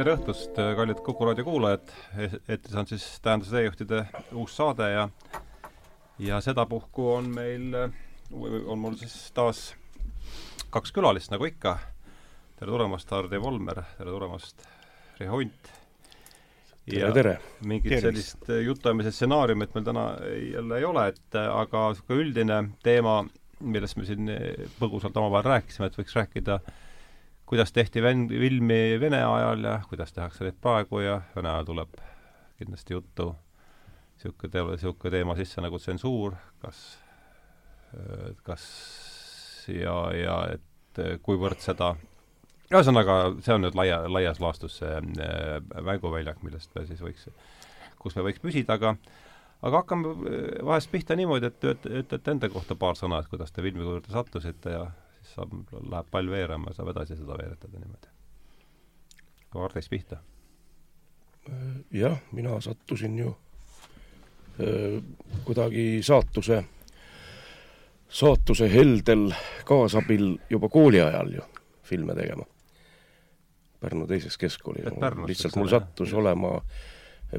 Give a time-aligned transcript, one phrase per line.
[0.00, 1.90] tere õhtust, kallid Kuku raadio kuulajad,
[2.48, 3.98] eetris on siis Tähenduse teejuhtide
[4.32, 5.02] uus saade ja
[6.24, 7.76] ja sedapuhku on meil,
[8.32, 9.60] on mul siis taas
[10.72, 11.76] kaks külalist, nagu ikka.
[12.56, 14.64] tere tulemast, Hardi Volmer, tere tulemast,
[15.20, 15.72] Riho Unt.
[16.88, 17.38] tere, tere!
[17.60, 18.38] mingit Tervist.
[18.46, 20.10] sellist jutuajamise stsenaariumit meil täna
[20.54, 23.20] jälle ei ole, et aga niisugune üldine teema,
[23.60, 24.32] millest me siin
[24.80, 26.78] põgusalt omavahel rääkisime, et võiks rääkida äh,
[27.50, 31.96] kuidas tehti filmi Vene ajal ja kuidas tehakse neid praegu ja Vene ajal tuleb
[32.60, 33.32] kindlasti juttu
[34.20, 36.82] niisugune teema, niisugune teema sisse nagu tsensuur, kas,
[38.46, 38.66] kas
[39.72, 41.94] ja, ja et kuivõrd seda
[42.70, 47.26] ühesõnaga, see on nüüd laia, laias laastus see äh, mänguväljak, millest me siis võiks,
[47.98, 48.94] kus me võiks püsida, aga
[49.60, 50.14] aga hakkame
[50.64, 54.76] vahest pihta niimoodi, et ütlete enda kohta paar sõna, et kuidas te filmi juurde sattusite
[54.76, 54.84] ja
[55.20, 55.54] siis saab,
[55.90, 58.16] läheb pall veerema saab edasi seda veeretada niimoodi.
[59.60, 60.20] Ardeks pihta?
[61.90, 63.36] jah, mina sattusin ju
[64.60, 65.00] öö,
[65.44, 66.64] kuidagi saatuse,
[68.08, 69.30] saatuse heldel
[69.64, 71.42] kaasabil juba kooli ajal ju
[71.82, 72.44] filme tegema.
[73.80, 74.84] Pärnu teises keskkoolis.
[75.26, 76.18] lihtsalt mul sattus jah.
[76.18, 76.60] olema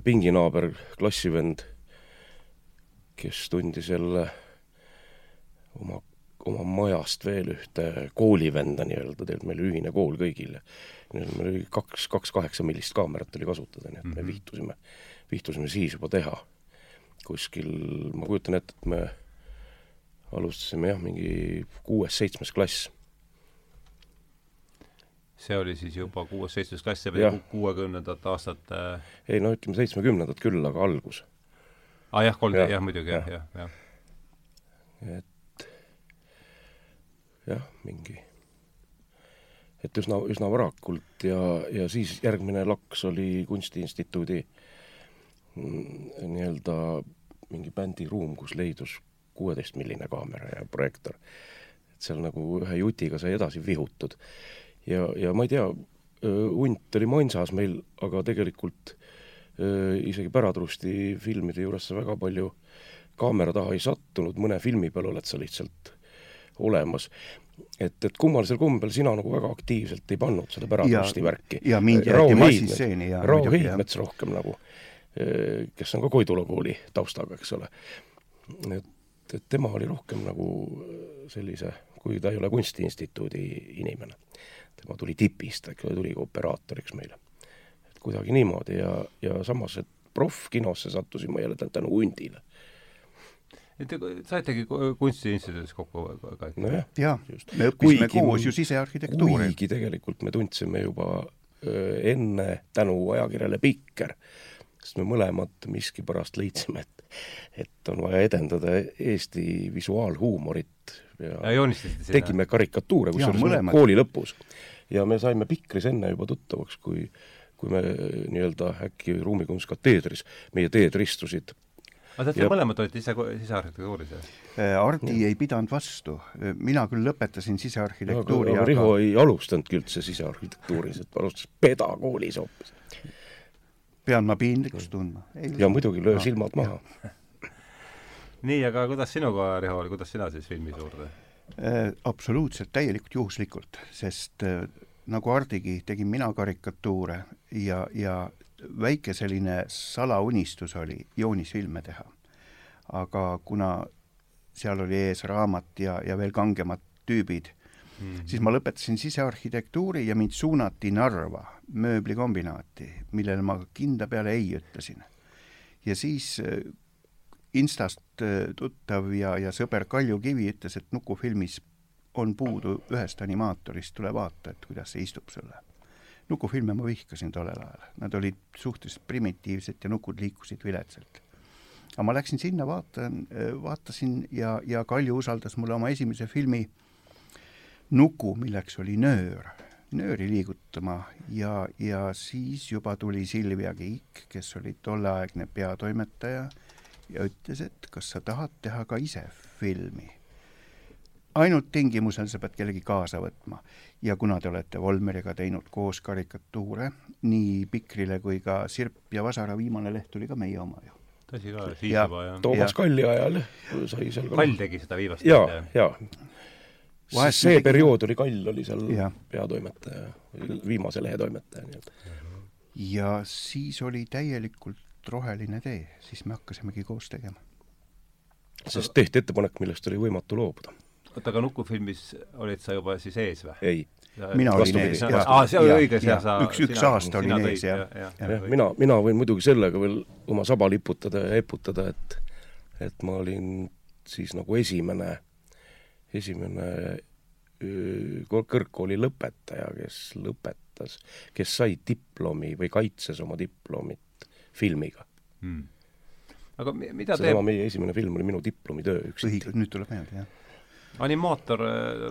[0.04, 1.62] pinginaaber, klassivend,
[3.16, 4.30] kes tundis jälle
[5.80, 6.02] oma
[6.50, 10.58] oma majast veel ühte koolivenda nii-öelda, tegelikult meil oli ühine kool kõigil.
[11.14, 14.28] meil oli kaks, kaks kaheksa millist kaamerat oli kasutada, nii et me mm -hmm.
[14.28, 14.76] vihtusime,
[15.32, 16.38] vihtusime siis juba teha.
[17.26, 17.68] kuskil,
[18.14, 19.10] ma kujutan ette, et me
[20.32, 22.90] alustasime jah, mingi kuues-seitsmes klass.
[25.42, 28.76] see oli siis juba kuues-seitsmes klass, see oli kuuekümnendate aastate
[29.28, 31.24] ei no ütleme seitsmekümnendad küll, aga algus.
[32.12, 33.70] aa ah, jah, kolm, jah ja, muidugi, jah, jah, jah.
[35.18, 35.31] et
[37.52, 38.18] jah, mingi,
[39.84, 41.40] et üsna, üsna varakult ja,
[41.74, 44.42] ja siis järgmine laks oli Kunstiinstituudi
[45.56, 46.76] mm, nii-öelda
[47.52, 49.00] mingi bändiruum, kus leidus
[49.36, 51.18] kuueteistmilline kaamera ja projektor.
[51.92, 54.16] et seal nagu ühe jutiga sai edasi vihutud.
[54.88, 55.66] ja, ja ma ei tea,
[56.22, 58.96] hunt oli mansas meil, aga tegelikult
[59.60, 62.52] öö, isegi Päratrusti filmide juures sa väga palju
[63.18, 65.96] kaamera taha ei sattunud, mõne filmi peal oled sa lihtsalt
[66.60, 67.10] olemas.
[67.80, 71.60] et, et kummalisel kombel sina nagu väga aktiivselt ei pannud seda päratrusti värki.
[71.66, 74.56] ja mind jäeti massistseeni ja Rao Heidmets rohkem nagu,
[75.18, 77.70] eh, kes on ka Koidula kooli taustaga, eks ole.
[78.78, 78.86] et,
[79.34, 80.48] et tema oli rohkem nagu
[81.28, 83.46] sellise, kui ta ei ole Kunstiinstituudi
[83.84, 84.14] inimene.
[84.76, 87.20] tema tuli tipist, eks ole, tuli operaatoriks meile.
[87.90, 92.42] et kuidagi niimoodi ja, ja samas, et proffkinosse sattusin ma jälle tänu hundile
[93.88, 93.98] Te
[94.28, 94.66] saitegi
[95.00, 96.06] Kunstiinstituudis kokku
[96.40, 96.52] ka?
[96.62, 96.88] nojah.
[96.98, 97.20] jah,
[97.58, 99.52] me õppisime kuigi, koos ju sisearhitektuuri.
[99.52, 101.08] kuigi tegelikult me tundsime juba
[101.66, 104.16] öö, enne tänu ajakirjale Pikker,
[104.82, 107.02] sest me mõlemad miskipärast leidsime, et
[107.60, 109.44] et on vaja edendada Eesti
[109.74, 111.66] visuaalhuumorit ja, ja
[112.08, 114.36] tegime karikatuure, kusjuures kooli lõpus.
[114.90, 117.10] ja me saime Pikris enne juba tuttavaks, kui
[117.62, 117.82] kui me
[118.34, 120.24] nii-öelda äkki ruumikunstkateedris,
[120.58, 121.54] meie teed ristusid
[122.20, 124.28] aga te mõlemad olite ise sisearhitektuuris, jah?
[124.58, 126.18] Äh, Ardi ei pidanud vastu,
[126.60, 132.76] mina küll lõpetasin sisearhitektuuri aga, aga Riho ei alustanudki üldse sisearhitektuuris, et alustas pedakoolis hoopis.
[134.06, 135.24] pean ma piinlikkust tundma?
[135.58, 136.80] ja muidugi, löö no, silmad maha.
[138.50, 141.92] nii, aga kuidas sinuga, Riho, oli, kuidas sina siis filmi juurde äh,?
[142.06, 144.66] Absoluutselt, täielikult juhuslikult, sest äh,
[145.12, 148.30] nagu Hardigi, tegin mina karikatuure ja, ja
[148.82, 152.06] väike selline salaunistus oli joonisfilme teha.
[152.92, 153.86] aga kuna
[154.54, 158.26] seal oli ees raamat ja, ja veel kangemad tüübid mm, -hmm.
[158.26, 165.04] siis ma lõpetasin sisearhitektuuri ja mind suunati Narva mööblikombinaati, millele ma kindla peale ei ütlesin.
[165.86, 166.74] ja siis äh,
[167.54, 171.62] Instast äh, tuttav ja, ja sõber Kalju Kivi ütles, et Nukufilmis
[172.14, 175.71] on puudu ühest animaatorist, tule vaata, et kuidas see istub sulle
[176.32, 181.22] nukufilme ma vihkasin tollel ajal, nad olid suhteliselt primitiivsed ja nukud liikusid viletsalt.
[181.92, 183.26] aga ma läksin sinna, vaatan,
[183.64, 186.70] vaatasin ja, ja Kalju usaldas mulle oma esimese filmi
[187.92, 189.50] Nuku, milleks oli nöör,
[189.92, 191.02] nööri liigutama
[191.36, 196.48] ja, ja siis juba tuli Silvia Kiik, kes oli tolleaegne peatoimetaja
[197.10, 199.26] ja ütles, et kas sa tahad teha ka ise
[199.60, 200.21] filmi
[201.36, 203.62] ainult tingimusel sa pead kellegi kaasa võtma
[204.02, 206.90] ja kuna te olete Volmeriga teinud koos karikatuure
[207.22, 210.94] nii Pikrile kui ka Sirp ja Vasara viimane leht oli ka meie oma ju.
[211.32, 212.42] tõsi ka, siis ja, juba jah.
[212.42, 213.42] Toomas Kalli ajal
[213.86, 215.42] sai seal ka Kall tegi seda viimast ja,
[215.74, 215.90] ja
[217.14, 217.64] Vahest see tegime...
[217.70, 219.12] periood oli Kall oli seal ja.
[219.32, 220.08] peatoimetaja,
[220.68, 221.92] viimase lehe toimetaja nii-öelda.
[222.76, 227.40] ja siis oli täielikult roheline tee, siis me hakkasimegi koos tegema.
[228.68, 230.74] sest tehti ettepanek, millest oli võimatu loobuda.
[231.16, 232.04] Oota, aga Nukufilmis
[232.40, 233.58] olid sa juba siis ees või?
[233.62, 233.84] ei.
[234.40, 235.24] mina olin ees, jah.
[235.26, 237.84] aa, see oli õige, see sa üks, üks aasta olin ees, jah.
[237.96, 242.20] jah, mina, mina võin muidugi sellega veel oma saba liputada ja eputada, et
[242.82, 243.68] et ma olin
[244.08, 245.12] siis nagu esimene,
[246.18, 246.70] esimene
[248.32, 250.98] kõrgkooli lõpetaja, kes lõpetas,
[251.38, 254.26] kes sai diplomi või kaitses oma diplomit
[254.58, 255.06] filmiga
[255.44, 255.62] hmm..
[256.64, 260.24] aga mida see teeb meie esimene film oli minu diplomitöö üks õige, nüüd tuleb meelde,
[260.24, 260.38] jah
[261.00, 261.62] animaator,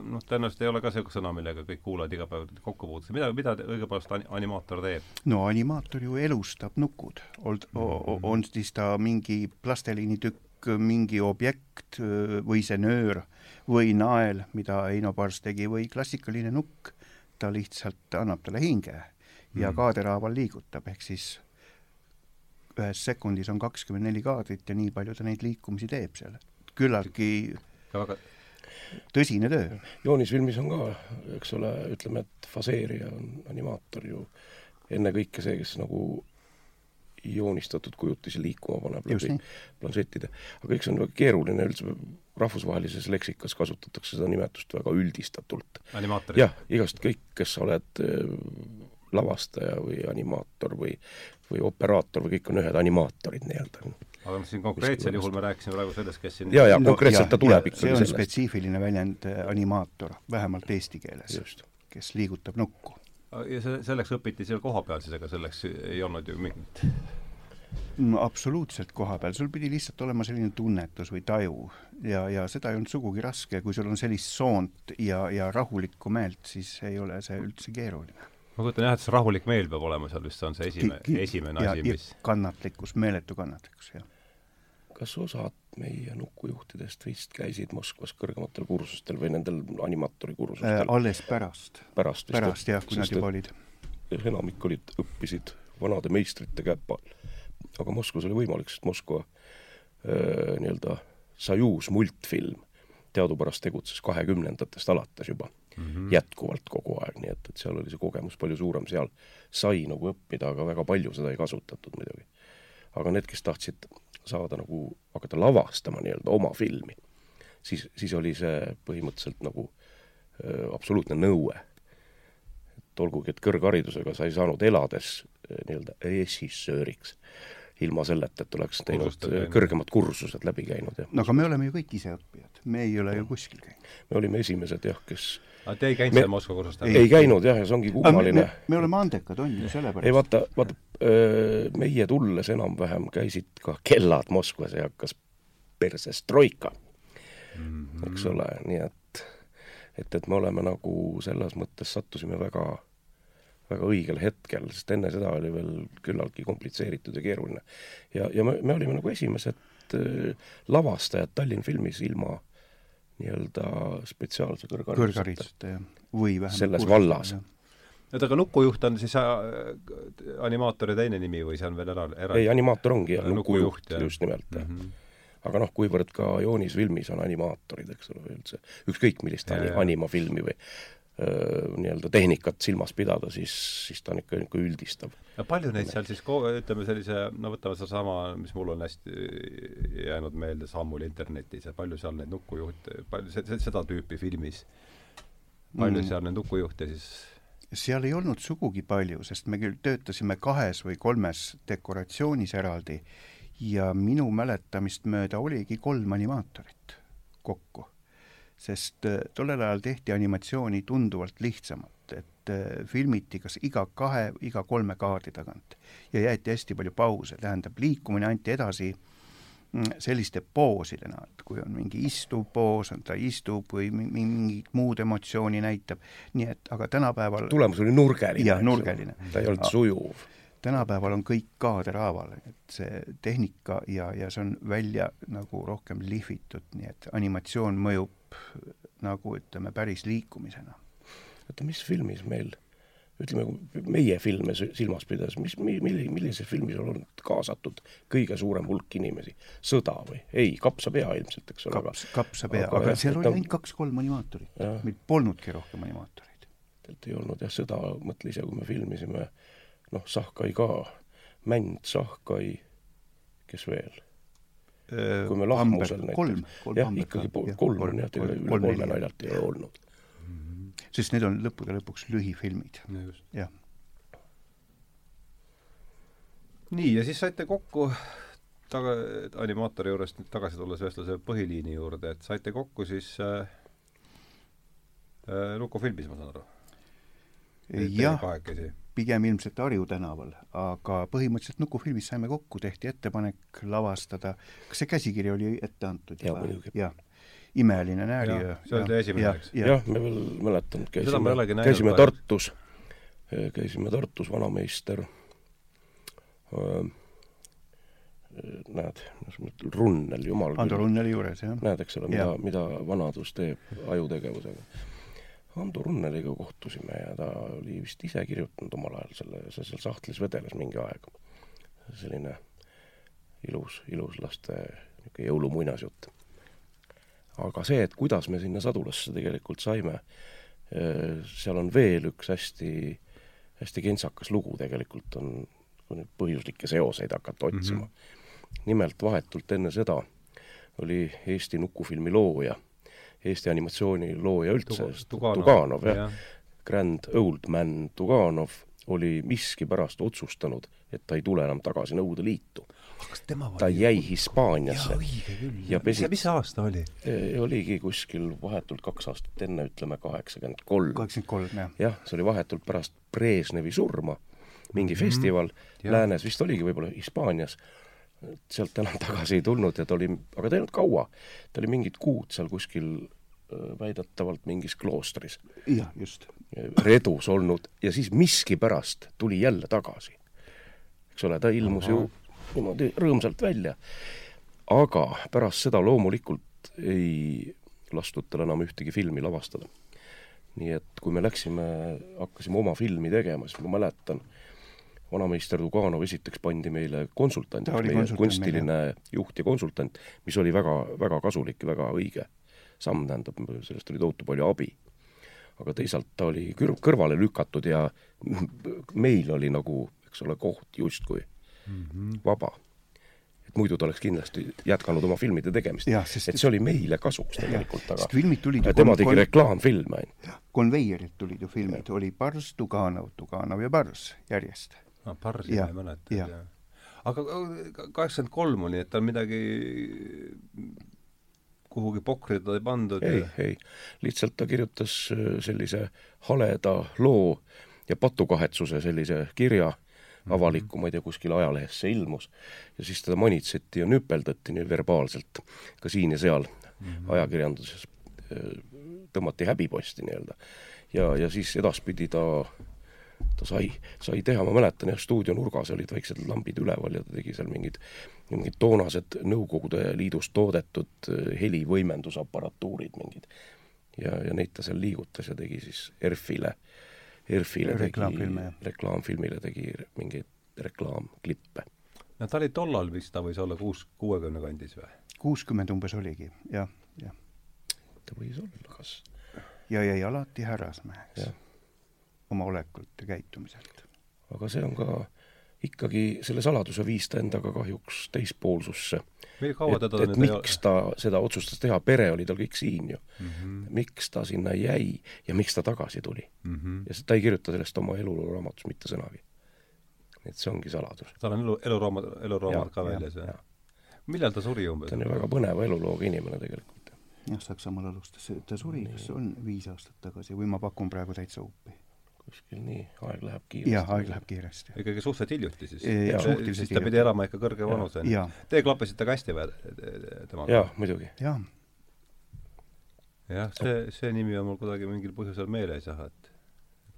[0.03, 3.15] noh, tõenäoliselt ei ole ka niisugune sõna, millega kõik kuulajad iga päev kokku puutuvad.
[3.17, 5.11] mida, mida õigupoolest animaator teeb?
[5.25, 7.21] no animaator ju elustab nukud.
[7.44, 8.25] Old, mm.
[8.27, 13.23] on siis ta mingi plasteliinitükk, mingi objekt või see nöör
[13.71, 16.93] või nael, mida Eino Pars tegi, või klassikaline nukk,
[17.38, 18.97] ta lihtsalt annab talle hinge
[19.55, 19.77] ja mm.
[19.77, 21.38] kaaderhaaval liigutab, ehk siis
[22.81, 26.37] ühes sekundis on kakskümmend neli kaadrit ja nii palju ta neid liikumisi teeb seal.
[26.75, 27.27] küllaltki
[27.99, 28.17] aga
[29.14, 29.78] tõsine töö.
[30.04, 30.88] joonisfilmis on ka,
[31.37, 34.25] eks ole, ütleme, et faseerija on animaator ju
[34.90, 36.25] ennekõike see, kes nagu
[37.25, 39.37] joonistatud kujutisi liikuma paneb läbi
[39.81, 40.31] planšettide.
[40.64, 41.94] aga eks see on väga keeruline üldse,
[42.40, 45.82] rahvusvahelises leksikas kasutatakse seda nimetust väga üldistatult.
[46.36, 48.25] jah, igast kõik, kes sa oled äh,
[49.12, 50.94] lavastaja või animaator või,
[51.50, 53.93] või operaator või kõik on ühed animaatorid nii-öelda
[54.25, 57.34] aga noh, siin konkreetsel juhul me rääkisime praegu sellest, kes siin ja, ja konkreetselt no,
[57.34, 58.02] ta tuleb ikkagi sellest.
[58.02, 61.38] see on spetsiifiline väljend äh, animaator, vähemalt eesti keeles,
[61.90, 62.96] kes liigutab nukku.
[63.49, 66.84] ja see, selleks õpiti seal kohapeal siis, ega selleks ei olnud ju mingit
[68.02, 71.70] no absoluutselt koha peal, sul pidi lihtsalt olema selline tunnetus või taju
[72.02, 76.12] ja, ja seda ei olnud sugugi raske, kui sul on sellist soont ja, ja rahulikku
[76.12, 78.28] meelt, siis ei ole see üldse keeruline
[78.60, 81.00] ma kujutan jah, et see rahulik meel peab olema seal vist, see on see esimene,
[81.24, 84.04] esimene asi, mis kannatlikkus, meeletu kannatlikkus, jah.
[84.96, 90.86] kas osad meie nukujuhtidest vist käisid Moskvas kõrgematel kursustel või nendel animaatori kursustel äh,?
[90.92, 91.82] alles pärast.
[91.96, 93.52] pärast pärast jah, kui nad juba olid.
[94.20, 97.14] enamik olid, õppisid vanade meistrite käpa all.
[97.80, 100.98] aga Moskvas oli võimalik, sest Moskva äh, nii-öelda
[101.40, 102.60] Sajuz multfilm
[103.16, 105.48] teadupärast tegutses kahekümnendatest alates juba
[105.81, 106.12] mm -hmm.
[106.12, 109.09] jätkuvalt kogu aeg, nii et, et seal oli see kogemus palju suurem, seal
[109.50, 112.27] sai nagu õppida, aga väga palju seda ei kasutatud muidugi.
[112.97, 113.87] aga need, kes tahtsid
[114.27, 116.97] saada nagu, hakata lavastama nii-öelda oma filmi,
[117.62, 119.71] siis, siis oli see põhimõtteliselt nagu
[120.44, 121.55] äh, absoluutne nõue.
[122.79, 127.17] et olgugi, et kõrgharidusega sa ei saanud elades nii-öelda režissööriks
[127.81, 131.94] ilma selleta, et oleks teinud kõrgemad kursused läbi käinud, no aga me oleme ju kõik
[132.00, 133.94] iseõppijad, me ei ole ju kuskil käinud.
[134.11, 135.31] me olime esimesed jah, kes
[135.65, 138.44] aga te ei käinud seal Moskva kursust ei, ei käinud jah, ja see ongi kummaline.
[138.44, 140.06] Me, me oleme andekad, on ju, sellepärast.
[140.06, 140.77] ei vaata, vaata,
[141.81, 145.15] meie tulles enam-vähem käisid ka kellad Moskvas ja hakkas
[145.81, 146.73] persestroika
[147.56, 148.12] mm, -hmm.
[148.12, 149.25] eks ole, nii et
[149.99, 150.94] et, et me oleme nagu
[151.25, 152.65] selles mõttes sattusime väga
[153.70, 155.72] väga õigel hetkel, sest enne seda oli veel
[156.05, 157.64] küllaltki komplitseeritud ja keeruline.
[158.14, 162.39] ja, ja me, me olime nagu esimesed äh, lavastajad Tallinn filmis ilma
[163.20, 163.65] nii-öelda
[164.08, 165.00] spetsiaalse kõrghariduseta.
[165.05, 166.06] kõrghariduseta, jah.
[166.12, 167.34] või vähemalt selles vallas.
[168.12, 169.29] oota, aga nukujuht on siis äh,
[170.46, 172.39] animaatori teine nimi või see on veel eraldi era...?
[172.41, 174.94] ei, animaator ongi jah, nukujuht, nukujuht just nimelt mm, -hmm.
[175.50, 180.56] aga noh, kuivõrd ka joonisfilmis on animaatorid, eks ole, üldse ükskõik millist ja, animafilmi või
[181.20, 183.52] nii-öelda tehnikat silmas pidada, siis,
[183.86, 185.17] siis ta on ikka niisugune üldistav.
[185.36, 189.26] no palju neid seal siis ütleme sellise, no võtame sedasama, mis mul on hästi
[190.06, 194.62] jäänud meelde sammul internetis ja palju seal neid nukujuhte, palju se-, seda tüüpi filmis,
[195.76, 196.08] palju mm.
[196.08, 197.10] seal neid nukujuhte siis
[197.84, 202.98] seal ei olnud sugugi palju, sest me küll töötasime kahes või kolmes dekoratsioonis eraldi
[203.60, 206.96] ja minu mäletamist mööda oligi kolm animaatorit
[207.44, 207.84] kokku
[208.60, 214.62] sest äh, tollel ajal tehti animatsiooni tunduvalt lihtsamalt, et äh, filmiti kas iga kahe, iga
[214.69, 215.79] kolme kaardi tagant
[216.12, 221.72] ja jäeti hästi palju pause, tähendab, liikumine anti edasi mm, selliste poosidena, et kui on
[221.72, 226.05] mingi istuv poos, on ta istub või mingit muud emotsiooni näitab,
[226.36, 228.44] nii et aga tänapäeval tulemus oli nurgeline.
[228.44, 229.17] jah, nurgeline.
[229.32, 230.29] ta ei olnud sujuv
[230.60, 236.67] tänapäeval on kõik kaaderhaaval, et see tehnika ja, ja see on välja nagu rohkem lihvitud,
[236.76, 238.19] nii et animatsioon mõjub
[239.05, 240.75] nagu ütleme, päris liikumisena.
[241.49, 242.53] oota, mis filmis meil,
[243.20, 247.82] ütleme, meie filme silmas pidades, mis, milli-, millises filmis on olnud kaasatud
[248.13, 249.34] kõige suurem hulk inimesi?
[249.72, 250.20] sõda või?
[250.32, 251.84] ei, Kapsapea ilmselt, eks ole.
[251.89, 254.53] kaps, Kapsapea, aga, aga seal oli ainult kaks-kolm animaatorit.
[254.84, 256.49] meil polnudki rohkem animaatoreid.
[256.82, 259.29] tegelikult ei olnud jah, sõda, mõtle ise, kui me filmisime
[259.93, 260.70] noh, Sahkai ka,
[261.49, 262.53] Mänd, Sahkai,
[263.49, 264.03] kes veel?
[264.91, 266.59] Kui me lahmusel näiteks.
[266.77, 269.81] jah, ikkagi kolm, kolm on jah, ega üle kolme naljalt ei ole olnud.
[270.91, 272.82] sest need on lõppude lõpuks lühifilmid.
[273.37, 273.53] jah.
[276.70, 277.91] nii, ja siis saite kokku
[278.70, 278.94] taga,
[279.43, 283.49] animaatori juurest nüüd tagasi tulles vestluse põhiliini juurde, et saite kokku siis äh,
[285.29, 286.44] äh, Luko filmis, ma saan aru?
[287.94, 288.19] jah,
[289.00, 294.34] pigem ilmselt Harju tänaval, aga põhimõtteliselt Nuku filmis saime kokku, tehti ettepanek lavastada,
[294.69, 296.20] kas see käsikiri oli ette antud?
[296.20, 296.44] Juba?
[296.76, 296.94] jah,
[297.54, 298.56] imeline nääriöö.
[298.66, 299.52] see oli teie esimene, eks?
[299.56, 302.52] jah, me veel mäletan, käisime, käisime Tartus,
[303.56, 305.04] käisime Tartus, vanameister.
[306.50, 306.90] Äh,
[308.70, 309.00] näed,
[309.74, 311.56] Runnel, jumal Ando Runneli juures, jah.
[311.62, 314.88] näed, eks ole, mida, mida vanadus teeb ajutegevusega
[315.56, 317.26] Hando Runneliga kohtusime ja ta
[317.58, 321.10] oli vist ise kirjutanud omal ajal selle, see seal sahtlis vedeles mingi aeg.
[321.98, 322.36] selline
[323.48, 326.08] ilus, ilus laste niisugune jõulumuinasjutt.
[327.40, 330.00] aga see, et kuidas me sinna sadulasse tegelikult saime,
[330.70, 332.70] eh, seal on veel üks hästi,
[333.62, 335.46] hästi kentsakas lugu tegelikult on,
[335.88, 337.90] kui nüüd põhjuslikke seoseid hakata otsima mm.
[337.90, 338.66] -hmm.
[338.66, 340.02] nimelt vahetult enne seda
[340.82, 342.54] oli Eesti nukufilmi looja
[343.24, 346.10] Eesti animatsiooni looja üldse Tuganov, Tuganov, jah ja.
[346.65, 348.50] Grand Old Man Tuganov
[348.86, 352.67] oli miskipärast otsustanud, et ta ei tule enam tagasi Nõukogude Liitu.
[353.58, 354.96] ta jäi Hispaaniasse.
[355.69, 356.08] ja pesis...
[356.10, 357.41] mis see aasta oli e,?
[357.41, 360.94] oligi kuskil vahetult kaks aastat enne, ütleme kaheksakümmend kolm.
[360.94, 361.70] kaheksakümmend kolm, jah.
[361.79, 364.17] jah, see oli vahetult pärast Brežnevi surma,
[364.74, 365.05] mingi mm -hmm.
[365.05, 365.48] festival
[365.82, 365.93] ja.
[365.93, 367.56] läänes, vist oligi võib-olla Hispaanias
[368.50, 371.08] sealt enam tagasi ei tulnud ja ta oli, aga ta ei olnud kaua.
[371.53, 372.93] ta oli mingid kuud seal kuskil
[373.81, 375.39] väidetavalt mingis kloostris.
[375.67, 376.27] jah, just.
[376.82, 380.12] redus olnud ja siis miskipärast tuli jälle tagasi.
[381.12, 381.93] eks ole, ta ilmus Aha.
[381.93, 382.10] ju
[382.55, 383.74] niimoodi rõõmsalt välja.
[384.70, 387.55] aga pärast seda loomulikult ei
[387.93, 389.67] lastud tal enam ühtegi filmi lavastada.
[390.60, 391.65] nii et kui me läksime,
[392.19, 394.20] hakkasime oma filmi tegema, siis ma mäletan,
[395.12, 398.94] vanameister Duganov esiteks pandi meile konsultandiks, meie konsultant kunstiline meie.
[399.12, 402.26] juht ja konsultant, mis oli väga, väga kasulik ja väga õige
[402.81, 404.70] samm, tähendab, sellest oli tohutu palju abi.
[405.60, 407.84] aga teisalt ta oli kõr-, kõrvale lükatud ja
[408.94, 412.20] meil oli nagu, eks ole, koht justkui mm -hmm.
[412.24, 412.48] vaba.
[413.48, 415.88] et muidu ta oleks kindlasti jätkanud oma filmide tegemist.
[415.88, 420.40] et see oli meile kasuks tegelikult, aga filmid tulid ju tema tegi reklaamfilme ainult.
[420.52, 425.76] konveierilt tulid ju filmid, oli Pars, Tuganov, Tuganov ja Pars järjest no Parsi ma ei
[425.76, 426.32] mäleta, jah.
[427.05, 427.26] aga
[427.93, 429.40] kaheksakümmend kolm oli, et tal midagi
[431.70, 433.02] kuhugi pokri teda ei pandud?
[433.02, 433.56] ei, ei.
[434.02, 435.88] lihtsalt ta kirjutas äh, sellise
[436.29, 437.40] haleda loo
[437.88, 440.32] ja patukahetsuse sellise kirja mhm.
[440.34, 442.31] avaliku, ma ei tea, kuskil ajalehes see ilmus,
[442.79, 445.43] ja siis teda manitseti ja nüpeldati nii verbaalselt
[445.81, 447.12] ka siin ja seal mm -hmm.
[447.14, 447.86] ajakirjanduses,
[448.32, 448.50] äh,
[449.12, 450.34] tõmmati häbiposti nii-öelda.
[450.93, 452.44] ja, ja siis edaspidi ta
[453.41, 453.70] ta sai,
[454.03, 457.48] sai teha, ma mäletan jah, stuudio nurgas olid väiksed lambid üleval ja ta tegi seal
[457.53, 457.79] mingid,
[458.31, 463.29] mingid toonased Nõukogude Liidus toodetud äh, helivõimendusapparatuurid mingid.
[463.98, 466.55] ja, ja neid ta seal liigutas ja tegi siis ERF-ile,
[467.29, 468.29] ERF-ile tegi,
[468.65, 471.65] reklaamfilmile tegi mingeid reklaamklippe.
[472.19, 474.91] no ta oli tollal vist, ta võis olla kuus, kuuekümne kandis või?
[475.20, 476.69] kuuskümmend umbes oligi, jah,
[477.03, 477.15] jah.
[478.05, 479.00] ta võis olla, kas
[479.70, 481.31] ja jäi alati härrasmeheks
[482.31, 483.87] oma olekult ja käitumiselt.
[484.34, 485.06] aga see on ka
[485.63, 489.01] ikkagi, selle saladuse viis ta endaga kahjuks teispoolsusse.
[489.41, 493.27] et, et miks ta seda otsustas teha, pere oli tal kõik siin ju mm.
[493.27, 493.67] -hmm.
[493.81, 496.56] miks ta sinna jäi ja miks ta tagasi tuli mm.
[496.56, 496.84] -hmm.
[496.89, 499.20] ja ta ei kirjuta sellest oma eluraamatus mitte sõnagi.
[500.27, 501.08] et see ongi saladus.
[501.20, 503.44] tal on elu, eluraamat, eluraamat ka väljas, jah?
[504.06, 504.91] millal ta suri umbes?
[504.91, 506.91] ta on ju väga põneva elulooga inimene tegelikult.
[507.31, 511.43] jah, Saksamaal alustas, ta suri, kas on viis aastat tagasi või ma pakun praegu täitsa
[511.43, 511.80] uppi
[512.20, 513.74] kuskil nii, aeg läheb kiiresti.
[513.74, 514.74] jah, aeg läheb kiiresti.
[514.83, 515.87] ikkagi suhteliselt hiljuti siis?
[516.59, 518.16] siis ta pidi elama ikka kõrge vanuseni.
[518.50, 519.48] Teie klappisite ka hästi või
[520.31, 520.50] temaga?
[520.53, 521.09] jah, muidugi.
[521.20, 521.40] jah.
[523.31, 526.31] jah, see, see nimi on mul kuidagi mingil põhjusel meeles jah, et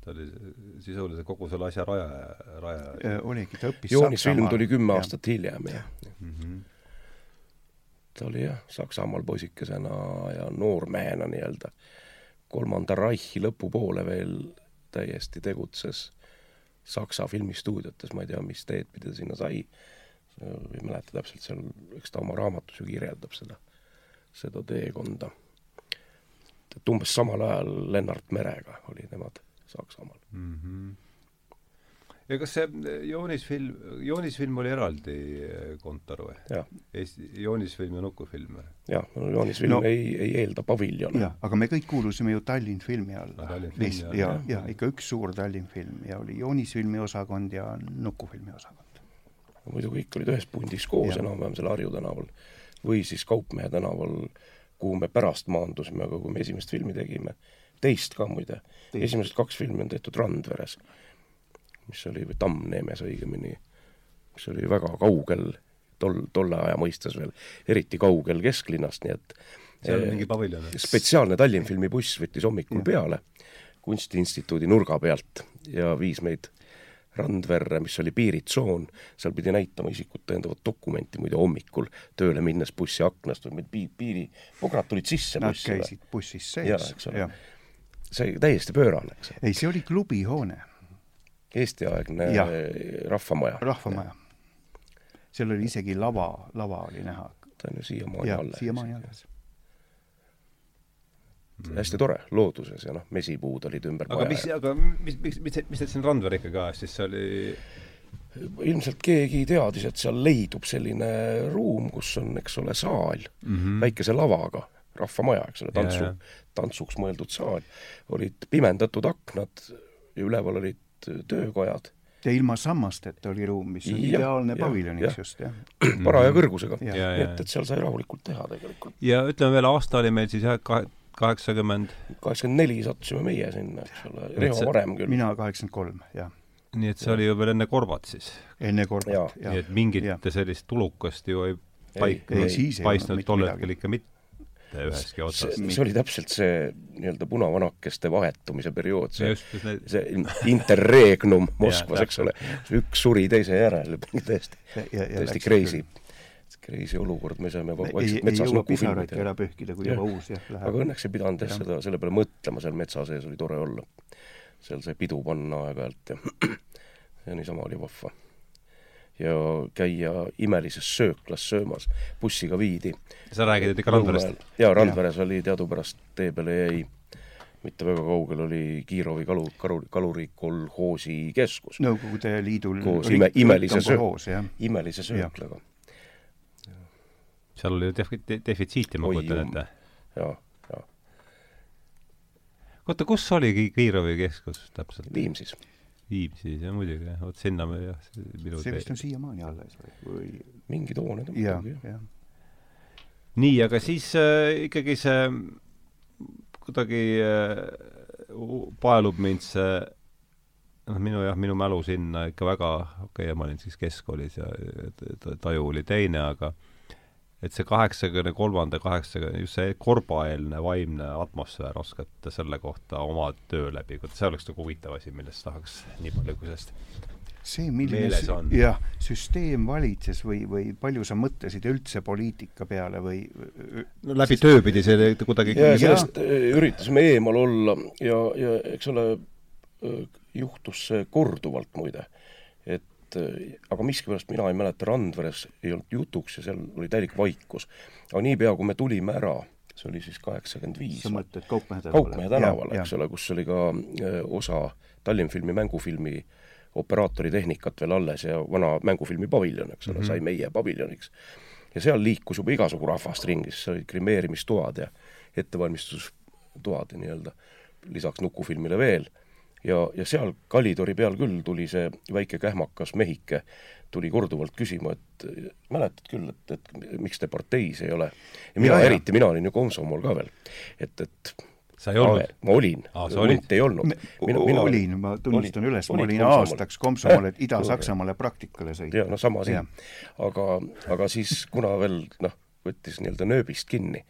[0.02, 0.26] ta oli
[0.82, 2.08] sisuliselt kogu selle asja raja,
[2.60, 5.84] raja oligi, ta õppis joonisfilm tuli kümme aastat hiljem, jah
[6.18, 6.32] mm.
[6.32, 6.62] -hmm.
[8.18, 9.98] ta oli jah, Saksamaal poisikesena
[10.36, 11.70] ja noormehena nii-öelda
[12.52, 14.34] kolmanda Reichi lõpupoole veel
[14.92, 16.10] täiesti tegutses
[16.84, 19.60] Saksa filmistuudiotes, ma ei tea, mis teed pidi ta sinna sai,
[20.42, 21.60] ei mäleta täpselt, seal,
[21.96, 23.58] eks ta oma raamatus ju kirjeldab seda,
[24.34, 25.30] seda teekonda.
[26.76, 30.58] et umbes samal ajal Lennart Merega oli nemad Saksamaal mm.
[30.58, 30.94] -hmm.
[32.32, 33.72] Ja kas see äh, joonisfilm,
[34.06, 36.36] joonisfilm oli eraldi äh, kontor või?
[36.96, 38.64] Eesti, joonisfilm ja nukufilm või?
[38.90, 41.20] jah, joonisfilm no, ei, ei eelda paviljone.
[41.22, 43.48] jah, aga me kõik kuulusime ju Tallinn filmi alla.
[43.50, 48.54] Tallinn ja, ja, ja ikka üks suur Tallinn film ja oli joonisfilmi osakond ja nukufilmi
[48.56, 49.02] osakond.
[49.70, 52.26] muidu kõik olid ühes pundis koos enam-vähem seal Harju tänaval
[52.82, 54.24] või siis Kaupmehe tänaval,
[54.82, 57.36] kuhu me pärast maandusime, aga kui me esimest filmi tegime,
[57.82, 58.58] teist ka muide,
[58.94, 60.78] esimesed kaks filmi on tehtud Randveres
[61.92, 63.52] mis oli, või Tammneemes õigemini,
[64.32, 65.52] mis oli väga kaugel
[66.02, 67.34] tol, tolle aja mõistes veel,
[67.68, 69.36] eriti kaugel kesklinnast, nii et
[69.82, 70.70] seal on mingi paviljon?
[70.86, 72.88] spetsiaalne Tallinnfilmi buss võttis hommikul ja.
[72.88, 73.22] peale
[73.82, 75.42] Kunstiinstituudi nurga pealt
[75.74, 76.48] ja viis meid
[77.18, 78.86] Randverre, mis oli piiritsoon,
[79.20, 84.88] seal pidi näitama isikut tõendavat dokumenti muide hommikul tööle minnes bussi aknast või piiri, piiripograd
[84.88, 85.68] tulid sisse Nad bussi.
[85.68, 86.94] käisid bussis sees.
[88.12, 89.34] see täiesti pöörane, eks.
[89.42, 90.56] ei, see oli klubihoone
[91.54, 92.30] Eesti-aegne
[93.10, 93.58] rahvamaja.
[93.60, 94.14] rahvamaja.
[95.32, 97.28] seal oli isegi lava, lava oli näha.
[97.56, 98.58] ta on ju siiamaani alles.
[98.58, 99.26] siiamaani alles
[101.68, 101.76] mm..
[101.76, 105.82] hästi tore, looduses ja noh, mesipuud olid ümber aga mis, aga mis, mis, mis, mis
[105.82, 107.24] teid siin Randver ikkagi ajas, siis see oli
[108.64, 111.08] ilmselt keegi teadis, et seal leidub selline
[111.52, 113.80] ruum, kus on, eks ole, saal mm -hmm.
[113.84, 114.62] väikese lavaga,
[114.96, 116.08] rahvamaja, eks ole, tantsu,
[116.54, 117.60] tantsuks mõeldud saal,
[118.08, 119.66] olid pimendatud aknad
[120.16, 120.80] ja üleval olid
[121.28, 121.90] töökojad.
[122.24, 125.54] ja ilma sammasteta oli ruum, mis on ja, ideaalne paviljoniks just, jah.
[126.06, 126.78] paraja kõrgusega.
[126.82, 128.94] et, et seal sai rahulikult teha tegelikult.
[129.00, 130.86] ja ütleme veel, aasta oli meil siis jah, kahe,
[131.18, 134.70] kaheksakümmend kaheksakümmend neli sattusime meie sinna, eks ole, Riho see...
[134.70, 135.10] varem küll.
[135.12, 136.30] mina kaheksakümmend kolm, jah.
[136.76, 137.18] nii et see ja.
[137.18, 138.32] oli ju veel enne Korvat siis?
[138.60, 139.36] enne Korvat, jah.
[139.50, 140.18] nii et mingit ja.
[140.30, 141.58] sellist tulukast ju ei
[141.98, 142.30] paik-,
[142.84, 144.11] paistnud tol hetkel ikka mitte
[144.72, 145.58] mitte ühestki otsast.
[145.60, 146.52] see oli täpselt see
[146.96, 149.34] nii-öelda punavanakeste vahetumise periood, see,
[149.90, 150.04] see
[150.50, 152.34] interregnum Moskvas, eks ole,
[152.78, 155.82] üks suri teise järel, täiesti, täiesti crazy
[156.62, 159.16] crazy olukord, me saime vaikselt metsas nuku filmida.
[159.18, 160.68] ära pühkida, kui juba uus jah läheb.
[160.68, 163.82] aga õnneks ei pidanud jah seda, selle peale mõtlema, seal metsa sees oli tore olla.
[164.62, 166.52] seal sai pidu panna aeg-ajalt ja
[167.26, 168.12] ja niisama oli vahva
[169.22, 169.36] ja
[169.74, 171.88] käia imelises sööklas söömas,
[172.20, 172.92] bussiga viidi.
[173.32, 174.42] sa räägid ikka Randverest?
[174.58, 175.22] jaa, Randveres ja.
[175.22, 176.86] oli teadupärast tee peale jäi
[177.62, 181.78] mitte väga kaugel oli Kiirovi kalu, kalu, kalurikolhoosi keskus.
[181.82, 185.60] Nõukogude Liidul koos ime, imelise söö-, imelise sööklaga.
[187.62, 189.66] seal oli def-, defitsiiti, ma kujutan ette.
[190.16, 190.32] jaa,
[190.72, 190.82] jaa.
[192.88, 195.14] oota, kus oli Kiirovi keskus täpselt?
[195.14, 195.54] Viimsis
[196.12, 198.10] Viimsis, jah muidugi, jah, vot sinna me jah,
[198.42, 200.28] minu see vist on siiamaani alles või, või...?
[200.72, 202.02] mingid hooned on muidugi, jah.
[203.40, 205.24] nii, aga siis äh, ikkagi see
[206.62, 207.64] kuidagi äh,
[208.82, 209.80] paelub mind see
[210.90, 212.70] noh, minu jah, minu mälu sinna ikka väga,
[213.08, 214.48] okei okay,, ma olin siis keskkoolis ja
[215.40, 216.52] taju oli teine, aga
[217.42, 223.72] et see kaheksakümne kolmanda, kaheksakümne, just see korbaeelne vaimne atmosfäär, oskate selle kohta oma töö
[223.74, 226.74] läbi, see oleks nagu huvitav asi, millest tahaks nii palju kui sellest
[227.42, 228.10] see, milline
[228.54, 233.24] jah, süsteem valitses või, või palju sa mõtlesid üldse poliitika peale või
[234.06, 234.44] no läbi sest...
[234.46, 239.06] töö pidi see kuidagi ja sellest äh, üritasime eemal olla ja, ja eks ole,
[239.82, 240.02] äh,
[240.38, 242.06] juhtus see korduvalt muide,
[243.16, 247.16] et et aga miskipärast mina ei mäleta, Randveres ei olnud jutuks ja seal oli täielik
[247.18, 247.68] vaikus.
[248.12, 249.34] aga niipea, kui me tulime ära,
[249.74, 251.02] see oli siis kaheksakümmend viis.
[251.02, 252.04] sa mõtled Kaupmehe tänavale?
[252.04, 254.70] Kaupmehe tänavale, eks ole, kus oli ka äh, osa
[255.04, 256.24] Tallinnfilmi mängufilmi
[256.74, 260.06] operaatori tehnikat veel alles ja vana mängufilmi paviljon, eks ole mm, -hmm.
[260.06, 261.10] sai meie paviljoniks.
[261.74, 264.88] ja seal liikus juba igasugu rahvast ringi, siis olid grimeerimistoad ja
[265.36, 267.32] ettevalmistustoad nii-öelda,
[267.88, 269.06] lisaks nukufilmile veel
[269.64, 273.42] ja, ja seal kalidori peal küll tuli see väike kähmakas mehike,
[273.92, 275.26] tuli korduvalt küsima, et
[275.72, 278.10] mäletad küll, et, et miks te parteis ei ole.
[278.54, 280.30] ja mina ja, eriti, mina olin ju komsomol ka veel,
[280.80, 281.34] et, et
[281.82, 282.34] sa ei olnud?
[282.46, 283.94] ma olin, hunt ei olnud.
[284.64, 289.02] olin, ma tunnistan üles, ma olin aastaks komsomol, et Ida-Saksamaale praktikale sõita.
[289.02, 289.68] jaa, no sama siin.
[290.30, 290.48] aga,
[290.94, 294.04] aga siis, kuna veel noh, võttis nii-öelda nööbist kinni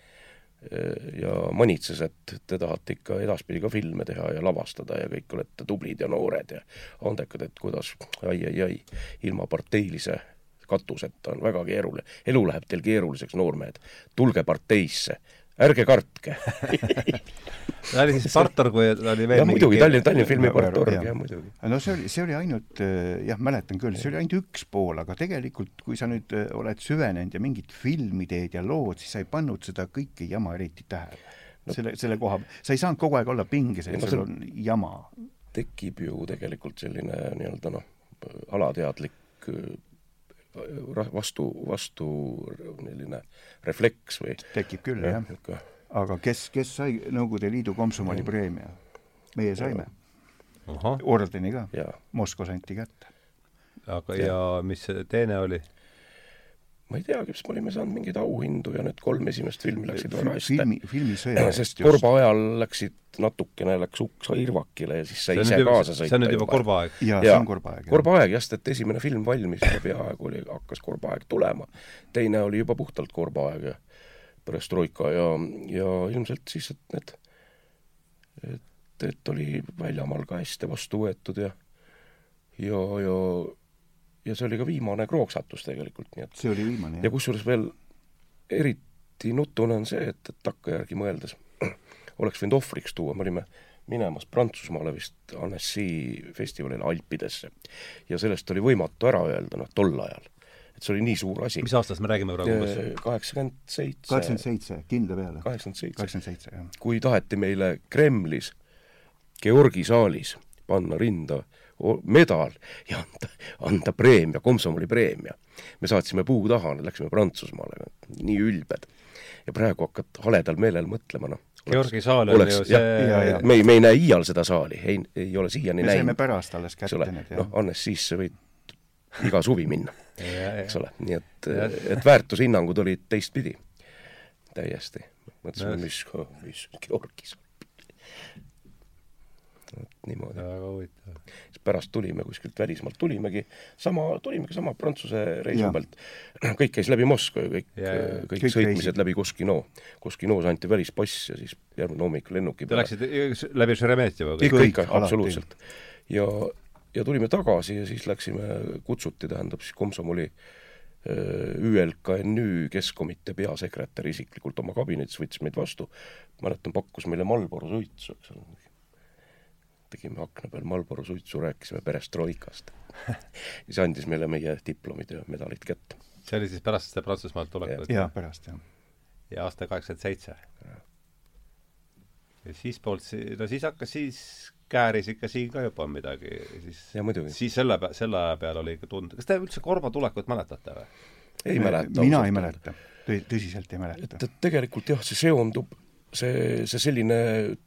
[1.23, 5.67] ja manitses, et te tahate ikka edaspidi ka filme teha ja lavastada ja kõik olete
[5.67, 6.61] tublid ja noored ja
[7.09, 8.79] andekad, et kuidas ai-ai-ai,
[9.27, 10.21] ilma parteilise
[10.73, 12.07] katuseta on väga keeruline.
[12.27, 13.79] elu läheb teil keeruliseks, noormehed.
[14.17, 15.19] tulge parteisse
[15.61, 16.37] ärge kartke
[17.91, 21.53] ta oli siis partor, kui ta oli veel jah, muidugi, Tallinn, Tallinna filmipartor, jah muidugi.
[21.69, 25.03] no see oli, see oli ainult, äh, jah, mäletan küll, see oli ainult üks pool,
[25.03, 29.17] aga tegelikult kui sa nüüd äh, oled süvenenud ja mingit filmi teed ja lood, siis
[29.17, 31.21] sa ei pannud seda kõike jama eriti tähele
[31.67, 31.77] no..
[31.77, 34.95] selle, selle koha, sa ei saanud kogu aeg olla pinges, et no, sul on jama.
[35.53, 37.89] tekib ju tegelikult selline nii-öelda noh,
[38.57, 39.73] alateadlik äh,
[41.13, 42.07] vastu, vastu
[42.59, 43.23] selline
[43.65, 45.25] refleks või tekib küll, jah.
[46.03, 48.69] aga kes, kes sai Nõukogude Liidu komsomoli preemia?
[49.37, 49.87] meie saime.
[51.03, 51.67] ordeni ka.
[52.13, 53.09] Moskvas anti kätte.
[53.87, 55.61] aga ja, ja mis see teine oli?
[56.93, 60.13] Ma ei teagi, vist me olime saanud mingeid auhindu ja need kolm esimest filmi läksid
[60.17, 60.57] väga hästi.
[60.59, 65.79] filmi, filmisõja sest Korba ajal läksid natukene, läks uks irvakile ja siis sai ise juba,
[65.79, 66.09] kaasa sõita.
[66.11, 66.99] see on nüüd juba Korba aeg.
[67.05, 67.89] jaa, see on Korba aeg.
[67.93, 71.69] Korba aeg jah, sest et esimene film valmis ja peaaegu oli, hakkas Korba aeg tulema.
[72.13, 73.75] teine oli juba puhtalt Korba aeg ja
[74.45, 75.27] perestroika ja,
[75.71, 77.13] ja ilmselt siis, et need,
[78.55, 81.53] et, et oli väljamaal ka hästi vastu võetud ja
[82.59, 83.19] ja, ja
[84.25, 87.09] ja see oli ka viimane krooksatus tegelikult, nii et see oli viimane, jah.
[87.09, 87.69] ja kusjuures veel
[88.53, 91.37] eriti nutune on see, et, et takkajärgi mõeldes
[92.23, 93.47] oleks võinud ohvriks tuua, me olime
[93.91, 97.51] minemas Prantsusmaale vist Annecy festivalile Alpidesse.
[98.09, 100.29] ja sellest oli võimatu ära öelda, noh, tol ajal.
[100.77, 101.63] et see oli nii suur asi.
[101.67, 103.03] mis aastast me räägime praegu umbes?
[103.03, 104.09] kaheksakümmend seitse.
[104.09, 105.43] kaheksakümmend seitse, kindla peale.
[105.43, 106.67] kaheksakümmend seitse.
[106.81, 108.53] kui taheti meile Kremlis
[109.43, 111.43] Georgi saalis panna rinda
[112.05, 112.53] medal
[112.91, 113.31] ja anda,
[113.69, 115.35] anda preemia, komsomoli preemia.
[115.81, 117.89] me saatsime puu taha, läksime Prantsusmaale,
[118.23, 118.87] nii ülbed.
[119.47, 121.41] ja praegu hakkad haledal meelel mõtlema, noh.
[121.71, 122.79] Georgi saal on ju see
[123.43, 125.93] me ei, me ei näe iial seda saali, ei, ei ole siiani näinud.
[125.93, 127.45] me saime pärast alles kätte need, jah.
[127.45, 128.35] noh, Annes, siis sa võid
[129.29, 129.95] iga suvi minna
[130.63, 131.51] eks ole, nii et,
[131.97, 133.55] et väärtushinnangud olid teistpidi
[134.55, 135.05] täiesti.
[135.43, 136.03] mõtlesime, mis,
[136.43, 137.37] mis Georgis
[140.07, 140.39] niimoodi.
[140.39, 141.19] väga huvitav.
[141.27, 143.45] siis pärast tulime kuskilt välismaalt, tulimegi
[143.77, 145.99] sama, tulimegi sama Prantsuse reisu pealt.
[146.61, 149.03] kõik käis läbi Moskva ju, kõik, kõik, kõik sõitmised reisid.
[149.03, 149.59] läbi Koskino.
[150.03, 152.87] Koskinos anti välispass ja siis järgmine hommik lennuki peale.
[152.89, 154.39] Te läksite läbi Šeremetjevo?
[154.41, 155.57] ikka, ikka, absoluutselt.
[156.13, 156.27] ja,
[156.95, 160.31] ja tulime tagasi ja siis läksime, kutsuti, tähendab siis komsomoli
[161.03, 165.89] ÜLKNÜ Keskkomitee peasekretär isiklikult oma kabinetis võttis meid vastu,
[166.43, 168.45] mäletan, pakkus meile Marlboro suitsu, eks ole,
[169.93, 172.73] tegime akna peal Marlboro suitsu, rääkisime perestroikast
[173.67, 175.99] siis andis meile meie diplomid ja medalid kätte.
[176.23, 177.93] see oli siis pärast seda Prantsusmaalt tulekut?
[177.93, 178.59] jaa, pärast, jah.
[179.31, 180.37] ja aasta kaheksakümmend seitse?
[182.45, 183.07] ja siis poolt,
[183.39, 184.21] no siis hakkas, siis
[184.73, 186.31] kääris ikka siin ka juba midagi,
[186.65, 187.35] siis ja muidugi.
[187.37, 190.89] siis selle, selle aja peal oli ikka tunda, kas te üldse Korva tulekut mäletate või?
[191.45, 192.01] ei mäleta.
[192.01, 192.75] mina ei mäleta,
[193.07, 194.17] tõsiselt ei mäleta.
[194.17, 195.75] et, et tegelikult jah, see seondub
[196.13, 197.19] see, see selline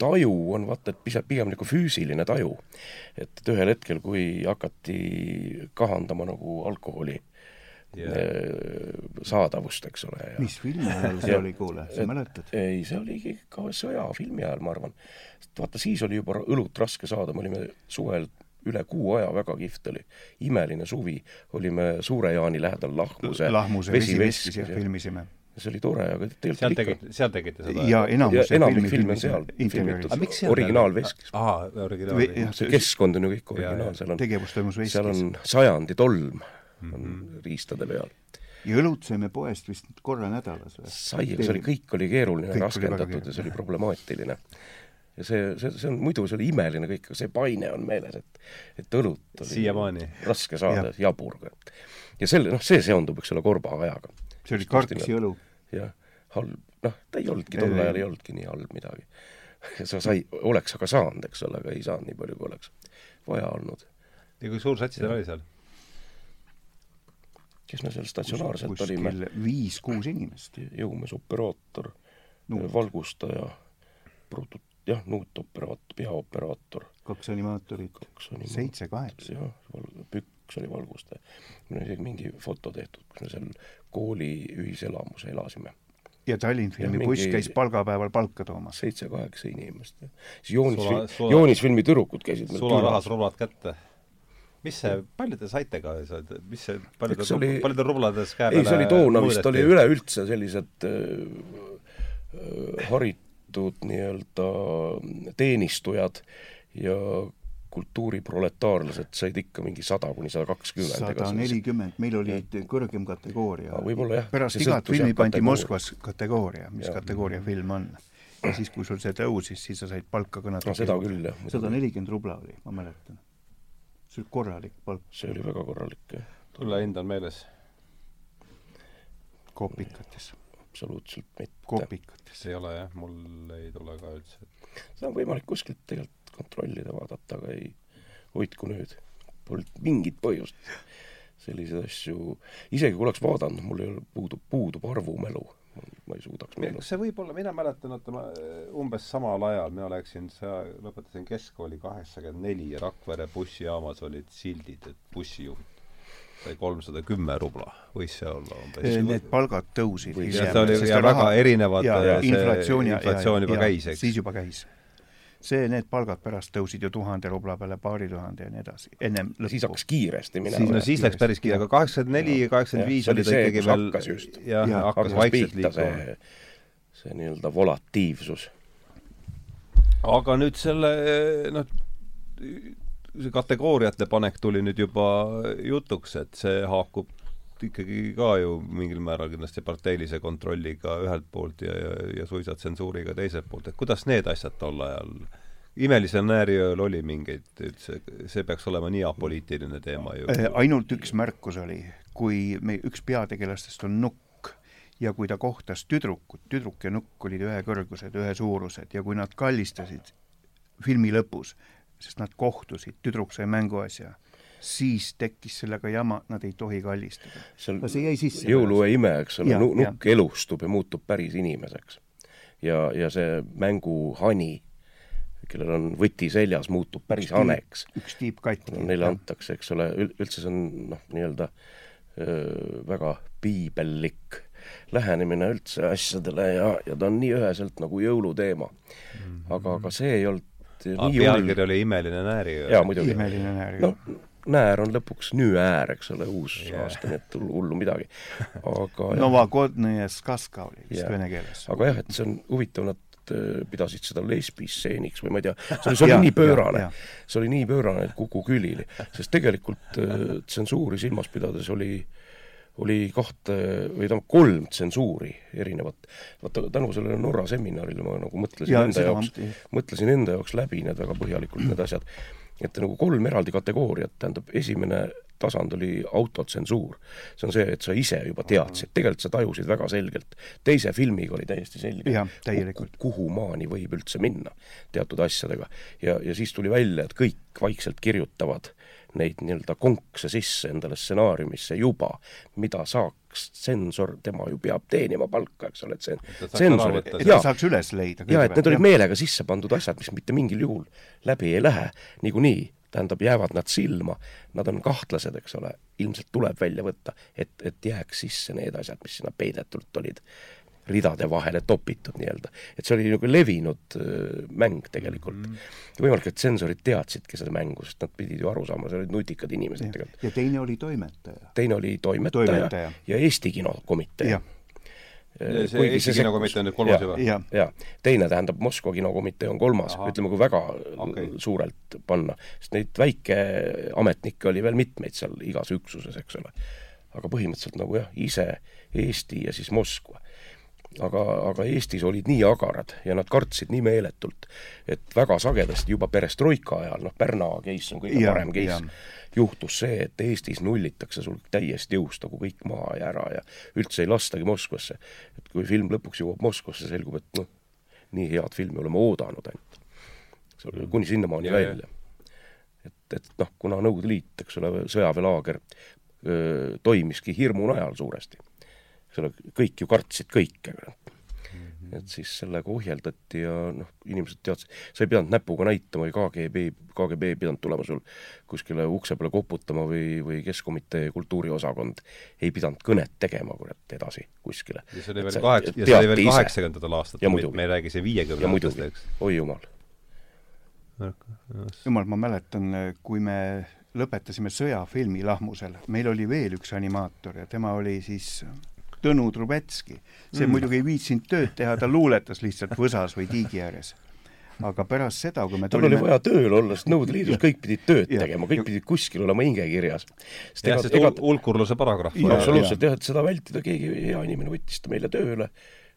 [0.02, 2.56] taju on vaata, et pigem, pigem nagu füüsiline taju.
[3.18, 7.18] et ühel hetkel, kui hakati kahandama nagu alkoholi
[7.98, 8.14] yeah.
[9.24, 10.32] saadavust, eks ole.
[10.40, 12.52] mis filmi ajal see oli, kuule, sa mäletad?
[12.56, 14.96] ei, see oligi ka sõjafilmi ajal, ma arvan.
[15.60, 18.28] vaata, siis oli juba õlut raske saada, me olime suvel
[18.66, 20.04] üle kuu aja väga kihvt oli.
[20.48, 21.20] imeline suvi,
[21.54, 27.14] olime Suure-Jaani lähedal Lahmuse Lahmuse vesiveskis ja filmisime see oli tore, aga tegelikult seal tegite,
[27.16, 27.86] seal tegite seda?
[27.88, 30.16] ja enamus enamik filme on seal filmitud,
[30.52, 31.32] originaalveskis.
[31.32, 32.60] aa, originaalveskis.
[32.60, 34.98] see keskkond on ju kõik originaal, seal on, tegevus toimus veskis.
[34.98, 36.44] seal on sajandi tolm
[36.84, 37.46] on mm -hmm.
[37.46, 38.10] riistade peal.
[38.66, 40.90] ja õlut saime poest vist korra nädalas või?
[40.92, 44.38] sai, aga see oli, kõik oli keeruline ja raskendatud ja see oli problemaatiline.
[45.18, 48.20] ja see, see, see on, muidu see oli imeline kõik, aga see paine on meeles,
[48.20, 48.44] et
[48.84, 51.40] et õlut oli siiamaani raske saada, jabur.
[52.20, 54.12] ja selle, noh, see seondub, eks ole, korba ajaga
[54.46, 55.34] see oli karksi õlu.
[55.76, 55.92] jah,
[56.36, 56.54] halb,
[56.86, 59.08] noh, ta ei olnudki, tol ajal ei olnudki nii halb midagi.
[59.90, 62.72] sa sai, oleks aga saanud, eks ole, aga ei saanud nii palju, kui oleks
[63.28, 63.86] vaja olnud.
[64.42, 65.44] ja kui suur sats teil oli seal?
[67.66, 69.30] kes me seal statsionaarselt Kus, olime?
[69.42, 70.60] viis-kuus inimest.
[70.78, 71.90] jõumeesoperaator,
[72.74, 73.48] valgustaja,
[74.30, 76.86] produ-, jah, nuutoperaator, peaoperaator.
[77.06, 78.00] kaks animaatorit,
[78.54, 79.34] seitse-kaheksa.
[79.34, 79.52] jah,
[80.46, 81.22] üks oli valgustaja.
[81.70, 83.50] meil on isegi mingi foto tehtud, kus me seal
[83.96, 85.74] kooli ühiselamus elasime.
[86.28, 87.10] ja Tallinn filmi mingi...
[87.10, 88.80] buss käis palgapäeval palka toomas?
[88.84, 89.98] seitse-kaheksa inimest.
[90.42, 93.76] siis joonis, joonisfilmi tüdrukud käisid meil sularahas rublad kätte
[94.66, 95.94] mis see, palju te saite ka,
[96.50, 97.52] mis see, palju te oli...
[97.64, 100.94] palju te rublades käe peale ei, see oli toona vist, oli üleüldse sellised äh,
[102.40, 104.50] äh, haritud nii-öelda
[105.40, 106.22] teenistujad
[106.82, 106.98] ja
[107.76, 111.00] kultuuriproletaarlased said ikka mingi sada kuni sada kakskümmend.
[111.00, 112.38] sada nelikümmend, meil oli
[112.72, 113.82] kõrgem kategooria.
[113.84, 114.30] võib-olla jah.
[114.32, 116.94] pärast igat filmi pandi Moskvas kategooria, mis ja.
[116.96, 117.90] kategooria film on.
[118.44, 120.72] ja siis, kui sul see tõusis, siis sa said palka ka natuke.
[120.72, 121.44] no seda küll, jah.
[121.52, 123.20] sada nelikümmend rubla oli, ma mäletan.
[124.08, 125.04] see oli korralik palk.
[125.12, 126.34] see oli väga korralik, jah.
[126.56, 127.44] tulle hind on meeles?
[129.54, 130.34] kopikates.
[130.64, 131.66] absoluutselt mitte.
[131.68, 132.46] kopikates.
[132.46, 134.48] ei ole jah, mul ei tule ka üldse.
[134.94, 137.74] seda on võimalik kuskilt tegelikult kontrollida, vaadata, aga ei,
[138.36, 138.96] hoidku nüüd.
[139.46, 140.56] polnud mingit põhjust
[141.46, 142.34] selliseid asju,
[142.74, 145.44] isegi kui oleks vaadanud, mul ei ole, puudub, puudub arvumälu
[146.06, 146.88] ma ei suudaks meenutada.
[146.88, 148.24] see võib olla, mina mäletan, oota ma
[148.80, 150.30] umbes samal ajal, mina läksin,
[150.86, 155.84] lõpetasin keskkooli kaheksakümmend neli ja Rakvere bussijaamas olid sildid, et bussijuht
[156.46, 158.98] sai kolmsada kümme rubla, võis see olla umbes?
[159.10, 160.18] Need palgad tõusid.
[160.30, 164.04] ja see oli ja väga erinevad, inflatsioon, inflatsioon juba käis, eks?
[164.06, 164.66] siis juba käis
[165.46, 169.32] see, need palgad pärast tõusid ju tuhande rubla peale, paari tuhande ja nii edasi, ennem
[169.36, 169.52] lõppu.
[169.54, 170.78] siis hakkas kiiresti minema.
[170.78, 173.88] no siis läks päris kiiresti, aga kaheksakümmend neli, kaheksakümmend viis oli ta ikkagi veel
[174.50, 176.16] jah ja, hakkas vaikselt liikuma.
[176.96, 178.48] see nii-öelda volatiivsus.
[180.18, 180.94] aga nüüd selle
[181.56, 181.76] noh,
[182.40, 185.08] see kategooriate panek tuli nüüd juba
[185.64, 187.12] jutuks, et see haakub
[187.64, 193.16] ikkagi ka ju mingil määral kindlasti parteilise kontrolliga ühelt poolt ja, ja, ja suisa tsensuuriga
[193.16, 195.14] teiselt poolt, et kuidas need asjad tol ajal
[195.76, 198.00] imelisel nääriööl oli mingeid üldse,
[198.32, 200.28] see peaks olema nii apoliitiline teema ju?
[200.32, 201.82] Äh, ainult üks märkus oli,
[202.16, 204.54] kui me, üks peategelastest on nukk
[205.04, 210.14] ja kui ta kohtas tüdrukut, tüdruk ja nukk olid ühekõrgused, ühesuurused ja kui nad kallistasid
[210.84, 211.56] filmi lõpus,
[212.00, 214.16] sest nad kohtusid, tüdruk sai mänguasja
[214.66, 217.44] siis tekkis sellega jama, nad ei tohi kallistada.
[217.80, 218.48] no see jäi sisse.
[218.50, 222.00] jõuluöö ime, eks ole, nukk elustub ja muutub päris inimeseks.
[222.66, 224.54] ja, ja see mänguhani,
[225.50, 227.86] kellel on võti seljas, muutub päris üks haneks.
[228.02, 228.88] üks tiib katki no,.
[228.90, 230.62] Neile antakse, eks ole, üldse see on
[230.96, 231.52] noh, nii-öelda
[232.16, 234.42] väga piibellik
[234.96, 238.70] lähenemine üldse asjadele ja, ja ta on nii üheselt nagu jõuluteema.
[239.50, 242.70] aga, aga see ei olnud ah, pealkiri oli Imeline nääriöö.
[242.72, 243.12] jaa, muidugi.
[243.12, 243.82] imeline nääriöö.
[243.82, 246.86] no näär on lõpuks nüüäär, eks ole, uus yeah.
[246.86, 248.08] aasta, nii et hullu midagi.
[248.62, 251.12] aga Novogodnõje skaska oli vist yeah.
[251.14, 251.66] vene keeles.
[251.74, 255.56] aga jah, et see on huvitav, nad äh, pidasid seda lesbistseeniks või ma ei tea,
[255.70, 256.86] see oli, see oli nii pöörane,
[257.26, 261.98] see oli nii pöörane, et kuku külili, sest tegelikult äh, tsensuuri silmas pidades oli
[262.84, 263.56] oli kahte
[263.94, 266.10] või tähendab kolm tsensuuri erinevat.
[266.42, 269.32] vaata, tänu sellele Norra seminarile ma nagu mõtlesin ja, enda jaoks,
[269.72, 272.04] mõtlesin enda jaoks läbi need väga põhjalikult, need asjad
[272.62, 275.06] et nagu kolm eraldi kategooriat, tähendab, esimene
[275.40, 276.96] tasand oli autotsensuur.
[277.36, 280.38] see on see, et sa ise juba teadsid, tegelikult sa tajusid väga selgelt.
[280.64, 282.12] teise filmiga oli täiesti selge,
[283.00, 284.56] kuhu maani võib üldse minna
[284.92, 285.70] teatud asjadega.
[286.02, 288.72] ja, ja siis tuli välja, et kõik vaikselt kirjutavad
[289.20, 292.12] neid nii-öelda konkse sisse endale stsenaariumisse juba,
[292.62, 297.42] mida saaks tsensor, tema ju peab teenima palka, eks ole, et see tsensor, et jaa,
[297.44, 298.28] saaks üles leida.
[298.30, 300.86] jaa, et need olid meelega sisse pandud asjad, mis mitte mingil juhul
[301.28, 301.90] läbi ei lähe.
[302.24, 304.16] Niikuinii, tähendab, jäävad nad silma,
[304.54, 309.02] nad on kahtlased, eks ole, ilmselt tuleb välja võtta, et, et jääks sisse need asjad,
[309.04, 310.22] mis sinna peidetult olid
[310.88, 312.52] ridade vahele topitud nii-öelda.
[312.78, 315.54] et see oli nagu levinud äh, mäng tegelikult mm.
[315.54, 316.02] -hmm.
[316.06, 319.52] võimalik, et tsensorid teadsidki seda mängu, sest nad pidid ju aru saama, see olid nutikad
[319.52, 320.24] inimesed tegelikult.
[320.24, 321.54] ja teine oli toimetaja.
[321.54, 322.92] teine oli toimetaja, toimetaja.
[323.08, 324.44] ja Eesti Kinokomitee äh,
[325.40, 327.18] see Kuigi Eesti Kinokomitee on nüüd kolmas juba?
[327.20, 327.72] jaa ja.,
[328.04, 330.62] teine tähendab Moskva Kinokomitee on kolmas, ütleme, kui väga
[331.08, 331.30] okay.
[331.38, 336.54] suurelt panna, sest neid väikeametnikke oli veel mitmeid seal igas üksuses, eks ole.
[337.16, 338.48] aga põhimõtteliselt nagu jah, ise
[338.94, 340.22] Eesti ja siis Moskva
[341.04, 344.48] aga, aga Eestis olid nii agarad ja nad kartsid nii meeletult,
[344.88, 348.80] et väga sagedasti juba perestroika ajal, noh, Pärna case on kõige ja, parem case,
[349.36, 353.44] juhtus see, et Eestis nullitakse sul täiesti jõust nagu kõik maha ja ära ja
[353.80, 355.00] üldse ei lastagi Moskvasse.
[355.38, 357.50] et kui film lõpuks jõuab Moskvasse, selgub, et noh,
[358.16, 360.90] nii head filmi oleme oodanud ainult.
[360.92, 361.92] kuni sinnamaani ja, välja.
[362.86, 365.62] et, et noh, kuna Nõukogude Liit, eks ole, sõjaväelaager
[366.82, 368.40] toimiski hirmu najal suuresti
[369.16, 371.94] eks ole, kõik ju kartsid kõike, mhm.
[371.96, 376.64] et siis sellega ohjeldati ja noh, inimesed teadsid, sa ei pidanud näpuga näitama või KGB,
[376.98, 378.02] KGB ei pidanud tulema sul
[378.52, 382.04] kuskile ukse peale koputama või, või Keskkomitee kultuuriosakond
[382.42, 384.84] ei pidanud kõnet tegema, kurat, edasi kuskile.
[384.92, 388.06] ja see oli veel kaheks-, ja see oli veel kaheksakümnendatel aastatel, me ei räägi siin
[388.10, 389.08] viiekümnendatest, eks?
[389.22, 389.72] oi jumal.
[391.86, 392.72] jumal, ma mäletan,
[393.04, 393.40] kui me
[393.96, 398.42] lõpetasime sõjafilmi lahmusel, meil oli veel üks animaator ja tema oli siis
[399.06, 400.00] Tõnu Trubetski.
[400.32, 400.52] see mm.
[400.56, 403.94] muidugi ei viitsinud tööd teha, ta luuletas lihtsalt võsas või tiigi ääres.
[404.64, 406.00] aga pärast seda, kui me tal tulime...
[406.00, 408.22] oli vaja tööl olla, sest Nõukogude Liidus kõik pidid tööd ja.
[408.24, 410.08] tegema, kõik pidid kuskil olema hingekirjas.
[410.64, 411.12] jah, sest ega...
[411.22, 412.20] hulkurluse paragrahv.
[412.38, 415.52] absoluutselt jah, et seda vältida, keegi hea inimene võttis ta meile tööle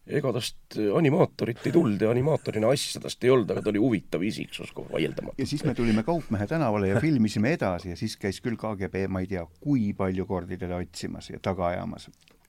[0.08, 4.24] ega tast animaatorit ei tulnud ja animaatorina asja tast ei olnud, aga ta oli huvitav
[4.24, 5.38] isiksus vaieldamatult.
[5.40, 9.20] ja siis me tulime Kaupmehe tänavale ja filmisime edasi ja siis käis küll KGB, ma
[9.24, 12.08] ei tea, kui palju kordi teda otsimas ja taga ajamas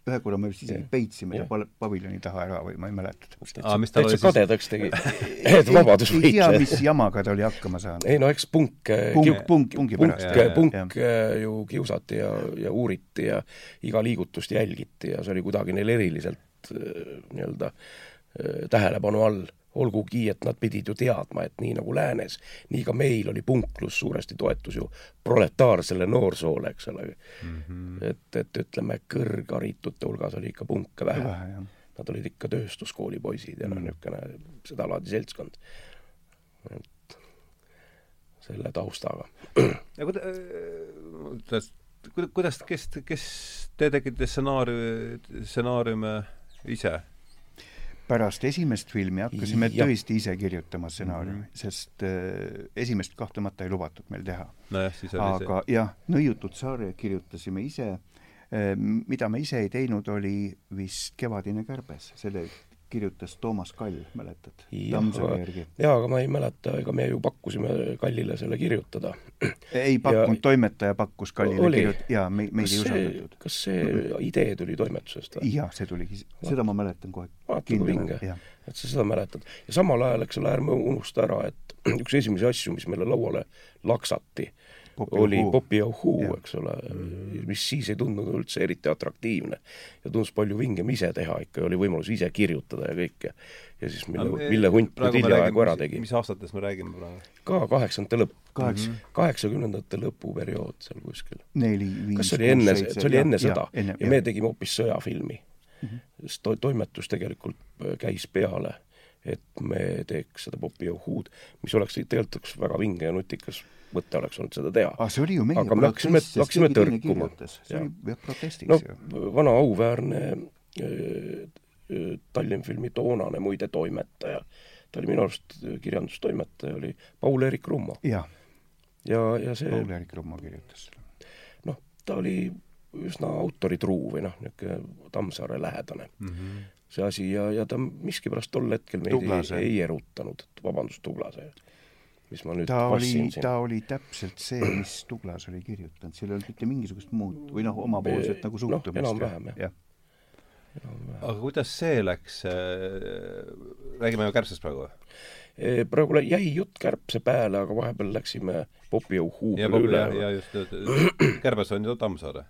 [0.09, 1.49] ühe korra me vist isegi peitsime ta Jah.
[1.49, 3.61] pal- paviljoni taha ära või ma ei mäleta täpselt.
[3.63, 4.89] Täitsa siis- kadedaks tegi,
[5.59, 8.07] et ei tea, mis jamaga ta oli hakkama saanud.
[8.09, 10.41] ei no eks punk, punk, punk, pungi punk pärast.
[10.41, 12.33] Jah,, punk äh, ju kiusati ja,
[12.65, 13.41] ja uuriti ja
[13.83, 19.45] iga liigutust jälgiti ja see oli kuidagi neil eriliselt äh, nii-öelda äh, tähelepanu all
[19.75, 22.39] olgugi, et nad pidid ju teadma, et nii nagu läänes,
[22.73, 24.89] nii ka meil oli punklus suuresti toetus ju
[25.23, 27.05] proletaarsele noorsoole, eks ole
[27.43, 27.62] mm.
[27.67, 28.05] -hmm.
[28.10, 31.65] et, et ütleme, kõrgharitute hulgas oli ikka punke vähe, vähe.
[31.99, 35.58] Nad olid ikka tööstuskooli poisid ja noh, niisugune sedalaadi seltskond.
[36.71, 37.17] et
[38.39, 39.27] selle taustaga.
[39.97, 40.21] ja kuida-,
[41.49, 41.71] kuidas,
[42.34, 43.23] kuidas, kes, kes
[43.77, 46.13] te tegite stsenaariumi, stsenaariume
[46.67, 46.99] ise?
[48.09, 49.87] Pärast esimest filmi hakkasime Jah.
[49.87, 54.47] tõesti ise kirjutama stsenaariumi, sest äh, esimest kahtlemata ei lubatud meil teha.
[54.73, 57.97] nojah, siis oli aga jah, Nõiutud saare kirjutasime ise.
[58.81, 62.47] mida me ise ei teinud, oli vist Kevadine kärbes, selle
[62.89, 64.65] kirjutas Toomas Kall, mäletad?
[65.78, 69.13] Jaa, aga ma ei mäleta, ega me ju pakkusime Kallile selle kirjutada.
[69.73, 71.84] ei pakkunud, toimetaja pakkus Kallile Oli.
[71.84, 73.84] kirjut-, jaa, me, meid ei usaldatud., kas see
[74.25, 75.54] idee tuli toimetusest või?
[75.54, 79.45] jah, see tuligi, seda ma mäletan kohe vaata kui vinge, et sa seda mäletad.
[79.67, 83.45] ja samal ajal, eks ole, ärme unusta ära, et üks esimesi asju, mis meile lauale
[83.88, 84.49] laksati,
[85.12, 85.39] oli.
[85.51, 86.38] Popi Ohuu, Jah.
[86.38, 86.75] eks ole,
[87.47, 89.59] mis siis ei tundunud üldse eriti atraktiivne
[90.03, 93.33] ja tundus palju vingem ise teha ikka ja oli võimalus ise kirjutada ja kõike.
[93.81, 96.01] ja siis mille, Ville Hunt nüüd hiljaaegu ära tegi.
[96.03, 97.21] mis aastatest me räägime praegu?
[97.49, 101.41] ka kaheksakümnendate lõpp, kaheksa, kaheksakümnendate lõpuperiood seal kuskil.
[101.53, 104.75] neli, viis, kas see oli enne, see oli enne sõda ja, ja me tegime hoopis
[104.81, 105.88] sõjafilmi mm.
[105.88, 105.95] Mhm.
[105.95, 106.38] -hmm.
[106.43, 108.75] to, toimetus tegelikult äh, käis peale,
[109.25, 111.29] et me teeks seda Popi Ohud,
[111.63, 113.63] mis oleks tegelikult üks väga vinge ja nutikas
[113.95, 114.91] mõte oleks olnud seda teha.
[114.97, 117.30] aga see oli ju meie Aga me hakkasime- protest, sest hakkasime teine tõrkuma.
[117.67, 119.32] see oli protestiks no ju.
[119.36, 124.41] vana auväärne äh, äh, Tallinnfilmi toonane muide toimetaja,
[124.91, 128.28] ta oli minu arust äh, kirjandustoimetaja, oli Paul-Eerik Rummo jah,
[129.06, 131.30] ja, ja see Paul-Eerik Rummo kirjutas selle.
[131.65, 132.52] noh, ta oli
[133.06, 136.10] üsna autoritruu või noh, niisugune Tammsaare lähedane
[136.89, 139.58] see asi ja, ja ta miskipärast tol hetkel meid Tuglase.
[139.62, 141.52] ei, ei erutanud, vabandust, Tuglase,
[142.29, 143.11] mis ma nüüd ta oli
[143.41, 147.65] ta oli täpselt see, mis Tuglas oli kirjutanud, seal ei olnud mitte mingisugust muud või
[147.65, 149.01] noh, omapoolset nagu suhtumist.
[149.01, 149.73] enam-vähem, jah.
[150.77, 150.93] jah.
[151.23, 152.43] aga kuidas see läks,
[154.03, 154.93] räägime ju kärbsest praegu või?
[155.89, 158.63] Praegu jäi jutt kärbse peale, aga vahepeal läksime
[158.93, 160.31] Popi Ohuu ja peale, ja, üle ja.
[160.37, 160.55] just,
[161.45, 162.45] kärbes on ju Tammsaare.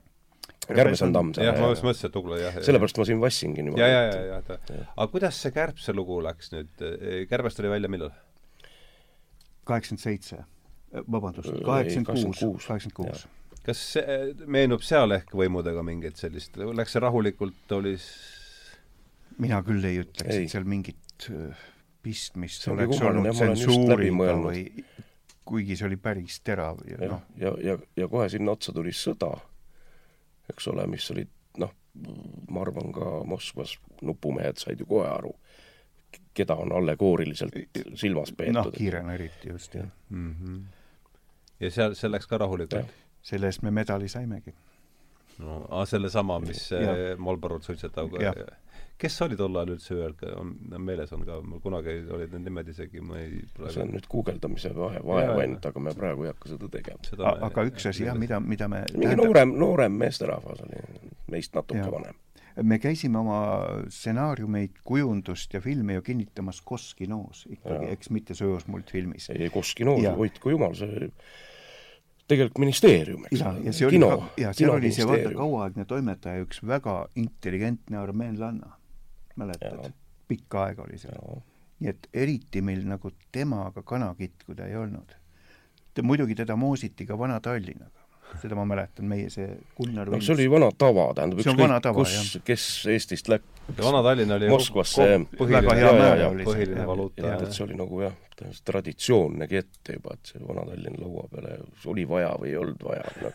[0.67, 2.59] kärbes on Tammsaare jah, ma just, mõtlesin, et Tugla jah.
[2.67, 3.81] sellepärast ma siin vassingi niimoodi.
[3.81, 6.89] ja, ja, ja, ja, ja, aga kuidas see kärbse lugu läks nüüd,
[7.31, 8.11] kärbes tuli välja millal?
[9.69, 10.43] Kaheksakümmend seitse,
[11.05, 12.67] vabandust Ei,, kaheksakümmend kuus, 86.
[12.67, 13.27] kaheksakümmend kuus.
[13.65, 17.95] kas see meenub seal ehk võimudega mingit sellist, läks see rahulikult, oli
[19.39, 21.51] mina küll ei ütleks, et seal mingit öö,
[22.03, 24.63] pistmist See oleks olnud tsensuuriga või
[25.49, 28.93] kuigi see oli päris terav ja jah noh,, ja, ja, ja kohe sinna otsa tuli
[28.95, 29.32] sõda,
[30.51, 31.25] eks ole, mis oli
[31.62, 31.73] noh,
[32.49, 35.34] ma arvan ka Moskvas nupumehed said ju kohe aru,
[36.33, 37.55] keda on allegooriliselt
[37.95, 38.77] silmas noh, peetud.
[38.77, 39.87] Kiirena eriti just jah.
[40.09, 40.35] mm.
[40.35, 40.63] -hmm.
[41.59, 44.53] ja seal, see läks ka rahulikult selle eest me medali saimegi.
[45.39, 48.33] no aa, sellesama, mis äh, Marlborot ka.
[48.99, 52.71] kes oli tol ajal üldse öelge, on meeles on ka, mul kunagi olid need nimed
[52.73, 56.51] isegi, ma ei see on nüüd guugeldamise vahe, vaev ainult, aga me praegu ei hakka
[56.55, 57.05] seda tegema.
[57.07, 60.83] seda aga üks asi jah, mida, mida me mingi noorem, noorem meesterahvas oli
[61.31, 61.93] meist natuke Jaa.
[61.95, 62.19] vanem.
[62.63, 63.41] Me käisime oma
[63.89, 69.29] stsenaariumeid, kujundust ja filme ju kinnitamas Koskinoos ikkagi, eks mitte söösmultfilmis.
[69.35, 71.09] ei, Koskinoos hoidku jumal, see
[72.29, 73.63] tegelikult ministeerium, eks ja, ole.
[73.65, 74.01] ja see oli,
[74.38, 78.75] ja seal oli see vaata kauaaegne toimetaja, üks väga intelligentne armeenlanna,
[79.39, 79.95] mäletad
[80.29, 81.41] pikka aega oli seal.
[81.79, 85.15] nii et eriti meil nagu temaga kana kitkuda ei olnud.
[86.04, 87.98] muidugi teda moositi ka Vana-Tallinnaga,
[88.42, 91.80] seda ma mäletan, meie see Gunnar noh, see oli vana tava, tähendab See on vana
[91.84, 93.56] tava, kus, kes Eestist läks.
[93.77, 95.06] Vana-Tallinn oli Moskvasse.
[95.40, 98.15] väga hea määr oli põhiline valuuta ja et see oli nagu jah,
[98.65, 101.60] traditsioon nägi ette juba, et see Vana-Tallinn laua peale
[101.94, 103.34] oli vaja või ei olnud vaja no.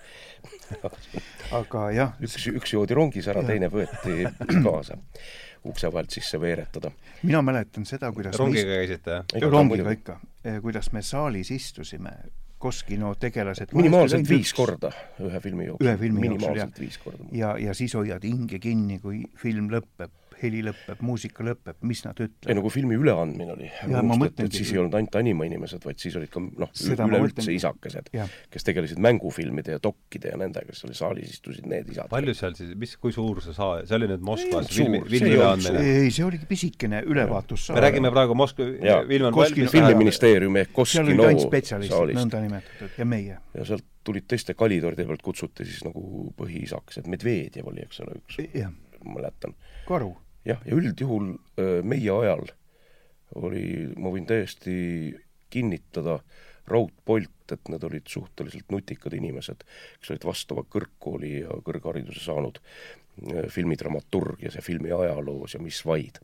[1.60, 4.22] aga jah, üks, üks joodi rongis ära, teine võeti
[4.66, 4.98] kaasa
[5.64, 6.90] ukse vahelt sisse veeretada.
[7.22, 9.50] mina mäletan seda, kuidas rongiga käisite, jah?
[9.50, 10.18] Rongiga ikka,
[10.62, 12.12] kuidas me saalis istusime,
[12.64, 14.88] Koskino tegelased minimaalselt viis korda
[15.20, 15.86] ühe filmi jooksul.
[15.86, 17.28] Ühe filmi jooksul, minimaalselt viis korda.
[17.36, 20.12] ja, ja siis hoiad hinge kinni, kui film lõpeb,
[20.44, 23.70] heli lõpeb, muusika lõpeb, mis nad ei ütlevad no kui filmi üleandmine oli,
[24.10, 28.10] mõtlengi- siis ei olnud ainult animainimesed, vaid siis olid ka noh, üleüldse isakesed,
[28.54, 32.08] kes tegelesid mängufilmide ja dokkide ja nendega, kes oli saalis istusid need isad.
[32.12, 35.38] palju seal siis, mis, kui suur see saal, see oli nüüd Moskvas filmi, filmi ei
[35.40, 35.84] üleandmine?
[36.04, 37.78] ei, see oligi pisikene ülevaatussaal.
[37.78, 39.02] me räägime praegu Moskva, Jaa.
[39.08, 41.28] film on Koskino- valmis filmiministeeriumi ehk Koskino
[41.64, 43.38] saalist nõndanimetatud, ja meie.
[43.54, 48.40] ja sealt tulid teiste kalidoride pealt kutsuti siis nagu põhiisakesed, Medvedjev oli, eks ole, üks,
[49.04, 49.54] ma mäletan.
[49.88, 50.14] karu.
[50.44, 51.32] Jah, ja üldjuhul
[51.86, 52.48] meie ajal
[53.40, 54.74] oli, ma võin täiesti
[55.50, 56.18] kinnitada
[56.70, 59.64] raudpolt, et need olid suhteliselt nutikad inimesed,
[60.00, 62.60] kes olid vastava kõrgkooli ja kõrghariduse saanud
[63.54, 66.18] filmidramaturgias ja filmi ajaloos ja mis vaid,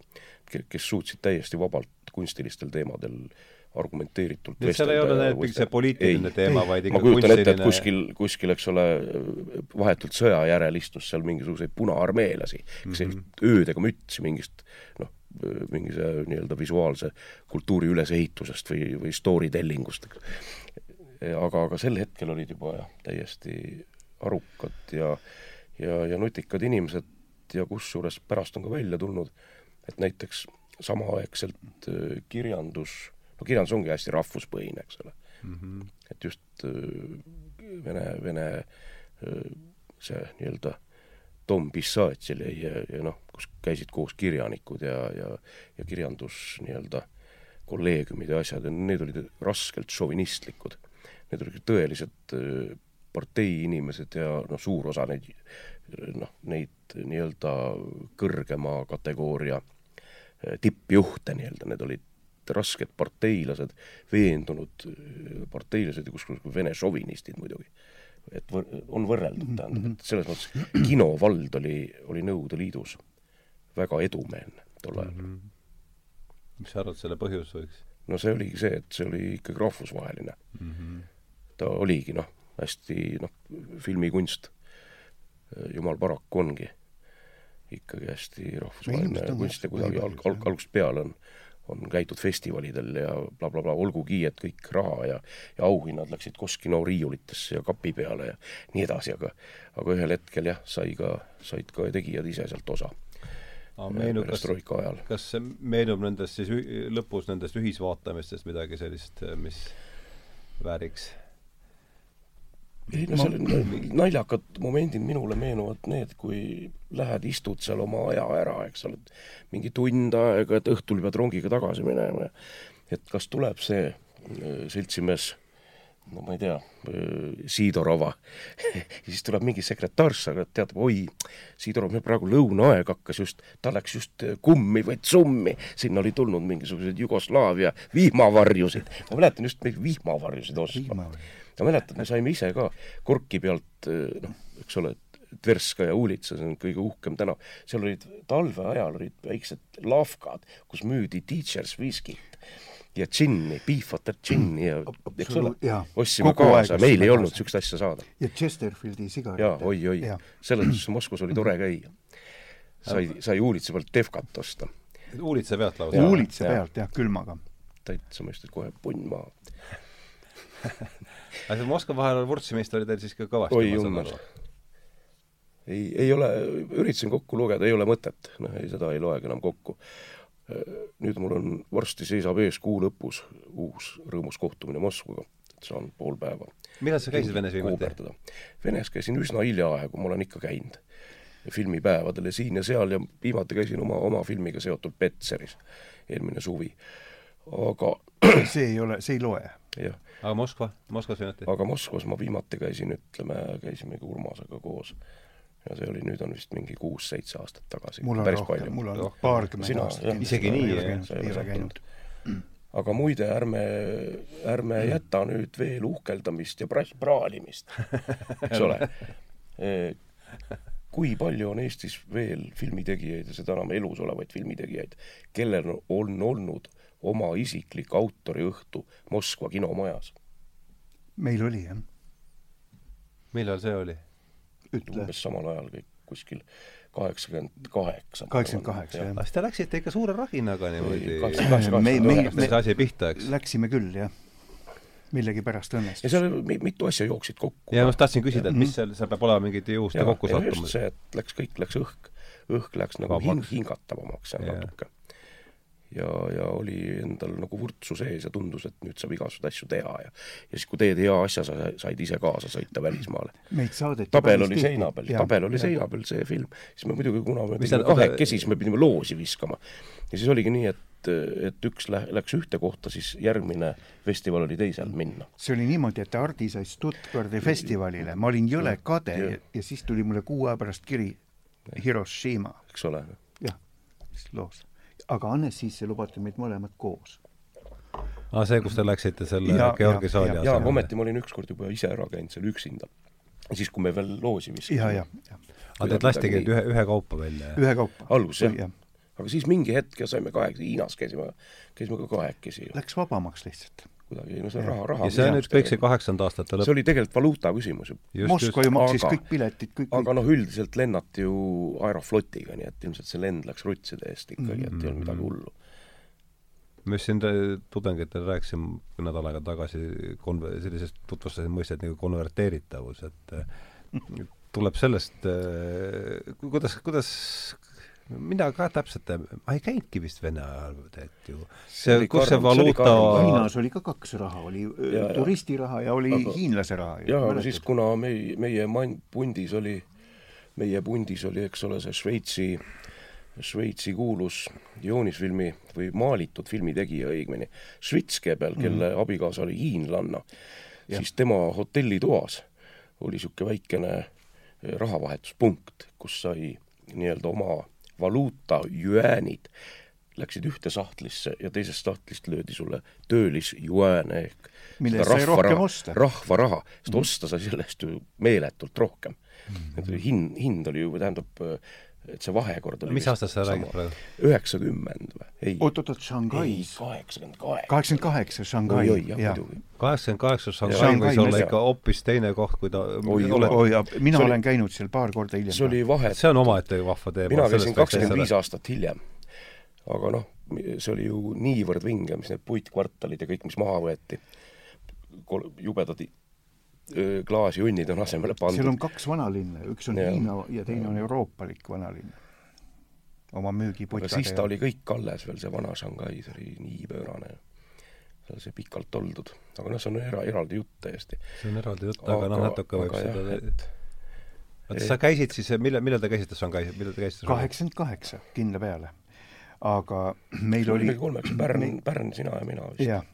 [0.50, 3.28] kes suutsid täiesti vabalt kunstilistel teemadel
[3.78, 7.52] argumenteeritult nii et seal ei ole kõik see poliitiline teema, vaid ma ikka kujutan ette,
[7.54, 8.86] et kunstiline kuskil, kuskil, eks ole,
[9.78, 13.12] vahetult sõja järel istus seal mingisuguseid punaarmeelasi, kes Mhm.
[13.12, 14.64] olid öödega mütsi mingist
[14.98, 15.12] noh,
[15.70, 17.12] mingi see nii-öelda visuaalse
[17.48, 20.18] kultuuri ülesehitusest või, või story tellingust, eks.
[21.36, 23.54] aga, aga sel hetkel olid juba jah, täiesti
[24.26, 25.14] arukad ja
[25.80, 27.06] ja, ja nutikad inimesed
[27.54, 29.30] ja kusjuures pärast on ka välja tulnud,
[29.88, 30.46] et näiteks
[30.80, 35.12] samaaegselt äh, kirjandus, no kirjandus ongi hästi rahvuspõhine, eks ole
[35.42, 35.54] mm.
[35.54, 35.86] -hmm.
[36.10, 36.74] et just äh,
[37.84, 39.50] vene, vene äh,
[40.00, 40.76] see nii-öelda
[41.46, 45.32] Tom Pissatsil ja, ja, noh, kus käisid koos kirjanikud ja, ja,
[45.78, 47.02] ja kirjandus nii-öelda
[47.70, 50.76] kolleegiumid ja asjad ja need olid raskelt šovinistlikud.
[51.30, 52.76] Need olid tõelised äh,
[53.12, 55.26] parteiinimesed ja noh, suur osa neid
[56.14, 57.52] noh, neid nii-öelda
[58.18, 59.58] kõrgema kategooria
[60.62, 62.04] tippjuhte nii-öelda, need olid
[62.56, 63.74] rasked parteilased,
[64.12, 67.68] veendunud äh, parteilased ja kusjuures vene šovinistid muidugi.
[68.32, 71.76] et võr-, on võrreldud, tähendab, et selles mõttes kinovald oli,
[72.12, 72.96] oli Nõukogude Liidus
[73.76, 75.24] väga edumeelne tol ajal mm.
[75.26, 76.34] -hmm.
[76.58, 77.84] mis sa arvad, selle põhjus võiks?
[78.06, 80.72] no see oligi see, et see oli ikkagi rahvusvaheline mm.
[80.72, 81.00] -hmm.
[81.56, 82.28] ta oligi noh,
[82.60, 83.32] hästi noh,
[83.78, 84.50] filmikunst,
[85.74, 86.68] jumal paraku ongi
[87.70, 91.14] ikkagi hästi rahvusvaheline kunst ja kuidagi alg-, alg-, algusest peale on
[91.70, 95.18] on käidud festivalidel ja blablabla bla, bla, olgugi, et kõik raha ja,
[95.58, 98.38] ja auhinnad läksid Koskino riiulitesse ja kapi peale ja
[98.74, 99.32] nii edasi, aga
[99.80, 101.14] aga ühel hetkel jah, sai ka,
[101.44, 102.90] said ka tegijad ise sealt osa.
[103.96, 104.44] meenub, kas,
[105.08, 106.50] kas see meenub nendest siis
[106.92, 109.62] lõpus nendest ühisvaatamistest midagi sellist, mis
[110.64, 111.10] vääriks
[112.92, 118.26] ei no seal on naljakad momendid minule meenuvad need, kui lähed, istud seal oma aja
[118.40, 119.00] ära, eks ole,
[119.54, 122.32] mingi tund aega, et õhtul pead rongiga tagasi minema ja
[122.90, 125.34] et kas tuleb see äh, seltsimees
[126.10, 126.56] no ma ei tea,
[127.46, 128.10] Siidorova
[129.06, 131.04] siis tuleb mingi sekretärss, aga teatab, oi,
[131.60, 136.44] Siidorov, meil praegu lõunaaeg hakkas just, ta läks just kummi või tsummi, sinna oli tulnud
[136.46, 138.90] mingisuguseid Jugoslaavia vihmavarjusid.
[139.10, 141.10] ma mäletan just vihmavarjusid ostma.
[141.60, 142.70] Ma mäletan, me saime ise ka
[143.06, 143.88] korki pealt,
[144.24, 144.96] noh, eks ole,
[145.30, 147.38] Tverska ja Uulitsa, see on kõige uhkem tänav,
[147.68, 152.18] seal olid talve ajal olid väiksed lavkad, kus müüdi teachers viskit
[152.98, 154.80] ja džinni, piifvatat džinni ja
[155.14, 155.52] eks ole,
[156.02, 158.06] ostsime kaasa, meil ei olnud niisugust asja saada.
[158.20, 159.40] ja Chesterfieldi sigaret.
[159.40, 160.02] jaa, oi-oi,
[160.42, 161.92] selles mõttes Moskvas oli tore käia.
[162.82, 164.66] sai, sai Uulitsa pealt Defkat osta.
[165.20, 166.02] Uulitsa pealt lausa?
[166.08, 167.38] Uulitsa pealt jah, külmaga.
[167.86, 169.30] täitsa mõistad kohe punn maha
[171.46, 173.58] aga seal Moskva vahel vurtsimist oli teil siis ka kõvasti?
[173.58, 174.12] oi jummel.
[175.66, 176.30] ei, ei ole,
[176.82, 179.78] üritasin kokku lugeda, ei ole mõtet, noh, ei, seda ei loegi enam kokku
[181.04, 185.24] nüüd mul on, varsti seisab ees kuu lõpus uus rõõmus kohtumine Moskvaga,
[185.54, 186.48] et saan pool päeva.
[186.80, 188.14] millal sa käisid Venes viimati?
[188.64, 190.80] Venes käisin üsna hiljaaegu, ma olen ikka käinud
[191.50, 195.56] filmipäevadel ja siin ja seal ja viimati käisin oma, oma filmiga seotud Petseris
[196.08, 196.74] eelmine suvi.
[197.68, 197.94] aga
[198.52, 199.50] see ei ole, see ei loe.
[199.76, 199.96] Jah.
[200.22, 201.48] aga Moskva, Moskvas viimati?
[201.48, 204.94] aga Moskvas ma viimati käisin, ütleme, käisimegi Urmasega koos
[205.68, 208.04] ja see oli, nüüd on vist mingi kuus-seitse aastat tagasi.
[208.06, 208.76] mul on Päris rohkem, palju.
[208.76, 210.22] mul on paarkümmend aastat.
[210.22, 211.80] isegi nii, ei ole käinud.
[212.80, 213.64] aga muide, ärme,
[214.48, 214.90] ärme mm.
[214.94, 217.72] jäta nüüd veel uhkeldamist ja praalimist,
[218.48, 218.80] eks ole.
[220.94, 224.96] kui palju on Eestis veel filmitegijaid ja seda enam elus olevaid filmitegijaid,
[225.36, 226.66] kellel on olnud
[227.02, 230.12] oma isiklik autoriõhtu Moskva kinomajas?
[231.16, 231.80] meil oli, jah.
[233.36, 233.96] millal see oli?
[234.74, 236.40] umbes samal ajal kõik kuskil
[236.92, 238.26] kaheksakümmend kaheksa.
[238.30, 239.12] kaheksakümmend kaheksa, jah.
[239.12, 241.20] aga siis te läksite ikka suure rahinaga niimoodi.
[241.80, 243.28] me, me, me, see asi pihta, eks?
[243.30, 244.10] Läksime küll, jah.
[245.14, 246.06] millegipärast õnnestus.
[246.06, 246.28] ja seal
[246.66, 247.74] mitu asja jooksid kokku.
[247.74, 250.72] ja ma just tahtsin küsida, et mis seal, seal peab olema mingid juhuste kokkusattumused.
[250.74, 252.10] see, et läks kõik, läks õhk,
[252.58, 254.90] õhk läks nagu hing, hingatavamaks seal natuke.
[255.96, 259.94] Ja, ja oli endal nagu vurtsu sees ja tundus, et nüüd saab igasuguseid asju teha
[260.04, 263.32] ja ja siis, kui teed hea asja, sa said ise kaasa sõita välismaale.
[263.58, 266.46] meid saadeti tabel oli seina peal, tabel oli seina peal, see film.
[266.74, 269.58] siis me muidugi, kuna me ta- kahekesi, siis me pidime loosi viskama.
[270.12, 271.10] ja siis oligi nii, et,
[271.50, 273.74] et üks lä-, läks ühte kohta, siis järgmine
[274.04, 275.26] festival oli teisel minna.
[275.36, 279.82] see oli niimoodi, et Hardi sai Stuttgardi festivalile, ma olin jõle kade ja, ja siis
[279.88, 281.10] tuli mulle kuu aja pärast kiri
[281.84, 283.04] Hiroshima, eks ole.
[283.40, 283.56] jah,
[284.12, 284.64] siis loos.
[285.08, 287.18] Aga Annesisse lubati meid mõlemad koos.
[288.32, 291.02] aa, see, kus te läksite selle Ja- Georgi ja- saali ja- jaa, aga ometi ma
[291.02, 292.86] olin ükskord juba ise ära käinud seal üksinda.
[293.54, 294.78] siis, kui me veel loosi viskasime.
[294.80, 295.38] ja, ja, ja
[295.80, 298.06] aga teid lastigi ühe, ühekaupa välja, ühekaupa.
[298.10, 298.70] alguses jah.
[299.18, 301.32] aga siis mingi hetk ja saime kahekesi, Hiinas käisime,
[301.74, 303.86] käisime ka kahekesi Läks vabamaks lihtsalt.
[304.10, 305.08] Kuidagi, no see on raha, raha.
[305.08, 306.72] ja see nüüd kõik see kaheksakümnenda aastate see lõpp.
[306.74, 307.96] oli tegelikult valuuta küsimus ju.
[308.30, 311.34] Moskva ju maksis Aga- kõik piletid, kõik, aga noh, üldiselt lennati ju
[311.88, 315.54] Aeroflotiga, nii et ilmselt see lend läks rutside eest ikkagi, et ei olnud midagi hullu.
[316.90, 317.18] ma just siin
[317.70, 318.62] tudengitele rääkisin
[319.04, 319.80] nädal aega tagasi
[320.24, 323.58] konve-, sellisest, tutvustasin mõistet nagu konverteeritavus, et äh,
[324.56, 325.26] tuleb sellest,
[326.40, 327.10] kuidas, kuidas
[328.18, 329.10] mina ka täpselt,
[329.46, 331.38] ma ei käinudki vist Vene ajal tead ju.
[331.70, 332.88] See kus see valuuta.
[333.22, 335.14] Hiinas oli ka kaks raha, oli öö, Ja, ja.
[335.14, 336.98] turistiraha ja oli Aga- hiinlase raha.
[337.06, 339.78] jaa, aga siis kuna meie, meie man-, pundis oli,
[340.56, 342.48] meie pundis oli, eks ole, see Šveitsi,
[343.40, 344.48] Šveitsi kuulus
[344.82, 347.46] joonisfilmi või maalitud filmitegija õigemini,
[347.80, 349.00] Švitske peal, kelle mm.
[349.00, 350.20] abikaasa oli hiinlanna,
[350.90, 352.42] siis tema hotellitoas
[353.00, 353.92] oli niisugune väikene
[354.76, 356.58] rahavahetuspunkt, kus sai
[356.92, 357.62] nii-öelda oma
[358.00, 359.50] valuuta, jüäänid,
[360.20, 365.94] läksid ühte sahtlisse ja teisest sahtlist löödi sulle töölisjüääne ehk Mille seda sai rohkem osta.
[365.96, 369.14] rahvaraha, sest osta sai selle eest ju meeletult rohkem
[369.48, 369.78] mm..
[369.78, 371.46] et hind, hind oli ju, tähendab,
[372.08, 373.92] et see vahekord oli mis aastast sa räägid praegu?
[374.26, 375.26] üheksakümmend või?
[375.42, 376.72] ei, oot-oot-oot, Shanghais.
[376.78, 377.66] kaheksakümmend kaheksa.
[377.68, 379.60] kaheksakümmend kaheksa, Shanghai, oi-oi, jah, muidugi.
[379.78, 383.70] kaheksakümmend kaheksa Shanghai Shanghai võis olla ikka hoopis teine koht, kui ta Oi, oled, oi,
[384.00, 385.52] mina See oli- olen käinud seal paar korda hiljem.
[385.54, 387.28] see oli vahe, see on omaette vahva teema.
[387.36, 389.00] mina käisin kakskümmend viis aastat hiljem.
[389.94, 390.26] aga noh,
[390.78, 394.18] see oli ju niivõrd vinge, mis need puitkvartalid ja kõik, mis maha võeti,
[395.62, 396.00] jubedad
[397.26, 398.80] klaasjunnid on asemele seal on pandud.
[398.86, 400.12] kaks vanalinna, üks on Jah.
[400.12, 402.12] Hiina ja teine on euroopalik vanalinn.
[403.32, 404.22] oma aga müügiputkadega.
[404.22, 407.34] siis ta oli kõik alles veel, see vana Shanghai, see oli nii pöörane.
[408.26, 411.20] seal sai pikalt oldud, aga noh, see on era, eraldi jutt täiesti.
[411.42, 413.68] see on eraldi jutt, aga noh, natuke võib aga seda jah, et
[414.70, 418.60] oota, sa käisid siis, millal, millal te käisite Shanghais, millal te käisite kaheksakümmend kaheksa, kindla
[418.62, 418.92] peale.
[419.60, 420.02] aga
[420.40, 422.86] meil see oli oli, kolmeks, Pärn, Pärn, sina ja mina vist.
[422.86, 423.06] jah,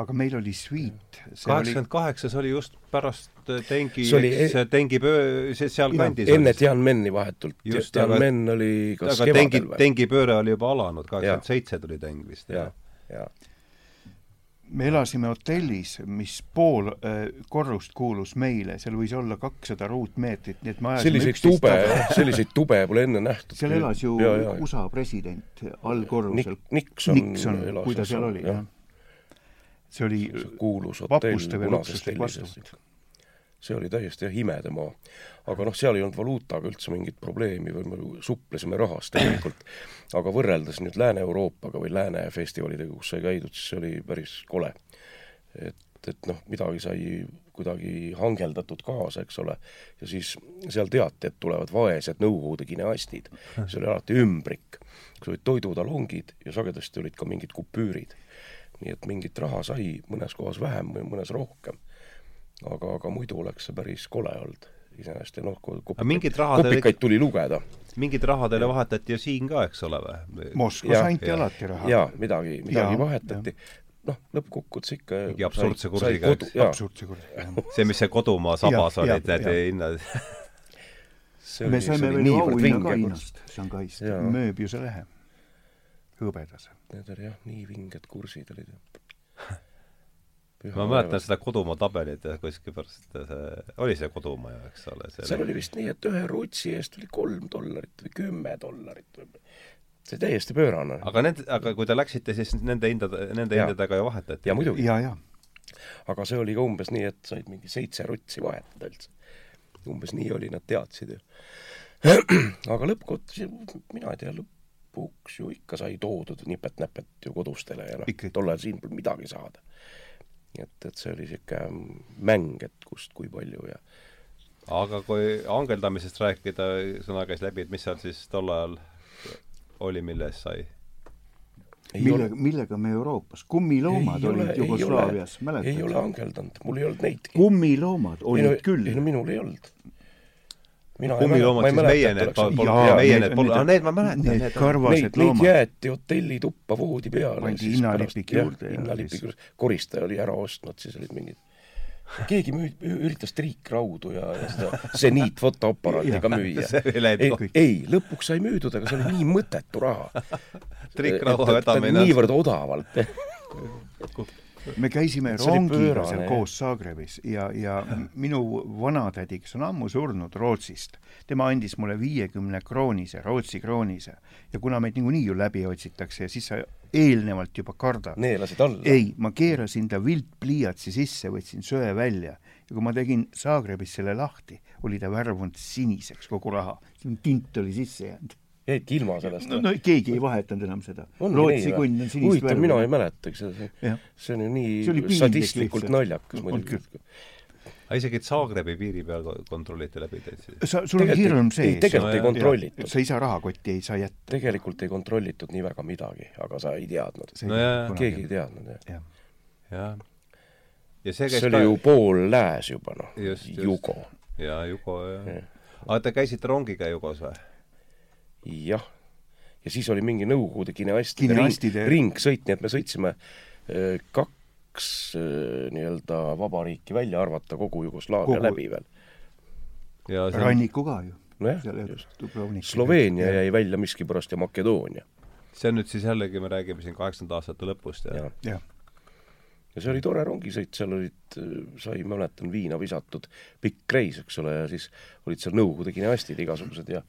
[0.00, 1.20] aga meil oli sviit.
[1.44, 6.28] kaheksakümmend kaheksa, see oli just pärast äh, Tengi, See oli- see Tengi pöö, see sealkandis
[6.32, 7.56] enne Tianmeni vahetult.
[7.64, 9.62] Just, aga- Tianmen oli kas aga Tengi?
[9.78, 12.74] Tengi pööre oli juba alanud, kaheksakümmend seitse tuli Teng vist, ja jah?,
[13.10, 13.26] ja
[14.70, 20.70] me elasime hotellis, mis pool äh, korrust kuulus meile, seal võis olla kakssada ruutmeetrit, nii
[20.76, 21.72] et me ajasime selliseid tube
[22.18, 23.56] selliseid tube pole enne nähtud.
[23.58, 24.52] seal elas ju ja, ja.
[24.62, 28.62] USA president allkorrusel Nik-, Nixon Nixon kui ta seal, seal oli, jah.
[29.90, 32.74] See oli see kuulus hotell punases tellises
[33.60, 34.92] see oli täiesti jah imedemaa.
[35.46, 39.64] aga noh, seal ei olnud valuutaga üldse mingit probleemi või me suplesime rahas tegelikult.
[40.16, 44.72] aga võrreldes nüüd Lääne-Euroopaga või Lääne festivalidega, kus sai käidud, siis see oli päris kole.
[45.54, 47.00] et, et noh, midagi sai
[47.60, 49.56] kuidagi hangeldatud kaasa, eks ole,
[50.00, 50.32] ja siis
[50.68, 53.28] seal teati, et tulevad vaesed Nõukogude gineastid.
[53.66, 54.80] see oli alati ümbrik,
[55.18, 58.16] kus olid toidutalongid ja sagedasti olid ka mingid kupüürid.
[58.80, 61.76] Nii et mingit raha sai mõnes kohas vähem või mõnes rohkem
[62.66, 64.68] aga, aga muidu oleks see päris kole olnud
[65.00, 65.56] iseenesest ja noh,
[65.94, 67.60] Aga mingid rahad olid- kopikaid tuli lugeda.
[67.96, 70.50] mingid rahadele vahetati ju siin ka, eks ole või?
[70.54, 71.88] Moskvas Jah, anti alati raha.
[71.88, 73.54] jaa, midagi, midagi Jaa, vahetati.
[74.10, 76.52] noh, lõppkokkuvõttes ikka Mingi absurdse kursiga, eks.
[76.66, 77.48] absurdse kursi, jah.
[77.76, 80.00] see, mis see kodumaa sabas Jah, olid, need hinnad.
[81.70, 84.04] me saime veel auhinna ka Hiinast, Shanghai'st,
[84.34, 85.04] mööbiuse lehe,
[86.22, 86.68] hõbedas.
[86.92, 88.70] Need olid jah, nii vinged kursid olid.
[90.76, 93.40] ma mäletan seda kodumaa tabelit ja kuskil pärast see,
[93.80, 95.08] oli see kodumaa ju, eks ole.
[95.16, 99.40] seal oli vist nii, et ühe rutsi eest oli kolm dollarit või kümme dollarit või
[100.10, 101.00] see täiesti pöörane.
[101.06, 103.70] aga need, aga kui te läksite, siis nende hindade, nende Jaa.
[103.70, 104.56] hindadega ju vahetati ja.
[104.58, 105.16] muidugi, ja, ja
[106.10, 109.10] aga see oli ka umbes nii, et said mingi seitse rutsi vahetada üldse.
[109.88, 111.20] umbes nii oli, nad teadsid ju.
[112.74, 114.34] aga lõppkokkuvõttes, mina ei tea,
[114.90, 119.28] lõpuks ju ikka sai toodud nipet-näpet ju kodustele ja noh tol ajal siin polnud midagi
[119.28, 119.60] saada.
[120.58, 123.78] et, et see oli niisugune mäng, et kust kui palju ja
[124.70, 126.66] aga kui angeldamisest rääkida,
[127.06, 128.76] sõna käis läbi, et mis seal siis tol ajal
[129.80, 130.66] oli, mille eest sai?
[131.94, 135.70] millega, millega me Euroopas, kummiloomad ei olid Jugoslaavias, mäletad?
[135.72, 137.32] ei ole angeldanud, mul ei olnud neidki.
[137.34, 138.86] kummiloomad olid ei, no, küll.
[138.86, 139.72] ei no minul ei olnud
[141.00, 142.56] kummiloomad siis meie need pol-,
[143.00, 144.24] meie need pol-, aa need ma mäletan.
[144.26, 145.44] Need karvased loomad.
[145.44, 147.44] Neid jäeti hotellituppa voodi peale.
[147.44, 148.74] pandi hinnalipik juurde.
[148.74, 151.38] hinnalipik juurde, koristaja oli ära ostnud, siis olid mingid
[152.26, 152.74] keegi müü-,
[153.06, 156.66] üritas triikraudu ja, ja seda seniitfotoaparaati ka müüa.
[157.14, 160.24] ei, ei, lõpuks sai müüdud, aga see oli nii mõttetu raha.
[160.98, 162.06] triikraudu vedamine.
[162.06, 163.02] niivõrd odavalt
[164.76, 167.80] me käisime rongiga seal koos Zagrebis ja, ja
[168.14, 168.42] minu
[168.80, 174.16] vanatädi, kes on ammu surnud Rootsist, tema andis mulle viiekümne kroonise, Rootsi kroonise.
[174.52, 176.60] ja kuna meid niikuinii ju läbi otsitakse ja siis sa
[176.92, 178.18] eelnevalt juba kardad.
[178.18, 178.82] neelasid alla?
[178.84, 184.14] ei, ma keerasin ta viltpliiatsi sisse, võtsin söe välja ja kui ma tegin Zagrebis selle
[184.14, 186.78] lahti, oli ta värvunud siniseks, kogu raha.
[187.22, 188.39] tint oli sisse jäänud
[188.74, 189.50] jäidki ilma sellest?
[189.50, 191.06] no, no keegi ei vahetanud enam seda.
[191.20, 195.90] Rootsi kunn on sinist huvitav, mina ei mäletagi seda, see, see on ju nii sadistlikult
[195.92, 196.80] naljakas muidugi.
[197.90, 200.58] aga isegi Zagrebi piiri peal kontrolliti läbi teid siis?
[200.70, 201.66] sa, sul on hirm sees.
[201.66, 202.90] ei, tegelikult ei kontrollitud.
[202.92, 204.30] sa ei saa rahakotti, ei saa jätta.
[204.36, 207.34] tegelikult ei kontrollitud nii väga midagi, aga sa ei teadnud.
[207.50, 207.60] No,
[207.98, 209.04] keegi ei teadnud, jah.
[209.74, 210.00] jah.
[211.04, 211.66] ja see käis see oli ka...
[211.66, 213.14] ju pool lääs juba, noh.
[213.58, 213.98] Jugo.
[214.38, 215.46] jaa, Jugo, jah.
[215.86, 217.34] aga te käisite rongiga Jugos või?
[218.46, 218.84] Jah.
[219.64, 221.84] ja siis oli mingi Nõukogude kineastide, kineastide...
[221.84, 228.36] ring, ringsõit, nii et me sõitsime äh, kaks äh, nii-öelda vabariiki välja arvata kogu Jugoslaavia
[228.36, 228.46] kogu...
[228.48, 228.88] läbi veel.
[230.10, 230.34] On...
[230.34, 231.14] ranniku ka ju.
[231.40, 232.18] nojah, just.
[232.72, 233.42] Sloveenia ja.
[233.42, 235.04] jäi välja miskipärast ja Makedoonia.
[235.52, 238.30] see on nüüd siis jällegi, me räägime siin kaheksakümnendate aastate lõpust ja, ja.
[238.46, 238.60] ja
[239.74, 241.36] ja see oli tore rongisõit, seal olid,
[241.80, 243.28] sai, mäletan, viina visatud
[243.62, 244.88] pikk reis, eks ole, ja siis
[245.28, 247.02] olid seal Nõukogude kineastid igasugused ja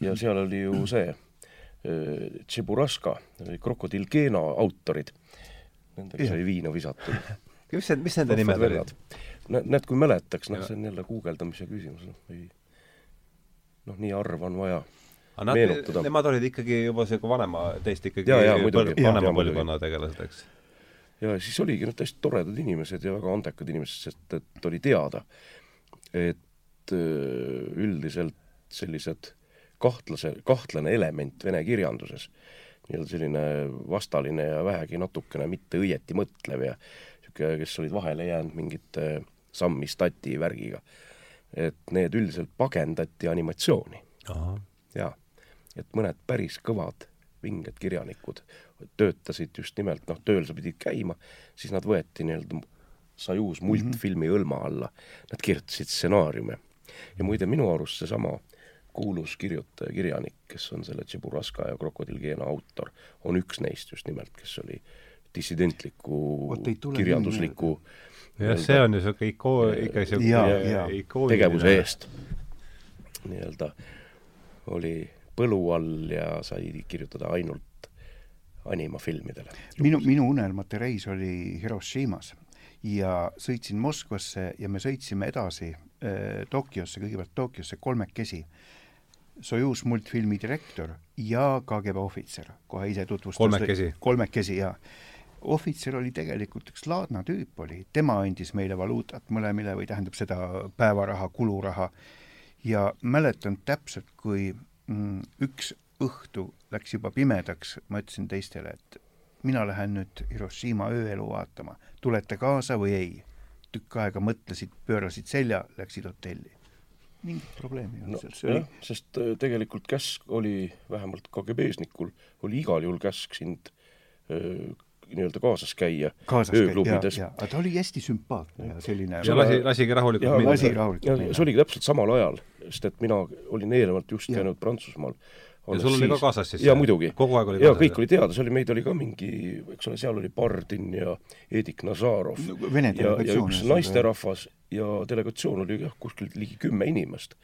[0.00, 1.14] ja seal oli ju see
[1.86, 3.14] Tšeburaska,
[3.62, 5.12] Krokodill Keena autorid,
[5.96, 7.14] nendega sai viina visatud.
[7.72, 8.94] mis see, mis nende nimed olid?
[9.46, 12.48] näed, kui mäletaks, noh, see on jälle guugeldamise küsimus, noh, ei
[13.86, 14.80] noh, nii harva on vaja
[15.36, 19.76] aga nad, nemad olid ikkagi juba sihuke vanema, teist ikkagi ja, ja, muidugi, vanema põlvkonna
[19.82, 20.42] tegelased, eks?
[21.22, 25.22] ja siis oligi noh, täiesti toredad inimesed ja väga andekad inimesed, sest et oli teada,
[26.16, 28.36] et üldiselt
[28.72, 29.32] sellised
[29.78, 32.28] kahtlase, kahtlane element vene kirjanduses,
[32.88, 33.42] nii-öelda selline
[33.90, 39.08] vastaline ja vähegi natukene mitte õieti mõtlev ja niisugune, kes olid vahele jäänud mingite
[39.52, 40.80] sammistati värgiga.
[41.56, 44.02] et need üldiselt pagendati animatsiooni.
[44.94, 45.12] jaa,
[45.76, 47.06] et mõned päris kõvad
[47.42, 48.42] vinged kirjanikud
[48.96, 51.16] töötasid just nimelt, noh, tööl sa pidid käima,
[51.56, 52.60] siis nad võeti nii-öelda,
[53.16, 54.90] sai uus multfilmi hõlma alla,
[55.30, 56.58] nad kirjutasid stsenaariume.
[57.18, 58.36] ja muide, minu arust seesama
[58.96, 62.90] kuulus kirjutaja, kirjanik, kes on selle Tšeburaska ja Krokodill Geena autor,
[63.24, 64.80] on üks neist just nimelt, kes oli
[65.36, 66.56] dissidentliku
[66.96, 67.74] kirjandusliku
[68.38, 72.08] jah, see on ju niisugune ikoon, ikka niisugune tegevuse eest.
[73.26, 73.70] Nii-öelda
[74.74, 74.96] oli
[75.36, 77.90] põlu all ja sai kirjutada ainult
[78.66, 79.50] animafilmidele.
[79.78, 82.32] minu, minu unelmate reis oli Hiroshimas
[82.82, 88.42] ja sõitsin Moskvasse ja me sõitsime edasi äh, Tokyosse, kõigepealt Tokyosse kolmekesi
[89.40, 94.74] Sojuz multfilmi direktor ja KGB ohvitser, kohe ise tutvustas kolmekesi, kolmekesi, jaa.
[95.40, 100.38] ohvitser oli tegelikult üks laadna tüüp oli, tema andis meile valuutat mõlemile või tähendab seda
[100.76, 101.90] päevaraha, kuluraha,
[102.64, 104.54] ja mäletan täpselt, kui
[104.86, 109.00] mm, üks õhtu läks juba pimedaks, ma ütlesin teistele, et
[109.44, 113.16] mina lähen nüüd Hiroshima ööelu vaatama, tulete kaasa või ei?
[113.76, 116.55] tükk aega mõtlesid, pöörasid selja, läksid hotelli
[117.26, 118.60] mingit probleemi ei olnud no, seal.
[118.60, 122.12] jah, sest äh, tegelikult käsk oli, vähemalt KGB-snikul,
[122.46, 123.72] oli igal juhul käsk sind
[124.30, 124.74] öö, äh,
[125.06, 126.10] nii-öelda kaasas käia
[126.54, 127.18] ööklubides.
[127.22, 130.50] aga ta oli hästi sümpaatne ja selline ja lasi, lasigi rahulikult minna.
[130.50, 131.34] lasi rahulikult minna.
[131.34, 133.20] see oligi täpselt samal ajal, sest et mina
[133.54, 135.14] olin eelnevalt just käinud Prantsusmaal
[135.66, 136.10] ja sul oli siis...
[136.10, 136.64] ka kaasas siis?
[136.64, 137.10] jaa, muidugi.
[137.14, 139.30] kogu aeg oli jaa, kõik oli teada, see oli, meid oli ka mingi,
[139.74, 141.16] eks ole, seal oli Bardin ja
[141.50, 146.88] Edik Nazarov no, Vene ja, ja üks naisterahvas ja delegatsioon oli jah, kuskil ligi kümme
[146.90, 147.36] inimest,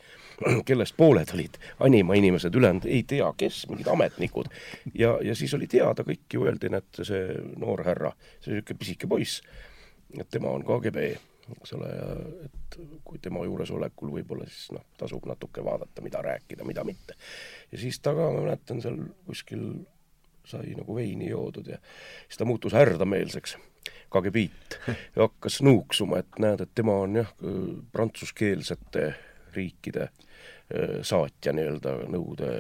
[0.69, 4.51] kellest pooled olid anima inimesed, ülejäänud ei tea, kes, mingid ametnikud.
[4.95, 7.27] ja, ja siis oli teada, kõik ju öeldi, et see
[7.59, 9.43] noor härra, see niisugune pisike poiss,
[10.19, 11.13] et tema on KGB
[11.51, 12.11] eks ole, ja
[12.47, 17.17] et kui tema juuresolekul võib-olla siis noh, tasub natuke vaadata, mida rääkida, mida mitte.
[17.73, 19.67] ja siis ta ka, ma mäletan, seal kuskil
[20.47, 21.79] sai nagu veini joodud ja
[22.27, 23.57] siis ta muutus härdameelseks,
[24.13, 24.79] KGB-t,
[25.17, 27.35] ja hakkas nuuksuma, et näed, et tema on jah,
[27.93, 29.11] prantsuskeelsete
[29.53, 32.51] riikide äh, saatja nii-öelda Nõukogude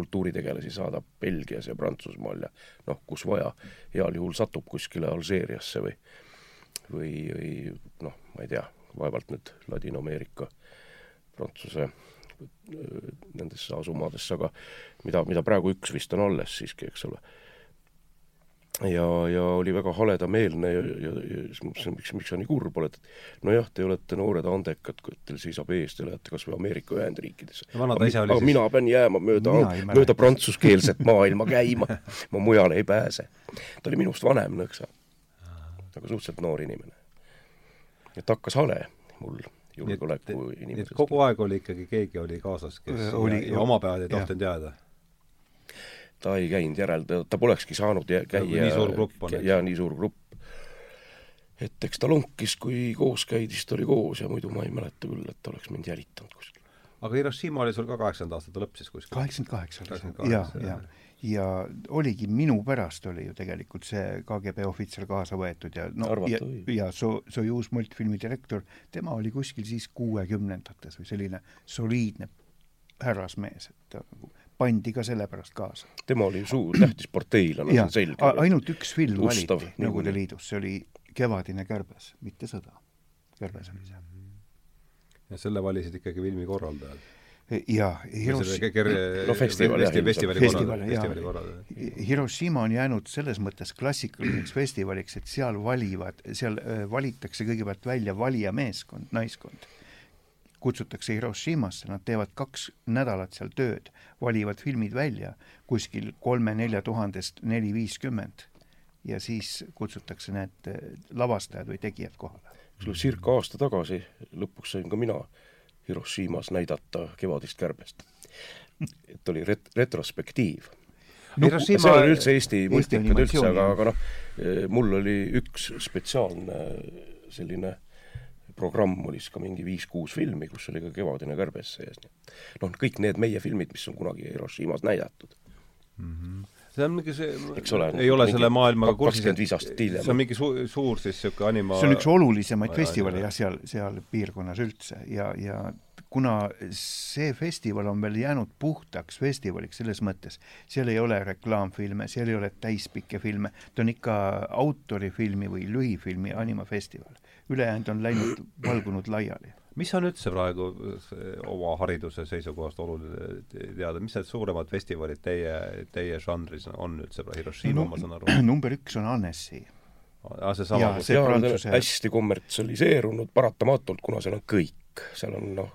[0.00, 2.48] kultuuritegelasi saadab Belgias ja Prantsusmaal ja
[2.86, 3.50] noh, kus vaja,
[3.94, 5.92] heal juhul satub kuskile Alžeeriasse või
[6.90, 7.50] või, või
[8.06, 8.64] noh, ma ei tea,
[8.98, 10.48] vaevalt nüüd Ladina-Ameerika,
[11.36, 11.90] Prantsuse
[13.36, 14.48] nendesse asumaadesse, aga
[15.04, 17.20] mida, mida praegu üks vist on alles siiski, eks ole
[18.88, 22.78] ja, ja oli väga haledameelne ja, ja, ja siis mõtlesin, miks, miks sa nii kurb
[22.80, 22.96] oled.
[23.46, 27.68] nojah, te olete noored andekad, teil seisab ees, te lähete kas või Ameerika Ühendriikidesse.
[28.22, 28.46] aga siis...
[28.46, 29.56] mina pean jääma mööda,
[29.92, 31.90] mööda prantsuskeelset maailma käima,
[32.32, 33.28] ma mujale ei pääse.
[33.82, 34.88] ta oli minust vanem nõksa,
[35.96, 36.92] aga suhteliselt noor inimene.
[38.16, 38.86] et hakkas hale
[39.20, 39.40] mul
[39.76, 40.94] julgeoleku inimesest.
[40.96, 44.48] kogu aeg oli ikkagi, keegi oli kaasas, kes oli, ja, ja oma pead ei tohtinud
[44.48, 44.72] jääda
[46.20, 49.36] ta ei käinud järel, ta, polekski saanud käia nii suur grupp on.
[49.44, 50.16] jaa, nii suur grupp.
[51.60, 54.72] et eks ta lonkis, kui koos käidi, siis ta oli koos ja muidu ma ei
[54.74, 56.62] mäleta küll, et ta oleks mind jälitanud kuskil.
[57.00, 59.14] aga Hiroshima oli sul ka kaheksakümnenda aastate lõpp siis kuskil?
[59.16, 60.80] kaheksakümmend kaheksa oli see, jaa, jaa.
[61.22, 61.46] Ja
[61.88, 66.74] oligi minu pärast oli ju tegelikult see KGB ohvitser kaasa võetud ja no Arvata, ja,
[66.74, 72.28] ja So-, Sojuz multifilmi direktor, tema oli kuskil siis kuuekümnendates või selline soliidne
[73.00, 75.86] härrasmees, et ta nagu pandi ka sellepärast kaasa.
[76.06, 78.32] tema oli suur, tähtis parteilane, see on selge.
[78.44, 80.74] ainult üks film Tustav, valiti Nõukogude Liidus, see oli
[81.16, 82.76] Kevadine kärbes, mitte sõda.
[83.38, 84.02] kärbes oli see.
[85.30, 87.08] ja selle valisid ikkagi festivali korraldajad,
[91.24, 91.74] korraldajad.
[92.08, 98.16] Hiroshima on jäänud selles mõttes klassikaliseks festivaliks, et seal valivad, seal äh, valitakse kõigepealt välja
[98.18, 99.68] valijameeskond, naiskond
[100.60, 103.90] kutsutakse Hiroshimasse, nad teevad kaks nädalat seal tööd,
[104.20, 105.32] valivad filmid välja
[105.70, 108.46] kuskil kolme-nelja tuhandest neli-viiskümmend
[109.08, 110.80] ja siis kutsutakse need eh,
[111.16, 112.58] lavastajad või tegijad kohale.
[112.76, 114.02] kusjuures circa aasta tagasi
[114.36, 115.16] lõpuks sain ka mina
[115.90, 118.06] Hiroshimas näidata Kevadist kärbest.
[119.08, 120.70] et oli ret-, retrospektiiv
[121.36, 121.82] no, Hiroshima...
[121.84, 124.02] seal on üldse Eesti multikad üldse, aga, aga noh,
[124.72, 126.64] mul oli üks spetsiaalne
[127.30, 127.86] selline äh,
[128.60, 132.00] programm oli siis ka mingi viis-kuus filmi, kus oli ka Kevadine kärbes sees.
[132.62, 135.36] noh, kõik need meie filmid, mis on kunagi Hiroshimas näidatud
[135.96, 136.16] mm.
[136.16, 136.48] -hmm
[136.80, 140.06] see on mingi see, eks ole, ei ole selle maailmaga kursis, kakskümmend viis aastat hiljem.
[140.06, 143.60] see on mingi su-, suur siis niisugune anima see on üks olulisemaid festivale jah, seal,
[143.68, 145.62] seal piirkonnas üldse ja, ja
[146.10, 146.34] kuna
[146.74, 152.38] see festival on veel jäänud puhtaks festivaliks selles mõttes, seal ei ole reklaamfilme, seal ei
[152.40, 154.16] ole täispikke filme, ta on ikka
[154.64, 157.20] autorifilmi või lühifilmi animafestival
[157.50, 159.52] ülejäänud on läinud, valgunud laiali.
[159.80, 160.70] Mis on üldse praegu
[161.50, 165.56] oma hariduse seisukohast oluline teada, mis need suuremad festivalid teie,
[165.94, 168.40] teie žanris on üldse, Hiroshima no,, ma saan aru?
[168.50, 169.64] number üks on Annecy.
[170.20, 175.70] Ah, seesama, kus see prantsuse hästi kommertsialiseerunud paratamatult, kuna seal on kõik, seal on noh,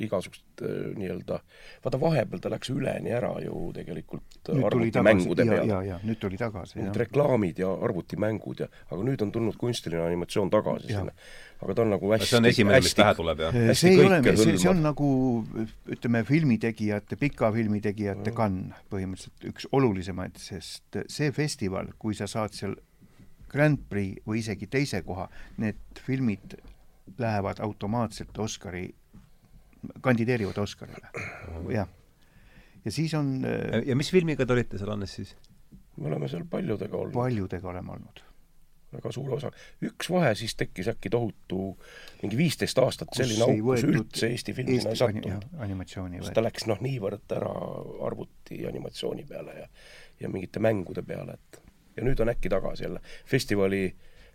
[0.00, 1.40] igasugust äh, nii-öelda,
[1.84, 5.68] vaata vahepeal ta läks üleni ära ju tegelikult arvutimängude peale.
[5.68, 6.78] ja, ja nüüd tuli tagasi.
[6.80, 11.12] Need reklaamid ja arvutimängud ja, aga nüüd on tulnud kunstiline animatsioon tagasi sinna.
[11.60, 13.58] Aga ta on nagu hästi see on esimene, mis pähe tuleb, jah?
[13.76, 15.08] see ei ole, see, see on nagu
[15.92, 22.78] ütleme, filmitegijate, pika filmitegijate kann põhimõtteliselt üks olulisemaid, sest see festival, kui sa saad seal
[23.50, 25.26] Grand Prix või isegi teise koha,
[25.60, 26.56] need filmid
[27.18, 28.86] lähevad automaatselt Oscari
[30.04, 31.10] kandideerivad Oscarile,
[31.72, 31.88] jah.
[32.84, 35.36] ja siis on äh, ja mis filmiga te olite seal Annes siis?
[35.96, 37.14] me oleme seal paljudega olnud.
[37.16, 38.22] paljudega oleme olnud.
[38.92, 39.50] Väga suur osa.
[39.86, 41.76] üks vahe siis tekkis äkki tohutu,
[42.22, 45.48] mingi viisteist aastat selline auk, kus üldse Eesti filmi ei sattunud.
[46.34, 47.50] ta läks noh, niivõrd ära
[48.06, 49.66] arvuti animatsiooni peale ja
[50.20, 51.62] ja mingite mängude peale, et
[51.96, 53.00] ja nüüd on äkki tagasi jälle.
[53.26, 53.84] festivali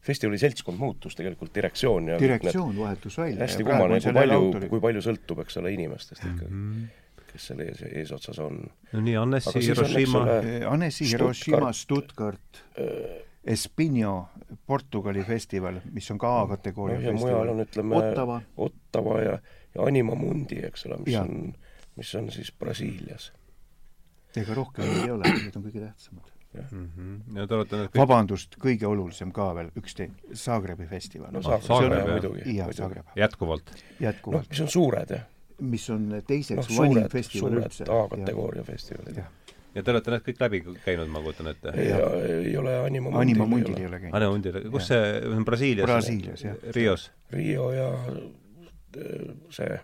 [0.06, 3.42] festivali seltskond muutus tegelikult, direktsioon ja direktsioon vahetus välja.
[3.42, 6.74] hästi kummaline, kui palju, kui palju sõltub, eks ole, inimestest ikkagi mm.
[6.74, 7.24] -hmm.
[7.32, 8.60] kes selle ees, eesotsas on.
[8.92, 10.26] no nii, Annecy, Hiroshima.
[10.70, 14.30] Annecy, Hiroshima, Stuttgart äh,, Espinho,
[14.66, 17.34] Portugali festival, mis on ka A-kategooria no, festival.
[17.34, 19.40] mujal on, ütleme, Ottawa, Ottawa ja,
[19.76, 21.22] ja Animamundi, eks ole, mis ja.
[21.22, 21.54] on,
[21.96, 23.34] mis on siis Brasiilias.
[24.36, 26.36] ega rohkem ei ole, need on kõige tähtsamad
[26.72, 27.38] Mm -hmm.
[27.38, 28.00] ja te olete need kõik...
[28.00, 31.32] vabandust, kõige olulisem ka veel, üks teine, Zagrebi festival.
[31.32, 32.56] no Zagreb, Zagreb muidugi.
[32.56, 33.06] jaa, Zagreb.
[33.16, 33.72] jätkuvalt?
[34.00, 35.26] jätkuvalt noh, mis on suured, jah.
[35.60, 37.84] mis on teiseks no, vanim festival üldse.
[37.84, 39.24] A-kategooria festivalid.
[39.76, 41.74] Ja te olete need kõik läbi käinud, ma kujutan ette?
[41.80, 43.22] ei ole Anima Mundil.
[43.22, 44.16] Anima Mundil ei ole käinud.
[44.20, 45.90] Anima Mundil, kus see, see on Brasiilias?
[45.90, 46.72] Brasiilias, jah.
[46.76, 47.10] Rios?
[47.36, 47.92] Rio ja
[49.54, 49.76] see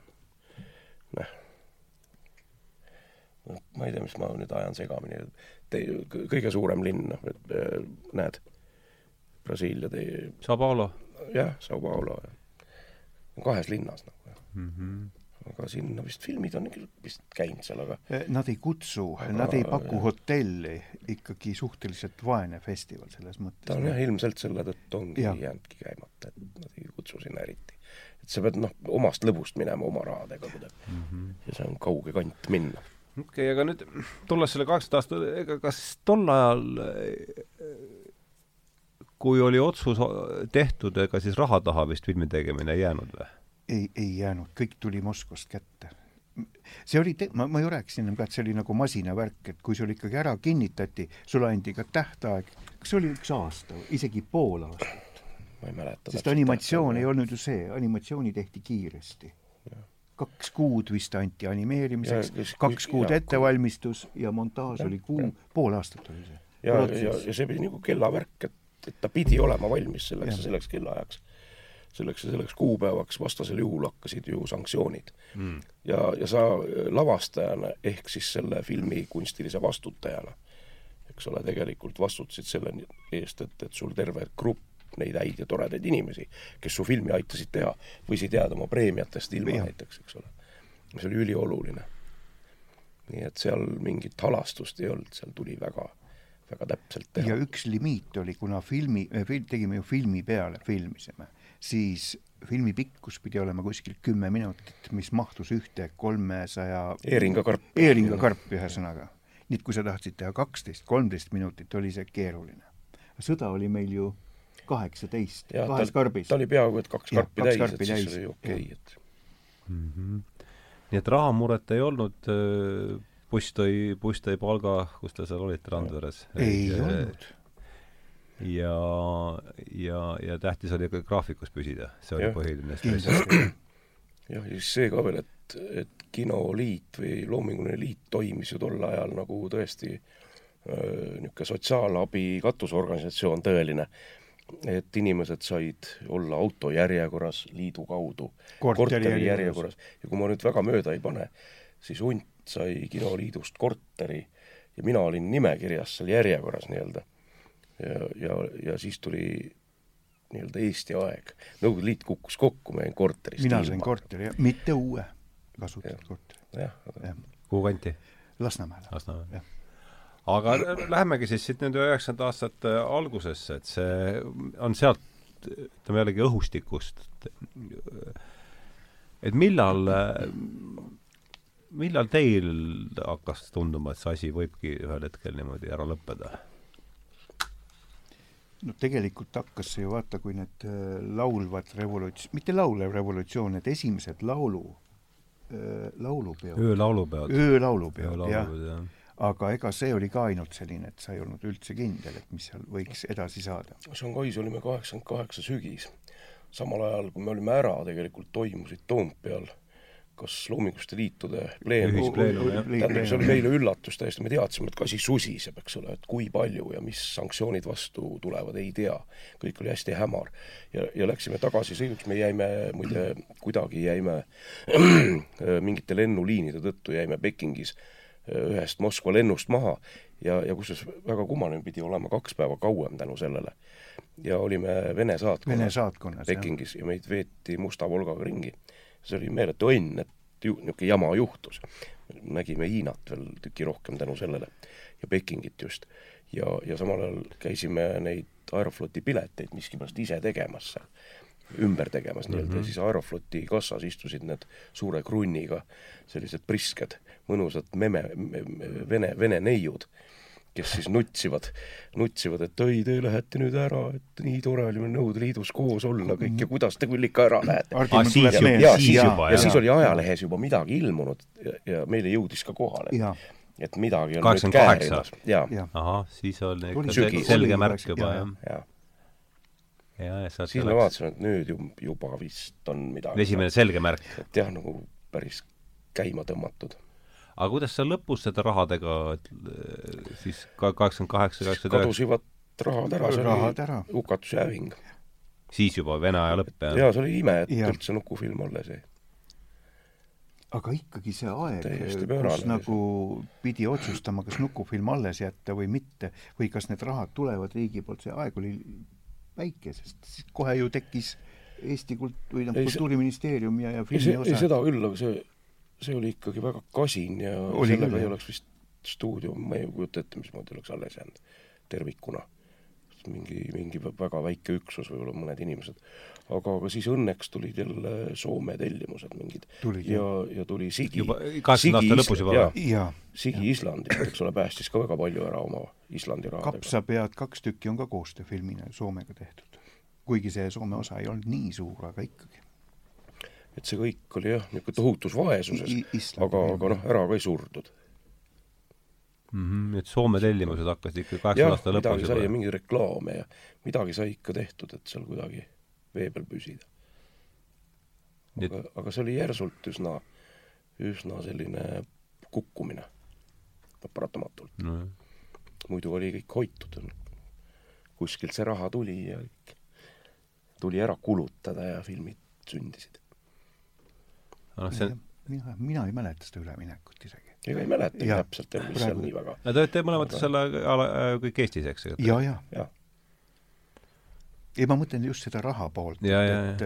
[3.49, 5.21] noh, ma ei tea, mis ma nüüd ajan segamini,
[6.31, 7.77] kõige suurem linn, noh, et äh,
[8.17, 8.41] näed,
[9.47, 10.29] Brasiilia tei-.
[10.45, 10.91] Sao Paulo?
[11.35, 12.67] jah, Sao Paulo, jah.
[13.45, 14.71] kahes linnas nagu, jah mm.
[14.77, 15.20] -hmm.
[15.49, 19.33] Aga sinna vist filmid on küll vist käinud seal, aga Eh, Nad ei kutsu Aga-,
[19.33, 20.03] nad ei paku jah.
[20.07, 20.75] hotelli,
[21.15, 25.37] ikkagi suhteliselt vaene festival selles ta mõttes on jah, ilmselt selle tõttu ongi Jah.
[25.47, 27.77] jäänudki käimata, et nad ei kutsu sinna eriti.
[28.23, 31.03] et sa pead noh, omast lõbust minema oma rahadega kuidagi mm.
[31.11, 31.33] -hmm.
[31.47, 32.85] ja see on kauge kant minna.
[33.17, 33.85] okei okay,, aga nüüd
[34.27, 36.63] tulles selle kaheksakümnenda aasta, ega kas tol ajal
[39.21, 39.99] kui oli otsus
[40.51, 43.29] tehtud, ega siis raha taha vist filmi tegemine ei jäänud või?
[43.69, 45.89] ei, ei jäänud, kõik tuli Moskvast kätte.
[46.85, 49.75] see oli, ma, ma ju rääkisin ennem ka, et see oli nagu masinavärk, et kui
[49.75, 52.47] sul ikkagi ära kinnitati, sulle anti ka tähtaeg,
[52.79, 55.21] kas see oli üks aasta isegi pool aastat,
[55.61, 56.11] ma ei mäleta.
[56.15, 59.33] sest animatsioon ei olnud ju see, animatsiooni tehti kiiresti.
[60.21, 65.31] kaks kuud vist anti animeerimiseks Ja kaks kuud ja- ettevalmistus ja montaaž Jah, oli kuu
[65.53, 66.39] pool aastat oli see.
[66.63, 68.51] ja, ja, ja see pidi nagu kellavärk, et,
[68.87, 71.21] et ta pidi olema valmis selleks ja selleks kellaajaks.
[71.93, 75.11] Selleks ja selleks kuupäevaks, vastasel juhul hakkasid ju sanktsioonid.
[75.35, 75.61] Mm.
[75.85, 76.41] ja, ja sa
[76.89, 80.33] lavastajana ehk siis selle filmi kunstilise vastutajana,
[81.09, 82.73] eks ole, tegelikult vastutasid selle
[83.11, 86.27] eest, et, et sul terve grupp neid häid ja toredaid inimesi,
[86.61, 87.71] kes su filmi aitasid teha,
[88.09, 89.69] võisid jääda oma preemiatest ilma Jah.
[89.69, 90.27] näiteks, eks ole.
[90.97, 91.83] see oli ülioluline.
[93.11, 95.87] nii et seal mingit halastust ei olnud, seal tuli väga,
[96.51, 97.37] väga täpselt ja teha.
[97.43, 101.27] üks limiit oli, kuna filmi, fil-, tegime ju filmi peale, filmisime,
[101.61, 102.15] siis
[102.49, 107.67] filmi pikkus pidi olema kuskil kümme minutit, mis mahtus ühte kolmesaja Eeringa karp.
[107.77, 109.07] eeringa karpi ühesõnaga.
[109.49, 112.63] nii et kui sa tahtsid teha kaksteist, kolmteist minutit, oli see keeruline.
[113.19, 114.15] sõda oli meil ju
[114.65, 116.35] kaheksateist, kahes ta, karbis ta.
[116.35, 118.97] oli peaaegu et kaks karpi kaks täis, et siis täis, oli okei okay,, et
[119.71, 120.45] Mm -hmm.
[120.91, 122.13] nii et rahamuret ei olnud,
[123.31, 126.27] buss tõi, buss tõi palga, kus te seal olite, Randveres?
[126.35, 127.27] ei olnud.
[128.43, 128.77] ja,
[129.75, 132.35] ja, ja tähtis oli ka graafikus püsida, see oli Jah.
[132.35, 133.07] põhiline stress.
[133.09, 133.51] jah,
[134.29, 139.15] ja siis see ka veel, et, et kinoliit või loominguline liit toimis ju tol ajal
[139.17, 139.95] nagu tõesti
[140.61, 143.87] niisugune sotsiaalabi katusorganisatsioon tõeline,
[144.67, 148.29] et inimesed said olla autojärjekorras liidu kaudu,
[148.59, 151.29] korteri järjekorras ja kui ma nüüd väga mööda ei pane,
[151.81, 154.21] siis hunt sai kinoliidust korteri
[154.77, 157.03] ja mina olin nimekirjas seal järjekorras nii-öelda.
[157.81, 158.37] ja, ja,
[158.71, 159.25] ja siis tuli
[160.31, 161.33] nii-öelda Eesti aeg.
[161.61, 165.03] Nõukogude Liit kukkus kokku, ma jäin korterist mina sain korteri, mitte uue
[165.59, 167.17] kasutatud korteri, jah, aga jah,
[167.51, 167.95] kuhu kanti?
[168.41, 168.87] Lasnamäele.
[168.91, 169.49] Lasnamäe Jah..
[170.31, 170.55] aga
[170.89, 174.23] lähemegi siis siit nende üheksakümnendate aastate algusesse, et see
[174.61, 175.03] on sealt,
[175.51, 177.03] ütleme jällegi õhustikust,
[179.21, 179.89] et millal,
[181.81, 182.49] millal teil
[183.01, 186.37] hakkas tunduma, et see asi võibki ühel hetkel niimoodi ära lõppeda?
[188.67, 193.67] No tegelikult hakkas see ju vaata, kui need äh, laulvad revoluts-, mitte laulev revolutsioon, need
[193.71, 194.63] esimesed laulu,
[195.99, 197.31] laulupeod, öölaulupeod.
[197.31, 198.83] öölaulupeod, jah, öölaulupeod, jah.
[199.27, 202.47] aga ega see oli ka ainult selline, et sa ei olnud üldse kindel, et mis
[202.51, 203.75] seal võiks edasi saada.
[203.91, 205.89] Shanghais olime kaheksakümmend kaheksa sügis.
[206.51, 209.49] samal ajal, kui me olime ära, tegelikult toimusid Toompeal
[210.15, 212.65] kas Loominguste Liitude pleenum jah.
[212.65, 216.09] tähendab, see oli meile üllatus täiesti, me teadsime, et ka asi susiseb, eks ole, et
[216.09, 218.97] kui palju ja mis sanktsioonid vastu tulevad, ei tea.
[219.41, 220.29] kõik oli hästi hämar.
[220.73, 224.21] ja, ja läksime tagasisõiduks, me jäime muide, kuidagi jäime
[225.67, 227.89] mingite lennuliinide tõttu jäime Pekingis äh,
[228.29, 229.77] ühest Moskva lennust maha
[230.21, 233.51] ja, ja kusjuures väga kummaline pidi olema kaks päeva kauem tänu sellele.
[234.23, 236.35] ja olime Vene saatkonnas Vene saatkonnas, jah.
[236.35, 238.53] Pekingis ja meid veeti Musta Volgaga ringi.
[239.03, 241.61] See oli meeletu õnn, et ju niisugune jama juhtus.
[242.21, 244.47] nägime Hiinat veel tüki rohkem tänu sellele
[245.01, 245.85] ja Pekingit just.
[246.31, 250.85] ja, ja samal ajal käisime neid Aerofloti pileteid miskipärast ise tegemas seal,
[251.59, 252.57] ümber tegemas nii-öelda mm -hmm.
[252.57, 255.61] ja siis Aerofloti kassas istusid need suure krunniga
[256.07, 256.97] sellised prisked,
[257.27, 258.03] mõnusad meme,
[258.89, 259.87] vene, vene neiud
[260.55, 261.47] kes siis nutsivad,
[261.99, 265.85] nutsivad, et oi, te lähete nüüd ära, et nii tore oli meil Nõukogude Liidus koos
[265.87, 267.77] olla kõik ja kuidas te küll ikka ära lähete.
[267.77, 269.43] Ah, ja, siis siis, ja, juba, ja jah.
[269.45, 272.91] siis oli ajalehes juba midagi ilmunud ja, ja meile jõudis ka kohale,
[273.61, 274.51] et midagi on nüüd 88.
[275.23, 275.71] käärimas.
[275.71, 278.35] ahah, siis oli ikka selge Oli märk juba, jah.
[278.49, 278.61] jaa.
[280.03, 281.59] ja, ja sealt siis me läks vaatasime, et nüüd ju,
[281.91, 283.23] juba vist on midagi.
[283.23, 284.03] esimene selge märk.
[284.19, 284.81] et jah, nagu
[285.15, 285.45] päris
[285.95, 286.75] käima tõmmatud.
[287.41, 292.27] Aga kuidas seal lõpus seda rahadega äh, siis ka kaheksakümmend kaheksa, kaheksakümmend üheksa, kadusivad
[292.67, 293.79] rahad ära, see rahad oli ära.
[293.89, 294.73] hukatusjääving.
[295.51, 296.77] siis juba Vene aja lõpp, jah?
[296.83, 297.71] jaa, see oli ime, et Jah.
[297.73, 298.79] üldse nukufilm alles jäi.
[300.51, 301.65] aga ikkagi see aeg,
[302.27, 302.77] kus nagu
[303.43, 308.03] pidi otsustama, kas nukufilm alles jätta või mitte või kas need rahad tulevad riigi poolt,
[308.03, 308.57] see aeg oli
[309.39, 311.15] väike, sest kohe ju tekkis
[311.61, 314.39] Eesti kult- või noh, see- Kultuuriministeerium ja, ja ei, see, filmi osa.
[314.41, 315.19] seda küll, aga see,
[315.81, 318.45] see oli ikkagi väga kasin ja Oli sellega küll, ei oleks vist
[318.85, 321.19] stuudio, ma ei kujuta ette, mismoodi oleks alles jäänud
[321.69, 322.27] tervikuna.
[323.07, 325.77] mingi, mingi väga väike üksus, võib-olla mõned inimesed.
[326.29, 329.47] aga, aga siis õnneks tulid jälle Soome tellimused mingid
[329.87, 332.67] ja, ja tuli Sigi, juba kaheksakümnenda aasta lõpus juba või?
[332.69, 336.59] ja Sigi Islandist, eks ole, päästis ka väga palju ära oma Islandi rahadega.
[336.59, 339.57] kapsapead kaks tükki on ka koostööfilmina Soomega tehtud.
[340.05, 342.40] kuigi see Soome osa ei olnud nii suur, aga ikkagi.
[343.57, 347.71] Et see kõik oli jah, niisugune tohutus vaesuses, aga, aga noh, ära ka ei surdud.
[349.31, 353.17] nii et Soome tellimused hakkasid ikka jah, kaheksakümnenda aasta lõpus midagi sai ja mingeid reklaame
[353.21, 353.27] ja
[353.67, 355.43] midagi sai ikka tehtud, et seal kuidagi
[355.95, 356.67] vee peal püsida.
[358.39, 359.97] Aga, aga see oli järsult üsna,
[360.79, 361.63] üsna selline
[362.31, 362.83] kukkumine,
[363.91, 364.53] paratamatult.
[364.63, 364.87] nojah,
[365.69, 366.81] muidu oli kõik hoitud.
[368.01, 369.19] kuskilt see raha tuli ja
[370.61, 372.17] tuli ära kulutada ja filmid
[372.49, 372.97] sündisid.
[374.61, 374.89] noh, see
[375.31, 377.29] mina, mina ei mäleta seda üleminekut isegi.
[377.47, 380.41] ega ei mäletagi Jah, täpselt, mis seal nii väga te olete mõlemad selle
[380.75, 380.85] ala,
[381.23, 381.95] kõik Eestis, eks ju?
[381.99, 382.69] ja, ja jah,
[384.57, 386.65] ei, ma mõtlen just seda raha poolt, Ja, ja, et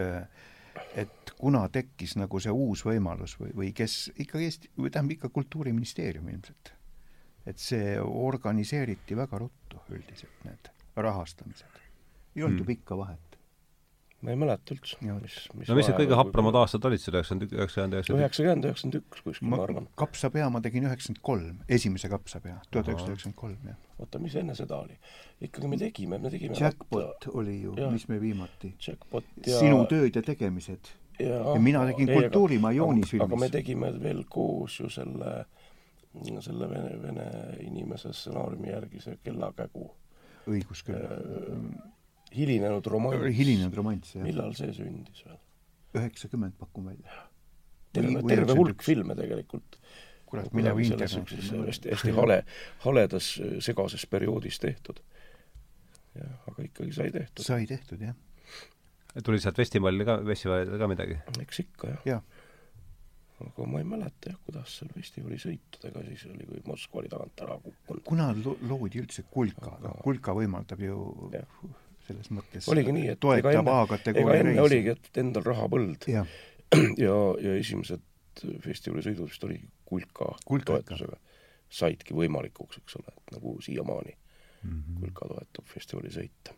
[0.96, 5.28] et kuna tekkis nagu see uus võimalus või, või kes ikka Eesti, või tähendab ikka
[5.32, 6.72] Kultuuriministeerium ilmselt,
[7.48, 11.80] et see organiseeriti väga ruttu üldiselt, need rahastamised.
[12.36, 12.66] ei olnud ju Hmm.
[12.74, 13.25] pikka vahet.
[14.26, 17.52] Ma ei mäleta üldse, mis, mis no mis need kõige hapramad aastad olid seal üheksakümmend,
[17.54, 19.86] üheksakümmend, üheksakümmend üheksakümmend, üheksakümmend üks kuskil, ma arvan.
[20.02, 23.76] kapsapea ma tegin üheksakümmend kolm, esimese kapsapea, tuhat üheksasada üheksakümmend kolm, jah.
[24.02, 24.98] oota, mis enne seda oli?
[25.46, 30.18] ikkagi me tegime, me tegime Jackpot oli ju, mis me viimati Jackpot ja sinu tööd
[30.18, 30.90] ja tegemised.
[31.22, 33.28] ja, mina tegin ei, Kultuurimaa aga- joonisfilmis.
[33.30, 35.36] aga me tegime veel koos ju selle,
[36.42, 37.28] selle vene, vene
[37.62, 39.86] inimese stsenaariumi järgi see Kellakägu
[40.46, 40.98] õigus küll.
[40.98, 41.94] äh,
[42.36, 43.26] hilinenud romanss.
[43.38, 44.24] hilinenud romanss, jah.
[44.26, 45.38] millal see sündis veel?
[45.96, 47.22] üheksakümmend pakun välja.
[47.96, 49.78] terve, terve hulk filme tegelikult.
[50.26, 52.40] kurat, mine või niisuguses hästi, hästi hale,
[52.84, 53.28] haledas
[53.64, 55.00] segases perioodis tehtud.
[56.18, 57.44] jah, aga ikkagi sai tehtud.
[57.46, 58.16] sai tehtud, jah.
[59.24, 61.20] tuli sealt festivalil ka, festivalil ka midagi?
[61.40, 62.26] eks ikka jah jah,
[63.46, 67.42] aga ma ei mäleta jah, kuidas seal festivali sõitudega siis oli, kui Moskva oli tagant
[67.46, 68.04] ära kukkunud.
[68.04, 71.00] kuna lo- loodi üldse Kulka, Aga- noh, Kulka võimaldab ju
[71.32, 71.58] Jah.
[72.06, 74.64] Selles mõttes oligi nii, et ega toetab enne, ega A-kategooria enne reisi.
[74.66, 76.26] oligi, et endal rahapõld jah,
[77.06, 78.02] ja, ja esimesed
[78.64, 81.16] festivalisõidud vist oligi Kulka, Kulka toetusega.
[81.70, 84.16] saidki võimalikuks, eks ole, et nagu siiamaani
[84.66, 84.96] Mhm.
[85.00, 86.54] Kulka toetab festivalisõite.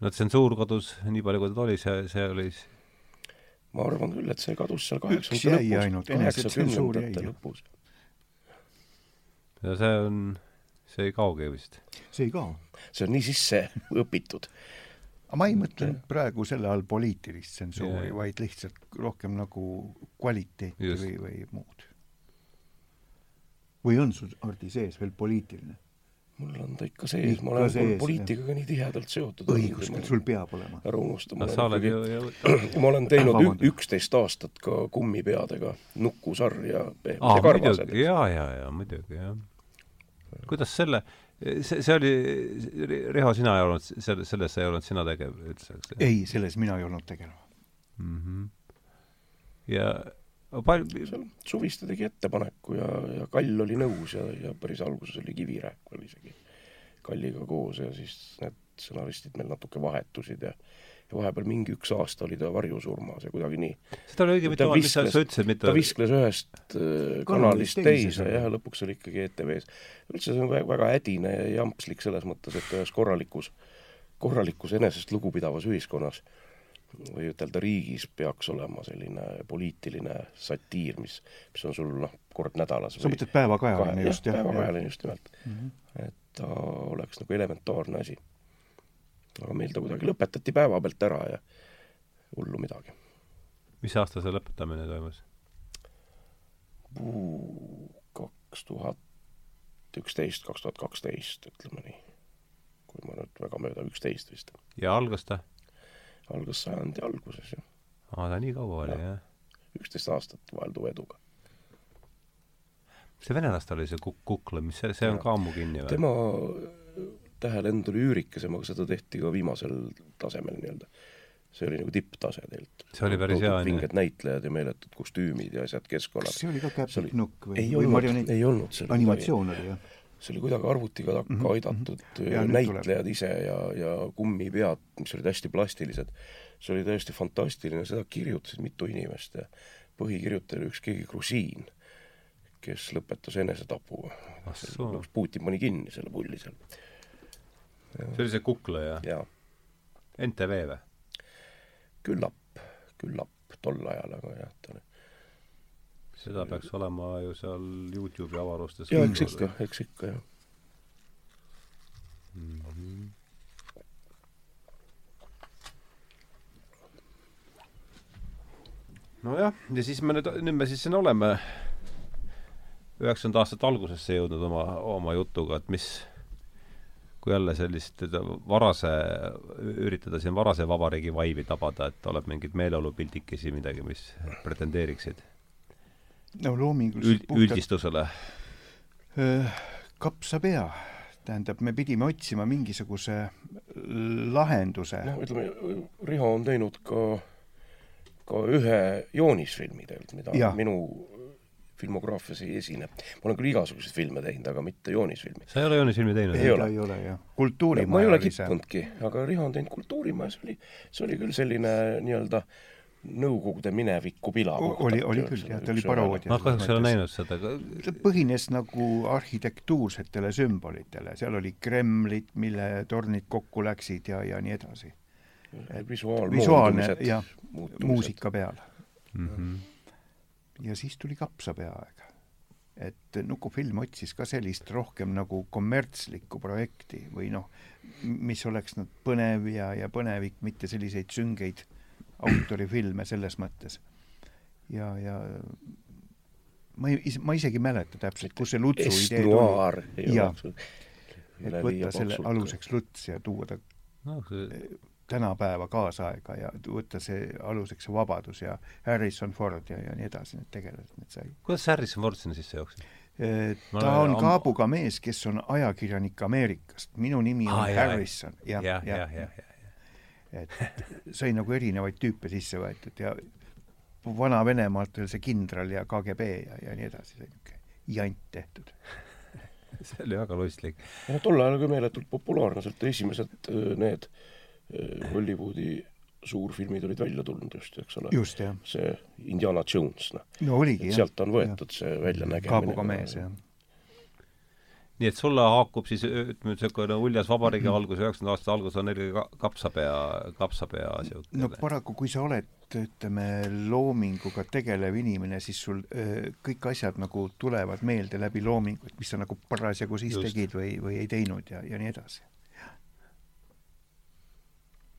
[0.00, 2.46] no tsensuur kadus nii palju, kui ta oli, see, see oli
[3.76, 7.60] ma arvan küll, et see kadus seal kaheksakümnendate ainult, lõpus, kaheksakümnendate lõpus.
[9.62, 10.22] ja see on,
[10.90, 11.80] see ei kaogi vist.
[12.10, 12.54] see ei kao.
[12.90, 13.62] see on nii sisse
[14.02, 14.48] õpitud.
[15.28, 19.66] aga ma ei mõtle nüüd praegu selle all poliitilist tsensuuri Jaa., vaid lihtsalt rohkem nagu
[20.20, 21.04] kvaliteeti Just.
[21.04, 21.86] või, või muud.
[23.86, 25.78] või on sul Hardi sees veel poliitiline?
[26.40, 29.50] mul on ta ikka sees, ma olen sees, poliitikaga nii tihedalt seotud.
[29.52, 30.80] õigus sul peab olema.
[30.88, 33.66] ära unusta, ma sa oled olen ju, ikkagi, ju ma olen teinud Vabandust.
[33.68, 39.36] üksteist aastat ka kummipeadega Nukusarja Pehmed aa ja, karvased jaa, jaa, jaa, muidugi, jah.
[40.50, 41.02] Kuidas selle,
[41.40, 42.12] see, see oli,
[43.14, 46.78] Riho, sina ei olnud, selle, selles ei olnud sina tegev üldse, eks ei, selles mina
[46.78, 47.46] ei olnud tegelema.
[47.98, 48.18] mm.
[48.24, 48.48] -hmm.
[49.74, 49.92] ja
[50.66, 52.88] palju, seal Suviste tegi ettepaneku ja,
[53.20, 56.34] ja Kall oli nõus ja, ja päris alguses oli Kivirähk veel isegi
[57.02, 60.52] Kalliga koos ja siis need stsenaristid meil natuke vahetusid ja
[61.10, 63.76] ja vahepeal mingi üks aasta oli ta varjusurmas ja kuidagi nii.
[64.12, 66.82] seda oli õige mitu Ta, mis sa, sa ütlesid, mitu ta viskles ühest äh,
[67.28, 68.32] Kanalist kanalist teise teise seal.
[68.36, 69.66] ja lõpuks oli ikkagi ETV-s.
[70.14, 73.50] üldse see on väga, hädine ja jampslik selles mõttes, et ühes korralikus,
[74.22, 76.22] korralikus enesest lugupidavas ühiskonnas
[77.14, 81.20] või ütelda riigis peaks olema selline poliitiline satiir, mis,
[81.54, 84.40] mis on sul noh, kord nädalas sa mõtled päevakajaline just, jah?
[84.40, 85.30] päevakajaline just nimelt.
[85.44, 85.70] Mhm.
[86.06, 86.48] et ta
[86.90, 88.16] oleks nagu elementaarne asi.
[89.44, 91.38] Aga meil ta kuidagi lõpetati päevapealt ära ja
[92.36, 92.92] hullu midagi.
[93.82, 95.22] mis aasta see lõpetamine toimus?
[98.16, 98.98] kaks tuhat
[100.00, 101.96] üksteist, kaks tuhat kaksteist, ütleme nii.
[102.90, 104.50] kui ma nüüd väga mööda, üksteist vist.
[104.80, 105.40] ja algas ta?
[106.34, 107.64] algas sajandi alguses jah,
[108.16, 109.16] aa, ta nii kaua oli, Jah.
[109.16, 109.62] jah.
[109.78, 111.18] üksteist aastat vahelduva eduga.
[113.22, 115.22] see venelaste oli see kuk-, kukla, mis see, see on Jah.
[115.24, 115.90] ka ammu kinni või?
[115.94, 116.12] tema
[117.40, 119.72] tähelend oli üürikesem, aga seda tehti ka viimasel
[120.20, 120.86] tasemel nii-öelda.
[121.50, 122.84] see oli nagu tipptase tegelikult.
[122.94, 123.66] See oli päris hea, on ju.
[123.72, 126.36] vinged näitlejad ja meeletud kostüümid ja asjad keskkonnad kas.
[126.38, 128.30] see oli ka See oli- Käpik Nukk või, ei või olnud, marionett?
[128.30, 129.78] ei olnud, see oli kuidagi, animatsioon oli jah?
[130.20, 135.26] see oli kuidagi arvutiga takka Mhm, aidatud Ja näitlejad ise ja, ja kummipead, mis olid
[135.26, 136.12] hästi plastilised,
[136.60, 139.46] see oli täiesti fantastiline, seda kirjutasid mitu inimest ja
[139.98, 141.66] põhikirjutaja oli üks keegi grusiin,
[142.60, 144.04] kes lõpetas enesetapu.
[145.12, 146.54] Putin pani kinni selle pulli seal.
[147.96, 149.00] See oli see kukleja?
[149.06, 149.24] jaa.
[150.26, 150.78] NTV või?
[152.06, 152.62] küllap,
[153.00, 154.84] küllap tol ajal, aga jah, ta oli
[156.20, 157.62] seda peaks olema ju seal
[157.94, 158.92] Youtube'i avarustes.
[158.92, 160.20] jaa, eks ikka, eks ikka, jah
[162.34, 162.60] mm.
[162.60, 163.08] -hmm.
[169.22, 171.34] nojah, ja siis me nüüd, nüüd me siis siin oleme
[173.00, 174.64] üheksakümnenda aastate algusesse jõudnud oma,
[174.94, 175.88] oma jutuga, et mis,
[177.20, 178.02] kui jälle sellist
[178.48, 178.88] varase,
[179.76, 184.06] üritada siin varase vabariigi vaivi tabada, et tuleb mingeid meeleolupildikesi, midagi, mis
[184.44, 185.20] pretendeeriksid
[186.44, 188.06] no loominguliselt Üld, üldistusele?
[190.00, 190.68] kapsapea,
[191.26, 193.16] tähendab, me pidime otsima mingisuguse
[194.32, 195.02] lahenduse.
[195.04, 195.48] noh, ütleme,
[196.06, 197.02] Riho on teinud ka,
[198.28, 198.78] ka ühe
[199.18, 200.52] joonisfilmi tegelikult, mida ja.
[200.56, 200.76] minu
[201.80, 202.88] filmograafias ei esine.
[202.88, 205.48] ma olen küll igasuguseid filme teinud, aga mitte joonisfilmi.
[205.50, 206.40] sa ei ole joonisfilmi teinud?
[206.40, 207.22] ei ole, ei ole jah.
[207.36, 210.58] kultuurimaja ma ei ole kippunudki, aga Riho on teinud Kultuurimaja, see oli,
[210.90, 211.72] see oli küll selline
[212.04, 212.44] nii-öelda
[213.00, 214.58] Nõukogude mineviku pila.
[214.60, 216.28] oli, oli küll jah, ta oli paroodia.
[216.28, 217.38] ma kahjuks ei ole näinud seda.
[217.86, 224.52] ta põhines nagu arhitektuursetele sümbolitele, seal oli Kremlid, mille tornid kokku läksid ja, ja nii
[224.58, 224.92] edasi.
[225.88, 227.24] visuaal, visuaalne jah,
[227.84, 228.60] muusika peal
[229.14, 229.28] mm.
[229.28, 229.56] -hmm.
[230.64, 232.06] Ja siis tuli kapsapea aeg.
[232.80, 237.50] et Nukufilm otsis ka sellist rohkem nagu kommertslikku projekti või noh,
[238.02, 241.66] mis oleks nüüd põnev ja, ja põnevik, mitte selliseid süngeid
[242.24, 243.80] autorifilme selles mõttes.
[244.72, 245.18] ja, ja
[246.80, 250.14] ma ei, ma isegi ei mäleta täpselt, kus see Lutsu idee tuli.
[250.14, 250.44] jah,
[251.40, 253.58] et võtta selle aluseks Luts ja tuua ta
[254.08, 254.78] no, see...
[255.10, 258.56] tänapäeva kaasaega ja võtta see aluseks see Vabadus ja
[258.86, 261.28] Harrison Ford ja, ja nii edasi, need tegelased, need sai.
[261.46, 262.88] kuidas Harrison Ford sinna sisse jooksis?
[263.74, 266.96] ta on kaabuga mees, kes on ajakirjanik Ameerikast.
[266.96, 268.36] minu nimi on ah, Harrison.
[268.46, 269.50] jah, jah, jah, jah, jah
[270.32, 273.14] et sai nagu erinevaid tüüpe sisse võetud ja
[274.06, 277.58] Vana-Venemaalt veel see kindral ja KGB ja, ja nii edasi, see niisugune
[277.90, 278.70] jant tehtud
[279.88, 280.84] see oli väga lustlik.
[281.10, 283.50] no tol ajal ka meeletult populaarne, sealt esimesed
[283.80, 284.06] need
[285.14, 285.80] Hollywoodi
[286.24, 288.10] suurfilmid olid välja tulnud just, eks ole.
[288.12, 288.56] just, jah.
[288.64, 288.90] see
[289.24, 290.26] Indiana Jones, noh.
[290.46, 291.02] no oligi, jah.
[291.02, 291.78] sealt on võetud ja.
[291.78, 292.48] see väljanägemine.
[292.48, 293.30] kaabuga mees, jah
[295.00, 297.76] nii et sulle haakub siis ütleme, niisugune uljas vabariigi mhm.
[297.78, 299.94] algus, üheksakümnenda aastate algus on eelkõige kapsapea,
[300.36, 303.26] kapsapea niisugune no paraku, kui sa oled, ütleme,
[303.72, 309.18] loominguga tegelev inimene, siis sul öö, kõik asjad nagu tulevad meelde läbi loomingut, mis sa
[309.20, 310.28] nagu parasjagu siis Just.
[310.28, 312.22] tegid või, või ei teinud ja, ja nii edasi.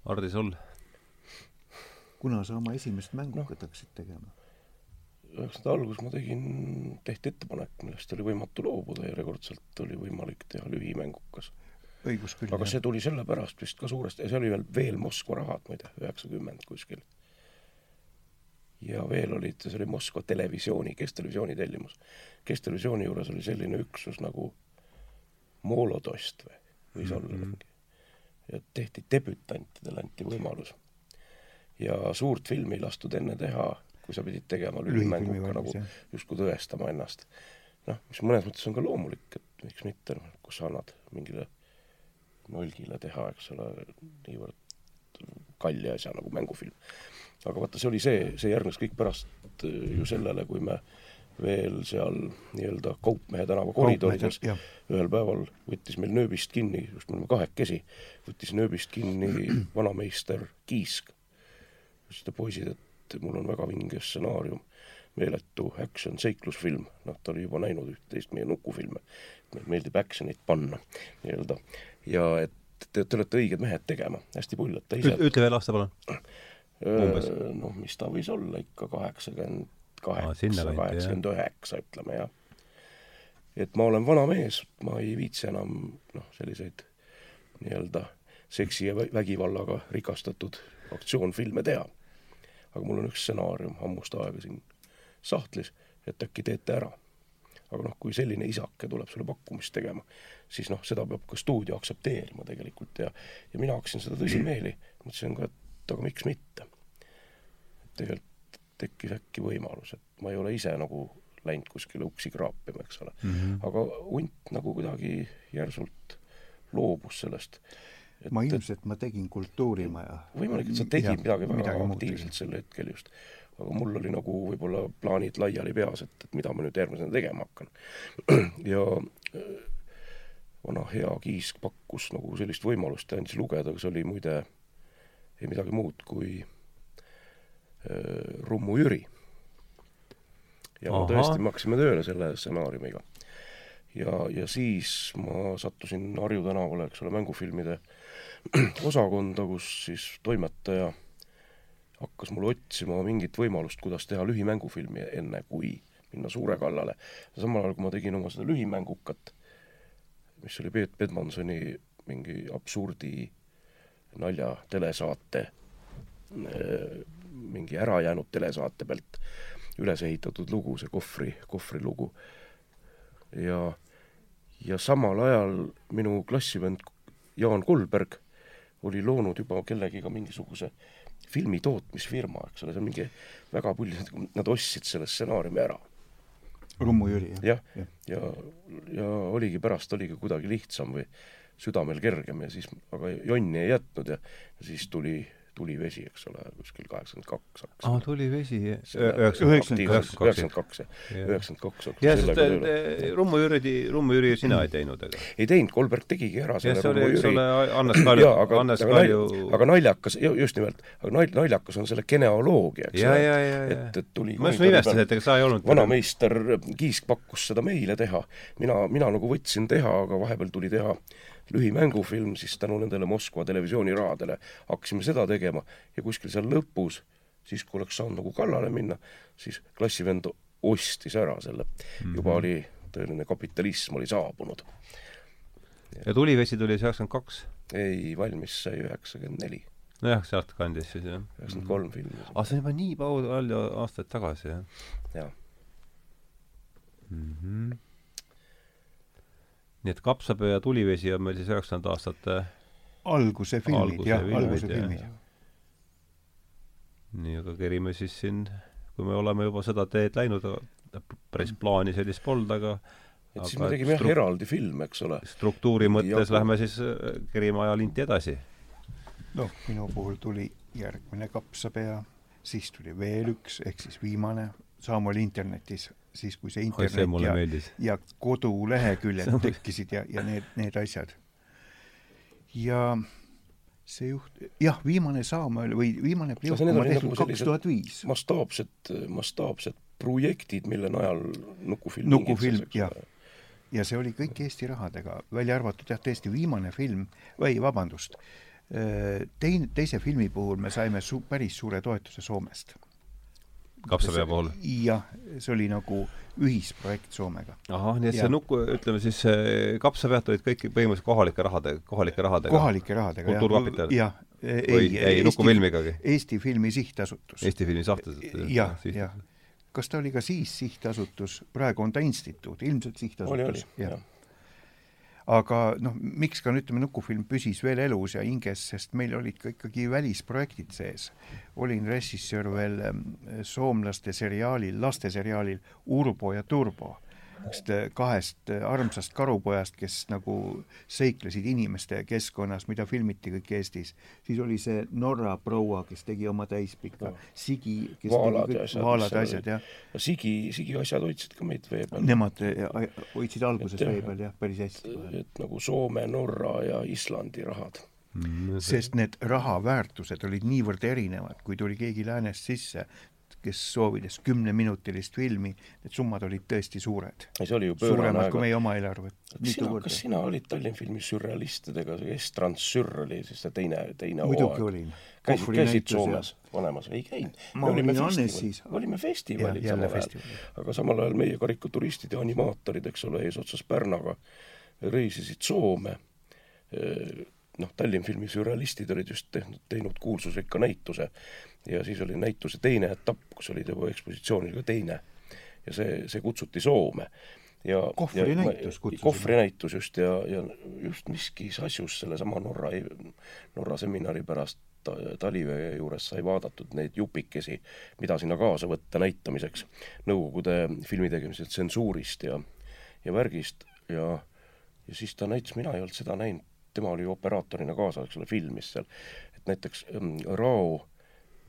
[0.05, 0.51] Hardi, sul?
[2.21, 3.43] kuna sa oma esimest mängu no.
[3.49, 4.29] hakkasid tegema?
[5.31, 6.41] üheksakümnendate alguses ma tegin,
[7.07, 11.51] tehti ettepanek, millest oli võimatu loobuda, järjekordselt oli võimalik teha lühimängukas.
[12.03, 12.71] õigus küll, aga jah.
[12.73, 16.99] see tuli sellepärast vist ka suuresti, see oli veel, veel Moskva rahad muide, üheksakümmend kuskil.
[18.81, 21.99] ja veel olid, see oli Moskva televisiooni, Kestelevisiooni tellimus.
[22.45, 24.51] Kestelevisiooni juures oli selline üksus nagu
[25.63, 26.57] Molodost või,
[26.95, 27.17] võis mm -hmm.
[27.17, 27.70] olla mingi.
[28.51, 30.73] Ja tehti debütantidele anti võimalus.
[31.79, 33.71] ja suurt filmi ei lastud enne teha
[34.05, 35.73] kui sa pidid tegema lühimänguga nagu
[36.11, 37.25] justkui tõestama ennast.
[37.87, 41.47] noh, mis mõnes mõttes on ka loomulik, et miks mitte, noh, kus sa annad mingile
[42.51, 43.69] nolgile teha, eks ole,
[44.27, 44.57] niivõrd
[45.61, 46.73] kalli asja nagu mängufilm.
[47.45, 50.81] aga vaata, see oli see, see järgnes kõik pärast äh, ju sellele, kui me
[51.41, 52.17] veel seal
[52.53, 54.39] nii-öelda Kaupmehe tänava koridorides
[54.91, 57.81] ühel päeval võttis meil nööbist kinni, just me olime kahekesi,
[58.27, 59.31] võttis nööbist kinni
[59.77, 61.11] vanameister Kiisk.
[62.09, 64.61] ütles, et poisid, et mul on väga vinge stsenaarium,
[65.19, 69.01] meeletu action seiklusfilm, noh, ta oli juba näinud üht-teist meie nukufilme,
[69.53, 70.79] meile meeldib action'it panna
[71.23, 71.57] nii-öelda.
[72.07, 72.55] Ja et
[72.91, 75.91] te, te olete õiged mehed tegema, hästi ta ise ütle veel aasta, palun.
[77.59, 79.69] noh, mis ta võis olla ikka kaheksakümmend
[80.01, 82.29] kaheksa, kaheksakümmend üheksa, ütleme jah.
[83.55, 86.85] et ma olen vana mees, ma ei viitsi enam noh, selliseid
[87.61, 88.05] nii-öelda
[88.49, 90.57] seksi ja vägivallaga rikastatud
[90.91, 91.85] aktsioonfilme teha
[92.75, 94.59] aga mul on üks stsenaarium ammust aega siin
[95.21, 95.71] sahtlis,
[96.07, 96.91] et äkki teete ära.
[97.71, 100.01] aga noh, kui selline isake tuleb sulle pakkumist tegema,
[100.51, 103.07] siis noh, seda peab ka stuudio aktsepteerima tegelikult ja
[103.53, 104.73] ja mina hakkasin seda tõsimeeli,
[105.05, 106.67] mõtlesin ka, et aga miks mitte.
[107.95, 108.27] tegelikult
[108.81, 111.05] tekkis äkki võimalus, et ma ei ole ise nagu
[111.47, 113.31] läinud kuskile uksi kraapima, eks ole mm.
[113.31, 113.55] -hmm.
[113.67, 116.17] aga hunt nagu kuidagi järsult
[116.73, 117.59] loobus sellest
[118.29, 120.17] ma ilmselt, ma tegin Kultuurimaja.
[120.37, 123.09] võimalik, et sa tegid ja, midagi väga midagi aktiivselt sel hetkel just.
[123.57, 127.45] aga mul oli nagu võib-olla plaanid laiali peas, et, et mida ma nüüd järgmisena tegema
[127.45, 127.67] hakkan.
[128.73, 128.85] ja
[129.35, 129.51] äh,
[130.67, 134.41] vana hea Kiisk pakkus nagu sellist võimalust ja andis lugeda, see oli muide
[135.41, 136.41] ei midagi muud kui
[138.45, 138.99] Rummu Jüri.
[140.81, 141.07] ja Aha.
[141.09, 143.01] tõesti, me hakkasime tööle selle stsenaariumiga.
[143.95, 148.01] ja, ja siis ma sattusin Harju tänavale, eks ole, mängufilmide äh,
[148.89, 150.91] osakonda, kus siis toimetaja
[152.01, 155.75] hakkas mulle otsima mingit võimalust, kuidas teha lühimängufilmi, enne kui
[156.11, 156.95] minna suure kallale.
[157.37, 159.33] samal ajal, kui ma tegin oma seda lühimängukat,
[160.43, 161.59] mis oli Peet Pedmansoni
[162.09, 163.29] mingi absurdi
[164.19, 165.45] nalja telesaate,
[167.31, 169.19] mingi ärajäänud telesaate pealt
[169.81, 172.11] üles ehitatud lugu, see kohvri, kohvrilugu.
[173.35, 173.59] ja,
[174.65, 175.55] ja samal ajal
[175.91, 176.83] minu klassivend
[177.37, 178.19] Jaan Kulberg
[178.83, 180.71] oli loonud juba kellegiga mingisuguse
[181.31, 183.05] filmi tootmisfirma, eks ole, see on mingi
[183.53, 183.93] väga pull,
[184.35, 185.77] nad ostsid selle stsenaariumi ära.
[186.81, 187.61] Rummu Jüri, jah?
[187.75, 188.31] jah, ja, ja,
[188.97, 191.05] ja oligi pärast, oligi kuidagi lihtsam või
[191.61, 195.19] südamel kergem ja siis, aga jonni ei jätnud ja, ja siis tuli
[195.55, 197.87] tuli vesi, eks ole, kuskil kaheksakümmend kaks hakkas.
[197.89, 201.89] aa, tuli vesi, üheksakümmend kaks, üheksakümmend kaks.
[202.05, 205.19] jah, sest eh, Rummu Jüri, Rummu Jüri sina ei teinud, ega?
[205.37, 207.19] ei teinud, Kolberg tegigi ära selle Rummu Jüri.
[207.19, 209.23] eks ole, Hannes Kalju, Hannes Kalju
[209.57, 213.49] aga naljakas, just nimelt, aga nal-, naljakas on selle genealoogia, eks ole.
[213.75, 216.37] et, et tuli ma just imestasin, et ega sa ei olnud vanameister
[216.77, 218.23] Kiisk pakkus seda meile teha,
[218.63, 220.95] mina, mina nagu võtsin teha, aga vahepeal tuli teha
[221.53, 224.37] lühimängufilm, siis tänu nendele Moskva televisioonirahadele
[224.69, 225.63] hakkasime seda tegema
[225.97, 227.01] ja kuskil seal lõpus,
[227.47, 228.97] siis kui oleks saanud nagu kallale minna,
[229.39, 230.29] siis klassivend
[230.63, 232.05] ostis ära selle mm.
[232.05, 232.15] -hmm.
[232.15, 232.55] juba oli
[232.91, 234.63] tõeline kapitalism oli saabunud.
[236.05, 237.45] ja Tulivesi tuli siis üheksakümmend kaks?
[237.73, 239.63] ei, valmis sai üheksakümmend neli.
[240.01, 241.21] nojah, sealtkandis siis jah.
[241.39, 242.25] üheksakümmend kolm filmi.
[242.35, 244.83] ah, see on juba nii palju aastaid tagasi, jah?
[245.13, 245.31] jah
[247.09, 247.35] mm.
[247.43, 247.90] -hmm
[249.83, 252.37] nii et Kapsapea ja Tulivesi on meil siis üheksakümnendate aastate
[253.05, 255.05] alguse filmid, jah, alguse filmid.
[257.21, 258.43] nii, aga kerime siis siin,
[258.95, 260.45] kui me oleme juba seda teed läinud,
[261.33, 262.75] päris plaani sellist polnud, aga
[263.35, 265.21] et siis me tegime jah eraldi filme, eks ole.
[265.33, 268.37] struktuuri mõttes ja, lähme siis äh, kerime ajalinti edasi.
[269.39, 271.97] noh, minu puhul tuli järgmine Kapsapea,
[272.43, 277.95] siis tuli veel üks, ehk siis viimane, samamoodi internetis siis, kui see internet see ja,
[277.95, 281.13] ja koduleheküljed tekkisid ja, ja need, need asjad.
[282.55, 282.97] ja
[283.87, 288.03] see juht, jah, viimane Saamaöö või viimane Pliuk on tehtud nagu kaks tuhat viis.
[288.07, 291.23] mastaapsed, mastaapsed projektid, mille najal
[291.61, 292.93] nukufilm nukufilm, jah.
[293.71, 297.07] ja see oli kõik Eesti rahadega, välja arvatud jah, tõesti viimane film,
[297.39, 298.17] või vabandust,
[298.71, 302.77] teine, teise filmi puhul me saime su-, päris suure toetuse Soomest
[303.89, 304.49] kapsapea puhul?
[304.61, 305.05] jah,
[305.37, 306.03] see oli nagu
[306.41, 307.55] ühisprojekt Soomega.
[307.69, 308.25] ahah, nii et ja.
[308.25, 309.21] see nuku, ütleme siis
[309.83, 312.53] kapsapead olid kõik põhimõtteliselt kohalike rahade, kohalike rahadega?
[312.55, 313.95] kohalike rahadega, kultuurkapital?
[313.95, 314.15] jah.
[314.41, 315.97] ei, ei, Nukufilm ikkagi?
[316.13, 317.43] Eesti Filmi Sihtasutus.
[317.43, 318.47] Eesti Filmi Sihtasutus?
[318.49, 319.17] jah, jah.
[319.71, 323.37] kas ta oli ka siis sihtasutus, praegu on ta instituut, ilmselt sihtasutus?
[323.37, 323.99] oli, oli, jah
[325.27, 329.51] aga noh, miks ka ütleme, Nukufilm püsis veel elus ja hinges, sest meil olid ka
[329.53, 331.11] ikkagi välisprojektid sees.
[331.55, 332.81] olin režissöör veel
[333.43, 336.97] soomlaste seriaalil, lasteseriaalil Urbo ja Turbo
[337.93, 340.35] kahest armsast karupojast, kes nagu
[340.91, 343.93] seiklesid inimeste keskkonnas, mida filmiti kõik Eestis.
[344.27, 348.85] siis oli see Norra proua, kes tegi oma täispika no., Sigi, kes vaalad tegi kõik
[348.85, 349.69] vaalad asjad, jah.
[349.97, 352.03] Sigi, Sigi asjad hoidsid ka meid vee peal.
[352.05, 352.43] Nemad
[353.15, 354.97] hoidsid alguses vee peal jah, päris hästi.
[355.21, 357.81] et nagu Soome, Norra ja Islandi rahad
[358.59, 362.85] sest need rahaväärtused olid niivõrd erinevad, kui tuli keegi läänest sisse,
[363.43, 365.53] kes soovides kümneminutilist filmi,
[365.83, 367.27] need summad olid tõesti suured.
[367.39, 369.15] see oli ju suuremad kui meie oma eelarved.
[369.85, 374.93] kas sina olid Tallinnfilmi sürrealistidega, Estrans Sürr oli siis see teine, teine muidugi olin.
[375.25, 377.37] käisid, käisid Soomes vanemas ei käinud?
[377.55, 380.31] me olime festivalil, olime festivalil samal ajal.
[380.63, 384.15] aga samal ajal meie karikaturistid ja animaatorid, eks ole, eesotsas Pärnaga,
[384.81, 385.97] reisisid Soome
[387.61, 391.09] noh, Tallinnfilmi sürrealistid olid just tehnud, teinud kuulsusrikka näituse
[391.69, 394.99] ja siis oli näituse teine etapp, kus oli juba ekspositsioonil ka teine.
[395.65, 397.07] ja see, see kutsuti Soome.
[397.63, 399.01] ja kohvrinäitus kutsus.
[399.01, 400.43] kohvrinäitus just ja, ja
[400.83, 402.69] just miskis asjus sellesama Norra,
[403.55, 404.59] Norra seminari pärast
[405.19, 407.59] Talivee juures sai vaadatud neid jupikesi,
[408.01, 409.65] mida sinna kaasa võtta näitamiseks
[410.09, 410.55] Nõukogude
[410.89, 412.39] filmi tegemise tsensuurist ja,
[413.05, 414.07] ja värgist ja,
[414.87, 418.25] ja siis ta näitas, mina ei olnud seda näinud tema oli operaatorina kaasas, eks ole,
[418.29, 418.87] filmis seal,
[419.35, 420.87] et näiteks ähm, Rao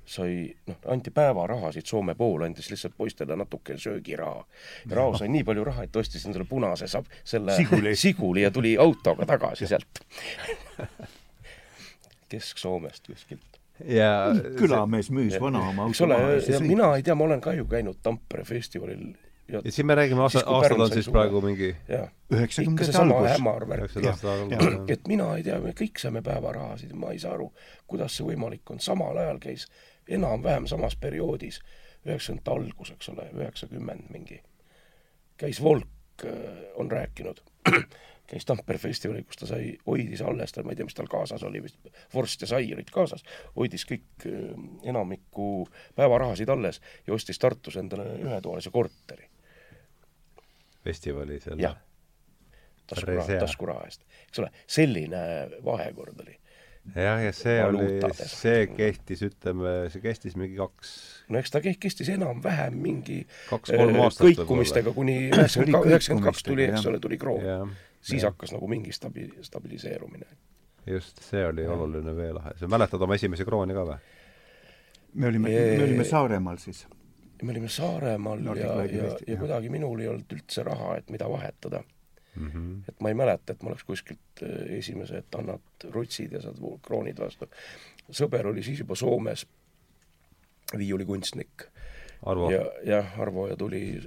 [0.05, 4.45] sai, noh, anti päevarahasid Soome poole, andis lihtsalt poistele natuke söögiraha.
[4.91, 7.97] ja Rao sai nii palju raha, et ostis endale punase sab-, selle Siguli.
[8.05, 10.05] siguli ja tuli autoga tagasi sealt
[12.33, 13.61] Kesk-Soomest kuskilt.
[13.85, 16.19] ja külamees müüs vana oma eks ole,
[16.49, 19.13] ja mina ei tea, ma olen ka ju käinud Tampere festivalil
[19.53, 21.71] ja, siin me räägime aasta, aastad on siis praegu mingi
[22.33, 22.99] üheksakümnendate
[24.35, 24.79] algus.
[24.93, 27.51] et mina ei tea, me kõik saime päevarahasid, ma ei saa aru,
[27.87, 29.69] kuidas see võimalik on, samal ajal käis
[30.09, 31.61] enam-vähem samas perioodis,
[32.07, 34.41] üheksakümnendate algus, eks ole, üheksakümmend mingi,
[35.41, 36.27] käis Volk,
[36.79, 37.43] on rääkinud,
[38.33, 41.63] käis Tampere festivalil, kus ta sai, hoidis alles, ma ei tea, mis tal kaasas oli,
[41.65, 43.25] vist vorst ja sai olid kaasas,
[43.57, 44.49] hoidis kõik äh,
[44.89, 45.67] enamiku
[45.99, 49.29] päevarahasid alles ja ostis Tartus endale ühetoalise korteri.
[50.85, 51.61] Festivali seal.
[51.63, 51.77] jah,
[52.91, 54.07] taskuraha, taskuraha eest.
[54.29, 55.25] eks ole, selline
[55.65, 56.37] vahekord oli.
[56.97, 58.37] jah, ja see oli, Valuutades.
[58.43, 60.95] see kehtis, ütleme, see kestis mingi kaks,
[61.31, 66.47] no eks ta ke- kestis enam-vähem mingi kaks-kolm äh, aastat kõikumistega kuni oli üheksakümmend, kaks
[66.49, 67.77] tuli, eks ole, tuli kroon.
[68.01, 68.33] siis jah.
[68.33, 70.27] hakkas nagu mingi stabi-, stabiliseerumine.
[70.91, 72.57] just, see oli oluline veelahe.
[72.59, 74.01] sa mäletad oma esimesi krooni ka või?
[75.15, 76.87] me olime, me olime Saaremaal siis.
[77.43, 79.41] Me olime Saaremaal Nordic ja, ja, ja jah.
[79.41, 81.83] kuidagi minul ei olnud üldse raha, et mida vahetada.
[82.37, 82.77] Mm -hmm.
[82.89, 85.61] et ma ei mäleta, et ma oleks kuskilt äh, esimese, et annad
[85.91, 87.49] rutsid ja saad kroonid vastu.
[88.11, 89.47] sõber oli siis juba Soomes
[90.79, 91.67] viiulikunstnik
[92.51, 94.01] ja jah, Arvo ja tuli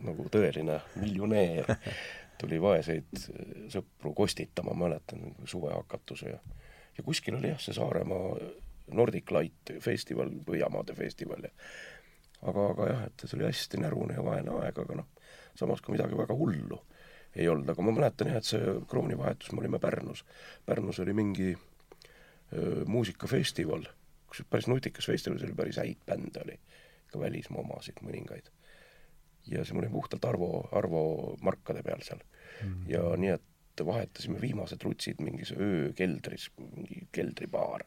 [0.00, 1.64] nagu tõeline miljonäär,
[2.40, 6.38] tuli vaeseid äh, sõpru kostitama, ma mäletan, suvehakatuse ja
[6.98, 8.36] ja kuskil oli jah, see Saaremaa
[8.98, 11.52] Nordic Light festival, Põhjamaade festival ja
[12.42, 15.08] aga, aga jah, et see oli hästi närune ja vaene aeg, aga noh,
[15.58, 16.80] samas ka midagi väga hullu
[17.38, 20.24] ei olnud, aga ma mäletan jah, et see kroonivahetus, me olime Pärnus.
[20.66, 23.84] Pärnus oli mingi öö, muusikafestival,
[24.28, 26.56] kus päris nutikas festival, seal oli päris häid bände oli,
[27.12, 28.50] ka välismaa omasid mõningaid.
[29.48, 31.02] ja siis ma olin puhtalt Arvo, Arvo
[31.40, 32.18] markade peal seal
[32.64, 32.82] mm.
[32.90, 37.86] ja nii, et vahetasime viimased rutsid mingis öökeldris, mingi keldribaar,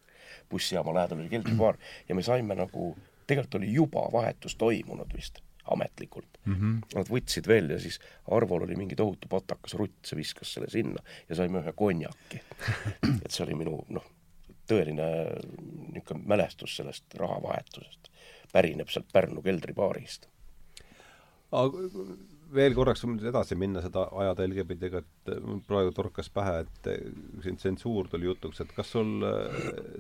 [0.50, 1.78] bussijaama lähedal oli keldribaar
[2.10, 2.96] ja me saime nagu,
[3.28, 6.54] tegelikult oli juba vahetus toimunud vist ametlikult mm.
[6.56, 6.80] -hmm.
[6.96, 8.00] Nad võtsid veel ja siis
[8.32, 12.42] Arvol oli mingi tohutu patakas rutt, see viskas selle sinna ja saime ühe konjaki.
[13.26, 14.08] et see oli minu noh,
[14.68, 15.08] tõeline
[15.94, 18.12] niisugune mälestus sellest rahavahetusest.
[18.52, 20.28] pärineb sealt Pärnu keldribaarist.
[21.52, 21.88] aga
[22.56, 26.90] veel korraks edasi minna seda ajatelge pidi, ega et mul praegu torkas pähe, et
[27.46, 29.24] siin tsensuur tuli jutuks, et kas sul,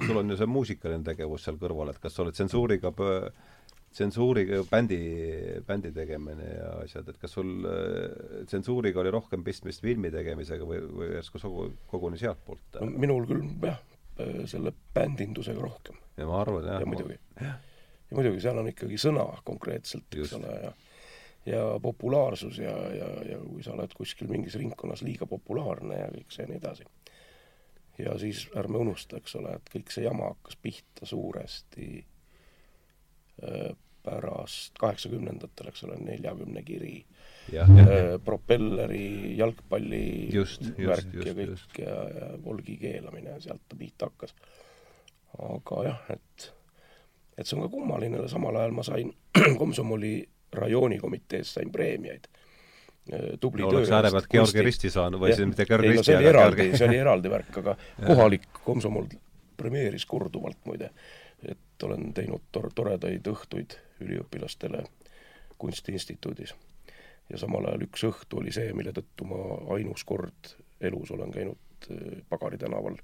[0.05, 2.93] sul on ju see muusikaline tegevus seal kõrval, et kas sa oled tsensuuriga
[3.91, 4.99] tsensuuriga bändi,
[5.67, 10.79] bändi tegemine ja asjad, et kas sul äh, tsensuuriga oli rohkem pistmist filmi tegemisega või,
[10.95, 12.79] või järsku kogu, koguni sealtpoolt?
[12.79, 13.81] no minul küll jah,
[14.47, 16.79] selle bändindusega rohkem ja ma arvan, jah.
[16.83, 17.19] ja muidugi.
[17.41, 20.71] ja muidugi seal on ikkagi sõna konkreetselt, eks ole, ja
[21.45, 26.33] ja populaarsus ja, ja, ja kui sa oled kuskil mingis ringkonnas liiga populaarne ja kõik
[26.33, 26.85] see ja nii edasi.
[27.97, 31.87] ja siis ärme unusta, eks ole, et kõik see jama hakkas pihta suuresti
[33.43, 33.71] äh,
[34.03, 36.95] pärast kaheksakümnendatel, eks ole, neljakümne kiri
[37.53, 41.77] äh, propelleri, jalgpalli Just, just, värk just, ja kõik just.
[41.81, 44.33] ja, ja volgi keelamine sealt ta pihta hakkas.
[45.37, 46.51] aga jah, et,
[47.37, 49.13] et see on ka kummaline, samal ajal ma sain
[49.61, 50.15] Komsomoli
[50.53, 52.29] rajoonikomitees sain preemiaid.
[53.39, 55.39] tubli töö oleks äärepealt Georgi risti saanud või Jah.
[55.41, 57.75] siis mitte Georgi ei no risti, aga eraldi, Georgi see oli eraldi värk, aga
[58.11, 59.07] kohalik komsomol
[59.57, 60.91] premeeris korduvalt muide,
[61.45, 64.83] et olen teinud tor-, toredaid õhtuid üliõpilastele
[65.61, 66.55] Kunstiinstituudis.
[67.29, 69.41] ja samal ajal üks õhtu oli see, mille tõttu ma
[69.75, 72.97] ainus kord elus olen käinud äh, Pagari tänaval.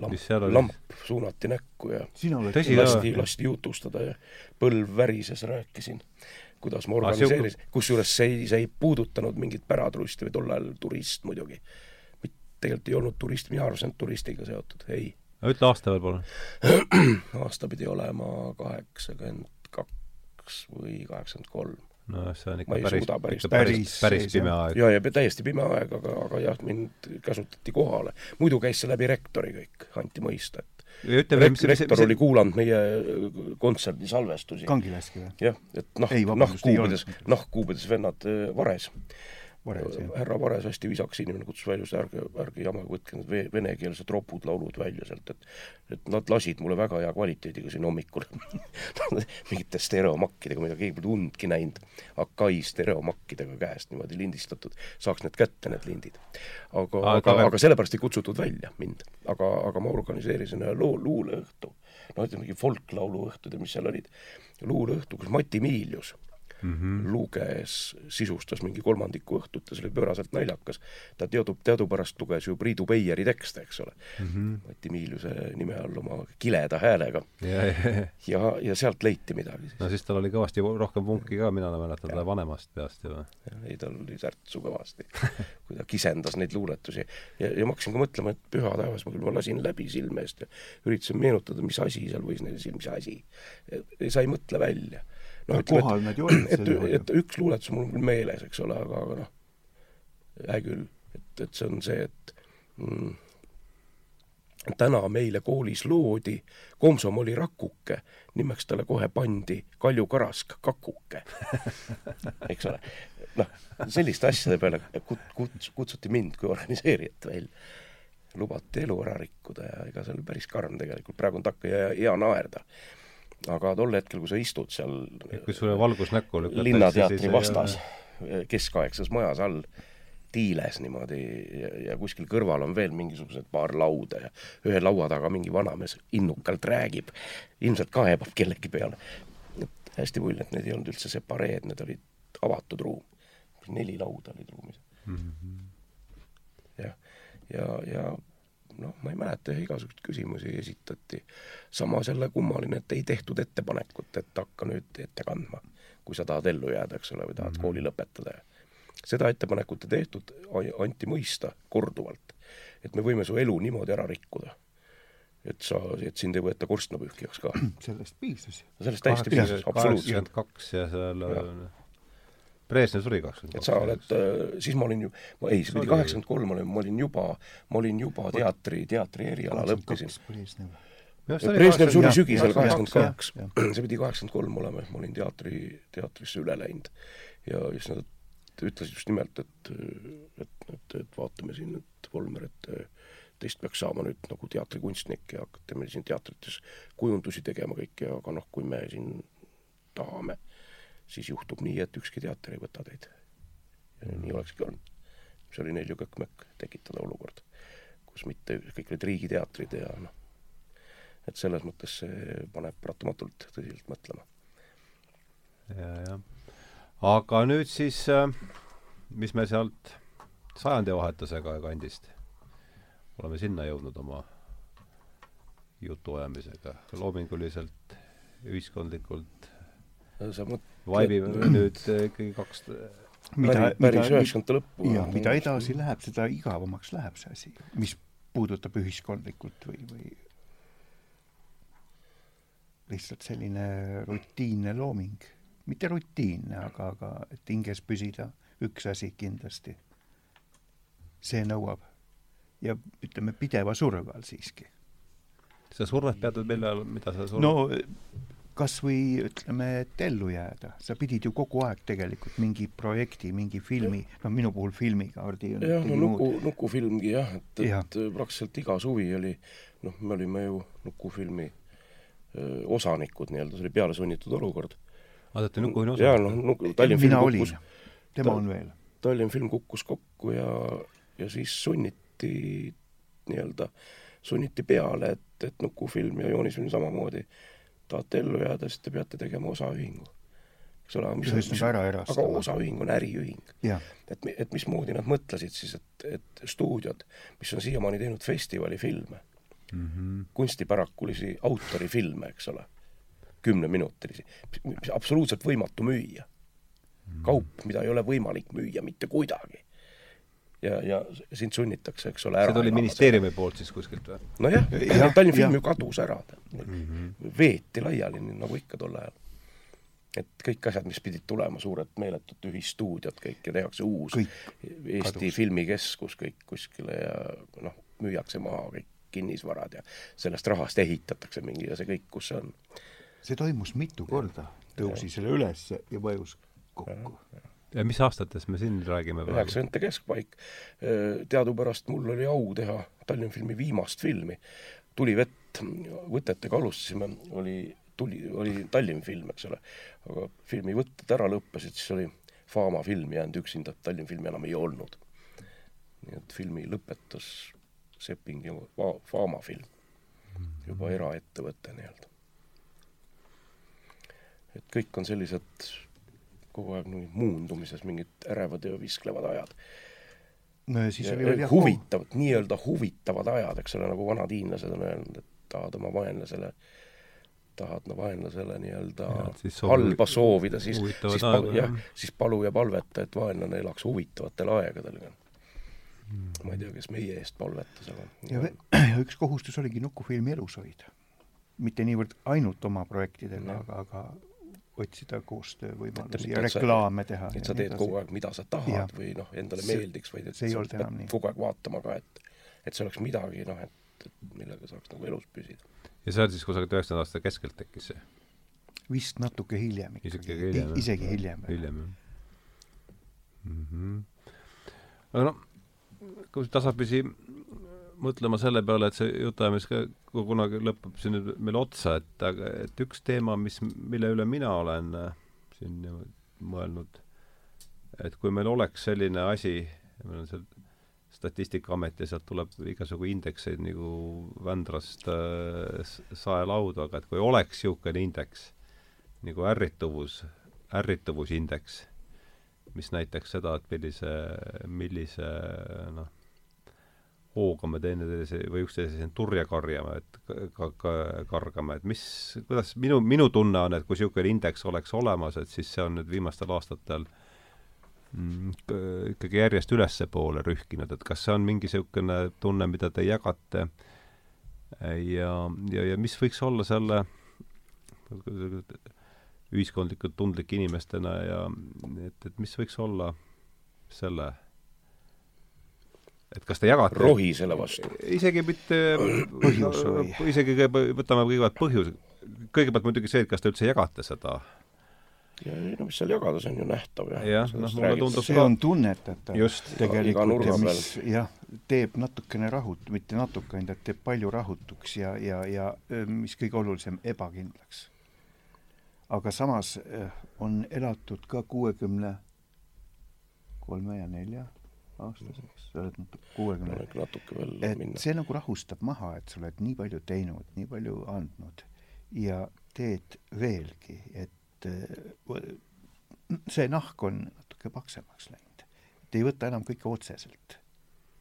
[0.00, 0.14] lamp
[0.52, 4.14] lamp suunati näkku ja sina Tõsi, lasti, lasti jutustada ja
[4.58, 6.00] põlv värises, rääkisin,
[6.64, 11.26] kuidas ma organiseerisin, kusjuures see ei, see ei puudutanud mingit päraturisti või tol ajal turist
[11.28, 11.60] muidugi.
[12.64, 15.10] tegelikult ei olnud turist, mina arvasin, et turistiga seotud, ei.
[15.44, 16.22] ütle aasta veel palun.
[17.44, 18.28] aasta pidi olema
[18.60, 21.82] kaheksakümmend kaks või kaheksakümmend kolm.
[22.14, 24.76] no see on ikka päris, päris ikka päris, päris päris pime aeg.
[24.80, 28.16] ja, ja täiesti pime aeg, aga, aga jah, mind käsutati kohale.
[28.38, 30.73] muidu käis see läbi rektori kõik, anti mõista, et
[31.04, 32.80] ja ütle veel, Rek- mis, mis, rektor mis oli kuulanud meie
[33.62, 34.66] kontserdi salvestusi.
[34.68, 35.30] Kangilaski või?
[35.44, 38.90] jah, et noh Ei,, vabandust, ei nahkkuubides, nahkkuubides vennad äh, vares.
[39.64, 44.10] Vares, härra Vares, hästi viisakas inimene, kutsus välja, ärge, ärge jama, võtke need ve- venekeelsed
[44.12, 48.24] ropud, laulud välja sealt, et et nad lasid mulle väga hea kvaliteediga siin hommikul
[49.50, 51.78] mingite stereomakkidega, mida keegi pole undki näinud,
[52.24, 56.18] Akai stereomakkidega käest niimoodi lindistatud, saaks need kätte, need lindid.
[56.72, 59.04] aga, Aga aga, aga sellepärast ei kutsutud välja mind.
[59.28, 61.72] aga, aga ma organiseerisin ühe loo, luuleõhtu,
[62.16, 64.08] no ütleme, mingi folklauluõhtud ja mis seal olid,
[64.60, 66.14] luuleõhtu, kus Mati Miilius
[66.62, 67.12] mm -hmm.
[67.12, 70.80] luges, sisustas mingi kolmandiku õhtut ja see oli pööraselt naljakas.
[71.18, 74.26] ta teadu, teadupärast luges ju Priidu Beieri tekste, eks ole mm.
[74.26, 74.68] -hmm.
[74.68, 78.56] Mati Miiliuse nime all oma kileda häälega ja, ja, ja.
[78.62, 82.10] ja, sealt leiti midagi siis no siis tal oli kõvasti rohkem punki ka, mina mäletan
[82.10, 83.24] teda vanemast peast juba.
[83.64, 85.06] ei, tal oli särtsu kõvasti,
[85.66, 87.06] kui ta kisendas neid luuletusi.
[87.38, 90.24] ja, ja ma hakkasin ka mõtlema, et püha taevas, ma küll ma lasin läbi silme
[90.24, 90.50] eest ja
[90.86, 93.18] üritasin meenutada, mis asi seal võis neil mis asi.
[94.08, 95.04] sa ei mõtle välja.
[95.48, 96.94] Ju olid et, juhul ju.
[96.96, 99.32] et üks luuletus on mul küll meeles, eks ole, aga, aga noh,
[100.46, 102.34] hea küll, et, et see on see, et
[102.80, 103.12] mm,
[104.78, 106.38] täna meile koolis loodi
[106.78, 108.00] komsomoli rakuke,
[108.34, 111.22] nimeks talle kohe pandi Kalju Karask kakuke.
[112.52, 112.80] eks ole,
[113.36, 113.52] noh,
[113.86, 117.66] selliste asjade peale kut-, kut-, kutsuti mind kui organiseerijat välja.
[118.34, 121.90] lubati elu ära rikkuda ja ega see oli päris karm tegelikult, praegu on takka hea,
[121.94, 122.64] hea naerda.
[123.52, 124.94] Aga tol hetkel, kui sa istud seal
[125.44, 127.76] kui sulle valgus näkku lükatakse linnateatri vastas,
[128.48, 129.60] keskaegses majas all,
[130.34, 131.20] tiiles niimoodi
[131.60, 134.30] ja, ja kuskil kõrval on veel mingisugused paar lauda ja
[134.66, 137.12] ühe laua taga mingi vanamees innukalt räägib,
[137.62, 138.98] ilmselt kaebab kellegi peale.
[139.94, 143.04] hästi mulje, et need ei olnud üldse separeed, need olid avatud ruum.
[143.68, 145.16] neli lauda olid ruumis mm.
[145.16, 145.60] -hmm.
[146.78, 146.96] jah,
[147.52, 148.02] ja, ja, ja
[148.78, 151.24] noh, ma ei mäleta, igasuguseid küsimusi esitati.
[151.70, 155.60] samas jälle kummaline, et ei tehtud ettepanekut, et hakka nüüd ette kandma,
[156.04, 157.62] kui sa tahad ellu jääda, eks ole, või tahad mm -hmm.
[157.62, 158.40] kooli lõpetada.
[159.06, 160.34] seda ettepanekut ei tehtud,
[160.78, 162.32] anti mõista korduvalt,
[162.84, 164.56] et me võime su elu niimoodi ära rikkuda.
[165.44, 167.52] et sa, et sind ei võeta korstnapühkijaks ka.
[167.86, 168.64] sellest piisas.
[168.80, 169.74] sellest täiesti piisas, absoluutselt.
[169.74, 171.24] kaheksakümmend kaks ja seal
[172.70, 174.06] Brežnev suri kakskümmend et sa oled,
[174.62, 175.10] siis ma olin ju,
[175.50, 177.26] ei, see pidi kaheksakümmend kolm olema, ma olin juba,
[177.70, 180.16] ma olin juba teatri, teatri erialal õppisin.
[180.30, 181.92] Brežnev.
[181.92, 183.32] Suri sügisel kaheksakümmend kaks,
[183.76, 185.60] see pidi kaheksakümmend kolm olema, ma olin teatri,
[185.94, 186.88] teatrisse üle läinud.
[187.50, 189.70] ja siis nad ütlesid just nimelt, et,
[190.40, 192.68] et, et, et vaatame siin, et Volmer, et
[193.42, 196.60] teist peaks saama nüüd nagu teatrikunstnik ja hakkate meil siin teatrites
[197.00, 199.18] kujundusi tegema kõike, aga noh, kui me siin
[199.98, 200.38] tahame,
[201.06, 203.08] siis juhtub nii, et ükski teater ei võta teid.
[204.04, 204.92] ja nii olekski olnud.
[205.54, 207.40] see oli neil ju kökk-mökk tekitada olukord,
[208.06, 210.14] kus mitte kõik olid riigiteatrid ja noh,
[211.28, 214.26] et selles mõttes see paneb paratamatult tõsiselt mõtlema.
[215.76, 216.20] ja, jah.
[217.14, 218.04] aga nüüd siis,
[219.10, 219.94] mis me sealt
[220.58, 222.10] sajandivahetusega kandist
[223.22, 224.22] oleme sinna jõudnud oma
[225.84, 227.96] jutuajamisega, loominguliselt,
[228.48, 229.48] ühiskondlikult,
[230.20, 232.64] vaibib nüüd ikkagi kaks
[233.36, 234.90] mida, päris üheksakümnendate lõppu.
[234.94, 237.96] jaa, mida edasi läheb, seda igavamaks läheb see asi, mis
[238.34, 240.12] puudutab ühiskondlikult või, või
[242.90, 245.30] lihtsalt selline rutiinne looming.
[245.66, 248.28] mitte rutiinne, aga, aga et hinges püsida,
[248.60, 249.76] üks asi kindlasti.
[251.24, 251.80] see nõuab
[252.60, 254.66] ja ütleme, pideva surve all siiski.
[255.72, 257.42] sa survet peatad, mille, mida sa survet?
[257.42, 257.68] no
[258.54, 263.60] kas või ütleme, et ellu jääda, sa pidid ju kogu aeg tegelikult mingi projekti, mingi
[263.62, 268.78] filmi, no minu puhul filmiga, Hardi jah, no nuku, nukufilmgi jah, et, et praktiliselt iga
[268.82, 269.34] suvi oli,
[269.86, 274.76] noh, me olime ju nukufilmi öö, osanikud nii-öelda, see oli pealesunnitud olukord.
[274.76, 276.06] aa, te olete nukufilmi osanikud?
[276.06, 277.56] jaa, noh, nuku, Tallinn film kukkus.
[278.14, 278.70] tema ta, on veel.
[279.02, 280.46] Tallinn film kukkus kokku ja,
[281.18, 282.36] ja siis sunniti
[283.30, 283.66] nii-öelda,
[284.22, 287.26] sunniti peale, et, et nukufilm ja joonisfilm samamoodi
[287.88, 290.06] tahate ellu jääda, siis te peate tegema osaühingu.
[290.84, 293.54] eks ole, mis mis, aga osaühing on äriühing.
[294.10, 297.06] et, et mismoodi nad mõtlesid siis, et, et stuudiod,
[297.40, 299.20] mis on siiamaani teinud festivaalifilme
[299.72, 300.24] mm, -hmm.
[300.34, 302.64] kunstipärakulisi autorifilme, eks ole,
[303.42, 304.24] kümneminutilisi,
[304.64, 306.24] mis absoluutselt võimatu müüa.
[306.24, 307.22] -hmm.
[307.22, 309.64] kaup, mida ei ole võimalik müüa mitte kuidagi
[310.64, 311.00] ja, ja
[311.32, 314.20] sind sunnitakse, eks ole, ära see tuli ministeeriumi poolt siis kuskilt või?
[314.46, 317.36] nojah, Tallinna film ju kadus ära mm, -hmm.
[317.38, 319.20] veeti laiali, nagu ikka tol ajal.
[320.16, 325.12] et kõik asjad, mis pidid tulema, suured meeletud ühisstuudiod, kõik ja tehakse uus kõik Eesti
[325.20, 325.36] kadus.
[325.36, 327.14] filmikeskus kõik kuskile ja
[327.68, 329.82] noh, müüakse maha kõik kinnisvarad ja
[330.16, 332.54] sellest rahast ehitatakse mingi ja see kõik, kus see on.
[333.22, 336.38] see toimus mitu korda, tõusis selle üles ja vajus
[336.74, 337.18] kokku
[337.74, 340.36] ja mis aastates me siin räägime üheksakümnendate keskpaik.
[341.28, 344.38] teadupärast mul oli au teha Tallinnfilmi viimast filmi.
[344.96, 345.58] tuli vett,
[346.10, 349.58] võtetega alustasime, oli, tuli, oli Tallinnfilm, eks ole.
[350.10, 352.06] aga filmi võtted ära lõppesid, siis oli
[352.46, 354.96] Faama film jäänud üksinda, Tallinnfilmi enam ei olnud.
[356.06, 357.30] nii et filmi lõpetas
[357.98, 358.54] Sepping ja
[359.08, 359.64] Faama film,
[360.66, 362.10] juba eraettevõte nii-öelda.
[364.54, 365.66] et kõik on sellised
[366.54, 369.52] kogu aeg mingid muundumises, mingid ärevad ja visklevad ajad.
[370.66, 374.32] no ja siis ja, oli veel jah huvitavad, nii-öelda huvitavad ajad, eks ole, nagu vanad
[374.32, 376.54] hiinlased on öelnud, et tahad oma vaenlasele
[377.56, 379.08] tahad no vaenlasele nii-öelda
[379.62, 384.98] halba soovida, siis, siis palu, jah, siis palu ja palveta, et vaenlane elaks huvitavatel aegadel
[384.98, 386.32] mm..
[386.44, 388.42] ma ei tea, kes meie eest palvetas, aga ja,
[388.90, 390.90] ja üks kohustus oligi nukufilmi elus hoida.
[391.58, 394.04] mitte niivõrd ainult oma projektidega, aga, aga
[394.78, 397.30] otsida koostöövõimalusi ja reklaame teha.
[397.36, 398.86] et sa teed kogu aeg, mida sa tahad ja.
[398.96, 402.22] või noh, endale see, meeldiks, vaid et sa pead kogu aeg vaatama ka, et
[402.64, 405.72] et see oleks midagi, noh, et, et millega saaks nagu elus püsida.
[406.06, 408.00] ja see on siis kusagil üheksakümnenda aasta keskelt tekkis see?
[408.90, 410.50] vist natuke hiljem ikkagi.
[410.80, 411.46] isegi hiljem?
[411.48, 411.82] hiljem.
[411.84, 412.02] jah
[413.44, 414.02] -hmm..
[415.12, 415.40] aga noh,
[416.32, 417.04] kui tasapisi
[418.02, 422.50] mõtlema selle peale, et see jutuajamis ka kunagi lõpeb siin nüüd meil otsa, et aga,
[422.66, 425.16] et üks teema, mis, mille üle mina olen äh,
[425.58, 425.80] siin
[426.44, 427.00] mõelnud,
[428.04, 429.60] et kui meil oleks selline asi,
[430.04, 430.46] meil on seal
[431.14, 433.90] Statistikaamet ja sealt tuleb igasugu indekseid nagu
[434.44, 438.48] Vändrast äh, saelaudu, aga et kui oleks niisugune indeks
[439.24, 440.24] nagu ärrituvus,
[440.74, 441.78] ärrituvusindeks,
[442.74, 444.12] mis näitaks seda, et millise,
[444.66, 445.30] millise
[445.94, 446.10] noh,
[447.34, 450.18] hooga me teineteise või üksteise turja karjame, et
[450.54, 450.92] ka, ka
[451.30, 452.04] kargame, et mis,
[452.46, 455.98] kuidas minu, minu tunne on, et kui niisugune indeks oleks olemas, et siis see on
[455.98, 457.06] nüüd viimastel aastatel
[458.12, 458.54] mm,
[459.16, 463.68] ikkagi järjest ülespoole rühkinud, et kas see on mingi niisugune tunne, mida te jagate?
[464.80, 465.30] Ja,
[465.70, 467.04] ja, ja mis võiks olla selle
[469.54, 471.42] ühiskondlikult tundlike inimestena ja
[472.06, 473.12] et, et mis võiks olla
[473.92, 474.32] selle
[476.36, 476.98] et kas te jagate?
[477.00, 477.90] Rohi selle vastu?
[478.16, 480.10] isegi mitte põhjus või?
[480.32, 481.94] isegi võtame kõigepealt põhjus,
[482.54, 484.38] kõigepealt muidugi see, et kas te üldse jagate seda.
[485.42, 488.38] Ja no mis seal jagada, see on ju nähtav ja, jah, noh mulle tundub see
[488.38, 489.38] on tunnetatav.
[489.38, 489.72] Just.
[489.80, 491.32] Tegelikult ja mis jah,
[491.70, 495.72] teeb natukene rahut-, mitte natuke ainult, teeb palju rahutuks ja, ja, ja
[496.06, 497.88] mis kõige olulisem, ebakindlaks.
[499.14, 499.76] aga samas
[500.42, 502.14] on elatud ka kuuekümne
[503.66, 504.46] kolme ja nelja
[505.08, 506.88] aastaseks, sa oled kuuekümne.
[506.94, 508.00] natuke veel et minna.
[508.00, 511.64] see nagu rahustab maha, et sa oled nii palju teinud, nii palju andnud
[512.14, 512.44] ja
[512.74, 515.46] teed veelgi, et äh,
[516.48, 518.66] see nahk on natuke paksemaks läinud.
[519.04, 520.58] et ei võta enam kõike otseselt.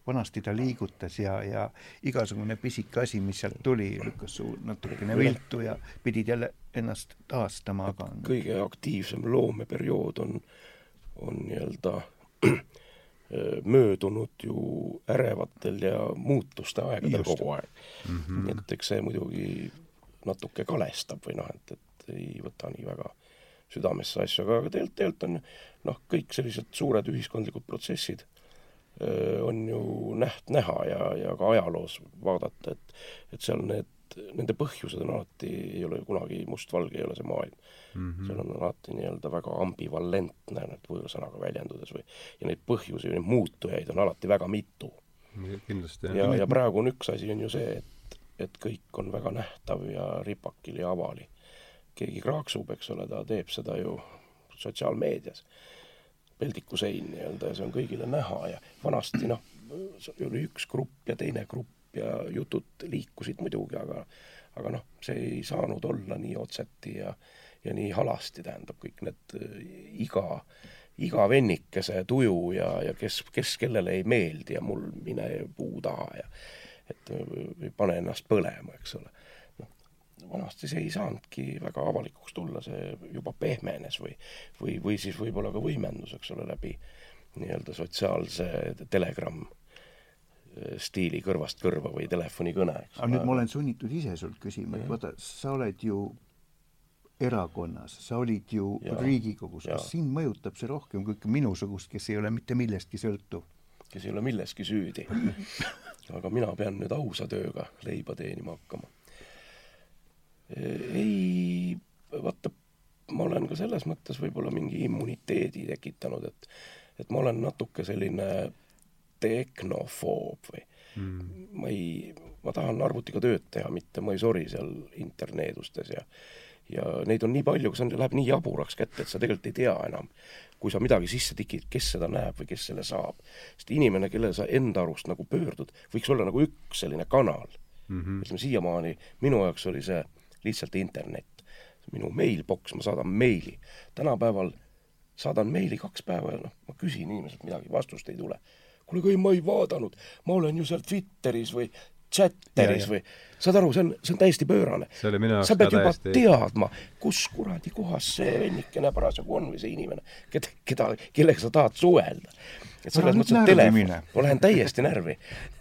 [0.08, 1.70] vanasti ta liigutas ja, ja
[2.04, 7.88] igasugune pisike asi, mis sealt tuli, lükkas su natukene viltu ja pidid jälle ennast taastama,
[7.94, 10.42] aga kõige aktiivsem loomeperiood on,
[11.16, 12.02] on nii-öelda
[13.66, 14.56] möödunud ju
[15.10, 17.32] ärevatel ja muutuste aegadel Just.
[17.32, 17.70] kogu aeg
[18.10, 18.20] mm.
[18.28, 18.52] -hmm.
[18.52, 19.72] et eks see muidugi
[20.26, 23.10] natuke kalestab või noh, et, et ei võta nii väga
[23.74, 25.40] südamesse asju, aga, tegelikult, tegelikult on
[25.90, 28.26] noh, kõik sellised suured ühiskondlikud protsessid
[29.42, 29.80] on ju
[30.22, 32.94] näht-, näha ja, ja ka ajaloos vaadata, et
[33.34, 33.90] et seal need
[34.38, 38.10] nende põhjused on alati, ei ole kunagi mustvalge, ei ole see maailm mm.
[38.12, 38.28] -hmm.
[38.28, 42.04] seal on alati nii-öelda väga ambivalentne, nüüd võõrsõnaga väljendudes või,
[42.42, 44.92] ja neid põhjusi või neid muutujaid on alati väga mitu.
[45.68, 46.18] kindlasti, jah.
[46.18, 48.18] ja, ja praegu on üks asi, on ju see, et,
[48.48, 51.30] et kõik on väga nähtav ja ripakil ja avali.
[51.96, 54.00] keegi kraaksub, eks ole, ta teeb seda ju
[54.58, 55.44] sotsiaalmeedias
[56.40, 59.42] peldikusein nii-öelda ja see on kõigile näha ja vanasti noh,
[60.26, 64.06] oli üks grupp ja teine grupp ja jutud liikusid muidugi, aga
[64.54, 67.14] aga noh, see ei saanud olla nii otseti ja
[67.64, 69.54] ja nii halasti, tähendab, kõik need äh,
[70.04, 70.42] iga,
[71.04, 76.10] iga vennikese tuju ja, ja kes, kes kellele ei meeldi ja mul mine puu taha
[76.18, 76.28] ja
[76.92, 79.12] et või pane ennast põlema, eks ole.
[79.62, 79.70] noh,
[80.34, 84.18] vanasti see ei saanudki väga avalikuks tulla, see juba pehmenes või,
[84.60, 86.76] või, või siis võib-olla ka võimendus, eks ole, läbi
[87.40, 88.50] nii-öelda sotsiaalse
[88.92, 89.46] telegramm
[90.78, 95.14] stiili kõrvast kõrva või telefonikõne, aga nüüd ma olen sunnitud ise sult küsima, et vaata,
[95.18, 96.04] sa oled ju
[97.24, 102.20] erakonnas, sa olid ju ja, Riigikogus, kas sind mõjutab see rohkem kui minusugust, kes ei
[102.22, 103.46] ole mitte millestki sõltuv?
[103.94, 105.04] kes ei ole milleski süüdi.
[106.18, 108.90] Aga mina pean nüüd ausa tööga leiba teenima hakkama.
[110.58, 111.78] ei,
[112.12, 112.50] vaata,
[113.14, 116.50] ma olen ka selles mõttes võib-olla mingi immuniteedi tekitanud, et
[117.02, 118.26] et ma olen natuke selline
[119.24, 120.64] tehnofoob või
[121.00, 121.50] mm.
[121.60, 122.14] ma ei,
[122.44, 124.74] ma tahan arvutiga tööd teha, mitte ma ei sori seal
[125.04, 126.08] interneedustes ja
[126.72, 129.56] ja neid on nii palju, see on, läheb nii jaburaks kätte, et sa tegelikult ei
[129.58, 130.08] tea enam,
[130.64, 133.20] kui sa midagi sisse tikid, kes seda näeb või kes selle saab.
[133.58, 137.50] sest inimene, kellele sa enda arust nagu pöördud, võiks olla nagu üks selline kanal
[137.88, 138.02] mm.
[138.02, 138.22] -hmm.
[138.24, 140.04] ütleme siiamaani minu jaoks oli see
[140.44, 141.26] lihtsalt internet.
[141.92, 143.60] minu mailbox, ma saadan meili.
[143.96, 144.52] tänapäeval
[145.16, 148.40] saadan meili kaks päeva ja noh, ma küsin inimeselt midagi, vastust ei tule
[148.86, 149.96] kuule, ei, ma ei vaadanud,
[150.28, 151.70] ma olen ju seal Twitteris või
[152.14, 153.02] chatteris või
[153.44, 154.88] saad aru, see on, see on täiesti pöörane.
[155.44, 156.14] sa pead juba täiesti...
[156.16, 156.70] teadma,
[157.02, 161.76] kus kuradi kohas see vennikene parasjagu on või see inimene, keda, keda, kellega sa tahad
[161.80, 162.38] suhelda.
[162.84, 165.18] et selles mõttes, et telefon, ma lähen täiesti närvi,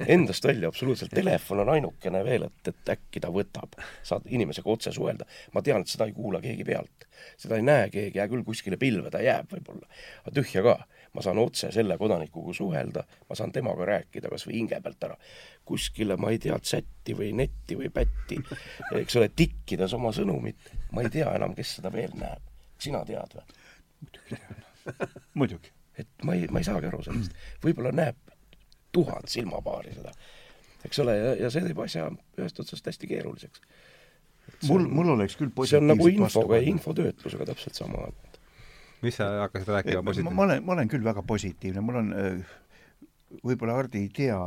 [0.06, 4.94] endast välja absoluutselt, telefon on ainukene veel, et, et äkki ta võtab, saad inimesega otse
[4.94, 5.26] suhelda.
[5.54, 7.08] ma tean, et seda ei kuula keegi pealt,
[7.38, 9.90] seda ei näe keegi, hea küll, kuskile pilve ta jääb võib-olla,
[10.22, 10.78] aga tühja ka
[11.12, 15.16] ma saan otse selle kodanikuga suhelda, ma saan temaga rääkida kas või hinge pealt ära.
[15.64, 18.40] kuskile, ma ei tea, chati või netti või pätti,
[18.98, 22.50] eks ole, tikkides oma sõnumit, ma ei tea enam, kes seda veel näeb.
[22.78, 23.58] sina tead või?
[24.02, 24.62] muidugi tean
[25.38, 25.72] muidugi.
[25.98, 27.34] et ma ei, ma ei saagi aru sellest.
[27.64, 28.18] võib-olla näeb
[28.92, 30.12] tuhat silmapaari seda,
[30.84, 32.08] eks ole, ja, ja see teeb asja
[32.38, 33.62] ühest otsast hästi keeruliseks.
[34.68, 38.08] mul, mul oleks küll see on nagu infoga ja infotöötlusega täpselt sama,
[39.02, 40.36] mis sa hakkasid rääkima positiivselt?
[40.36, 42.52] ma olen, ma olen küll väga positiivne, mul on, äh,
[43.42, 44.38] võib-olla Hardi ei tea,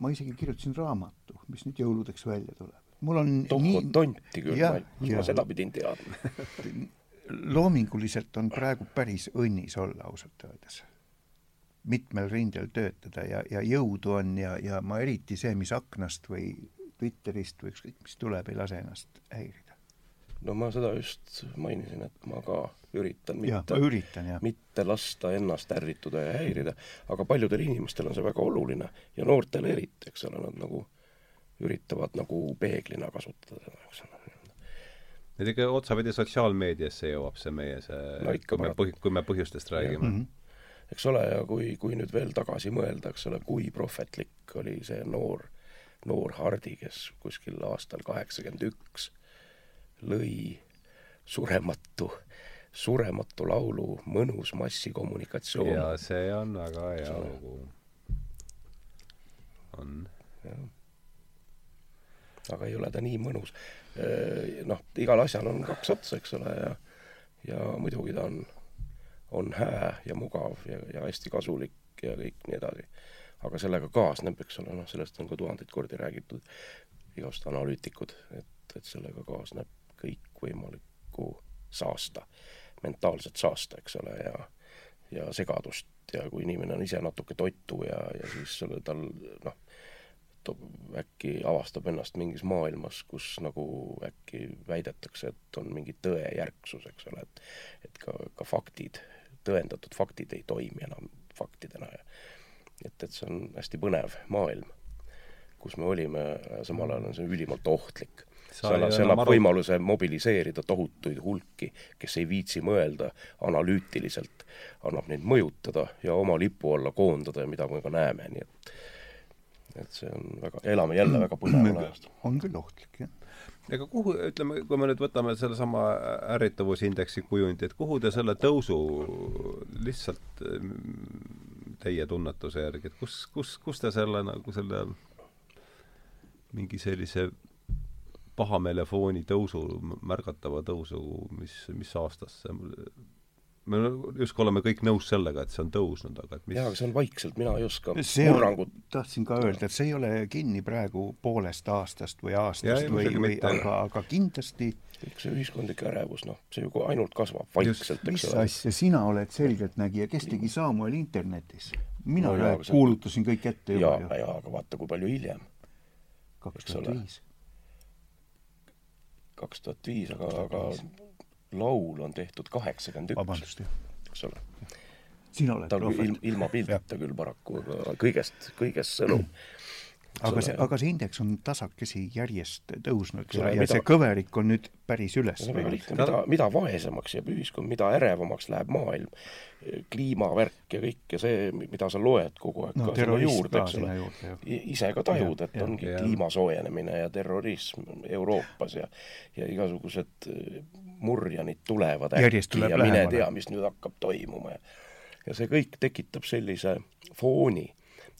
[0.00, 2.78] ma isegi kirjutasin raamatu, mis nüüd jõuludeks välja tuleb.
[3.00, 3.92] mul on Tohko nii...
[3.92, 4.64] tonti küll,
[5.10, 6.16] ma seda pidin teadma
[7.30, 10.82] loominguliselt on praegu päris õnnis olla ausalt öeldes.
[11.84, 16.52] mitmel rindel töötada ja, ja jõudu on ja, ja ma eriti see, mis aknast või
[17.00, 19.69] Twitterist või ükskõik mis tuleb, ei lase ennast häirida.
[20.46, 22.62] No ma seda just mainisin, et ma ka
[22.96, 26.74] üritan mitte, üritan, mitte lasta ennast ärrituda ja häirida,
[27.12, 30.82] aga paljudel inimestel on see väga oluline ja noortel eriti, eks ole, nad nagu
[31.60, 34.34] üritavad nagu peeglina kasutada seda, eks ole.
[35.40, 39.72] et ikka otsapidi sotsiaalmeediasse jõuab see meie see no,, kui me põhi-, kui me põhjustest
[39.72, 40.08] räägime.
[40.08, 40.90] Mm -hmm.
[40.92, 45.04] eks ole, ja kui, kui nüüd veel tagasi mõelda, eks ole, kui prohvetlik oli see
[45.04, 45.46] noor,
[46.06, 49.10] noor Hardi, kes kuskil aastal kaheksakümmend üks
[50.02, 50.58] lõi
[51.24, 52.10] surematu
[52.72, 55.72] surematu laulu mõnus massikommunikatsioon.
[55.74, 57.56] ja see on väga hea lugu.
[59.78, 60.08] on.
[62.52, 63.52] aga ei ole ta nii mõnus.
[64.64, 66.76] noh, igal asjal on kaks otsa, eks ole, ja
[67.48, 68.46] ja muidugi ta on,
[69.30, 71.72] on hää ja mugav ja, ja hästi kasulik
[72.02, 72.84] ja kõik nii edasi.
[73.42, 76.44] aga sellega kaasneb, eks ole, noh, sellest on ka tuhandeid kordi räägitud,
[77.16, 81.28] igast analüütikud, et, et sellega kaasneb kõikvõimalikku
[81.70, 82.26] saasta
[82.82, 84.48] mentaalset saasta, eks ole, ja
[85.10, 85.86] ja segadust.
[86.12, 89.02] Ja kui inimene on ise natuke toitu ja, ja siis tal
[89.44, 89.56] noh,
[90.98, 93.64] äkki avastab ennast mingis maailmas, kus nagu
[94.06, 97.42] äkki väidetakse, et on mingi tõejärgsus, eks ole, et
[97.86, 99.02] et ka, ka faktid,
[99.46, 101.90] tõendatud faktid ei toimi enam faktidena.
[101.92, 102.02] Ja
[102.84, 104.70] et, et see on hästi põnev maailm,
[105.62, 106.24] kus me olime,
[106.66, 112.16] samal ajal on see ülimalt ohtlik see annab, see annab võimaluse mobiliseerida tohutuid hulki, kes
[112.20, 113.10] ei viitsi mõelda
[113.46, 114.46] analüütiliselt,
[114.88, 118.72] annab neid mõjutada ja oma lipu alla koondada ja mida me ka näeme, nii et
[119.78, 122.08] et see on väga, elame jälle väga põneval ajast.
[122.26, 123.10] on küll ohtlik, jah.
[123.70, 125.84] ega kuhu, ütleme, kui me nüüd võtame sellesama
[126.36, 128.78] ärritavusindeksi kujundi, et kuhu te selle tõusu
[129.86, 130.42] lihtsalt
[131.80, 134.84] teie tunnetuse järgi, et kus, kus, kus te selle nagu selle
[136.56, 137.28] mingi sellise
[138.40, 139.62] pahameelefooni tõusu,
[140.02, 141.00] märgatava tõusu,
[141.38, 142.56] mis, mis aastast see
[143.70, 143.78] me
[144.18, 146.86] justkui oleme kõik nõus sellega, et see on tõusnud, aga et mis jaa, aga see
[146.88, 151.10] on vaikselt, mina ei oska murrangut tahtsin ka öelda, et see ei ole kinni praegu
[151.22, 156.40] poolest aastast või aastast ja, või, või aga, aga kindlasti kõik see ühiskondlik ärevus, noh,
[156.52, 158.16] see ju ainult kasvab vaikselt, eks ole.
[158.16, 161.72] mis asja, sina oled selgeltnägija, kes tegi Samuel internetis?
[162.04, 165.42] mina no, jaa, kuulutasin kõik ette juba jaa, jaa, aga vaata, kui palju hiljem.
[166.40, 167.20] kaks tuhat viis
[169.40, 170.62] kaks tuhat viis, aga, aga
[171.52, 173.56] laul on tehtud kaheksakümmend üks.
[174.10, 174.42] eks ole.
[175.32, 179.26] sina oled ta on ilm, ilma pildita küll paraku, aga kõigest, kõigest sõnum.
[180.20, 184.36] Aga see, aga see indeks on tasakesi järjest tõusnud ja, ole, ja mida- see kõverik
[184.40, 185.86] on nüüd päris üles läinud.
[185.96, 189.08] mida, mida vaesemaks jääb ühiskond, mida ärevamaks läheb maailm,
[189.92, 193.78] kliimavärk ja kõik ja see, mida sa loed kogu aeg no ka sinna juurde, eks
[193.80, 193.96] ole,
[194.74, 196.04] ise ka tajud, et jah, ongi jah.
[196.04, 198.86] kliima soojenemine ja terrorism Euroopas ja
[199.36, 200.62] ja igasugused äh,
[201.00, 203.16] murjanid tulevad Järjest tuleb ja mine lähemale.
[203.16, 204.62] tea, mis nüüd hakkab toimuma ja
[205.26, 206.78] ja see kõik tekitab sellise
[207.16, 207.68] fooni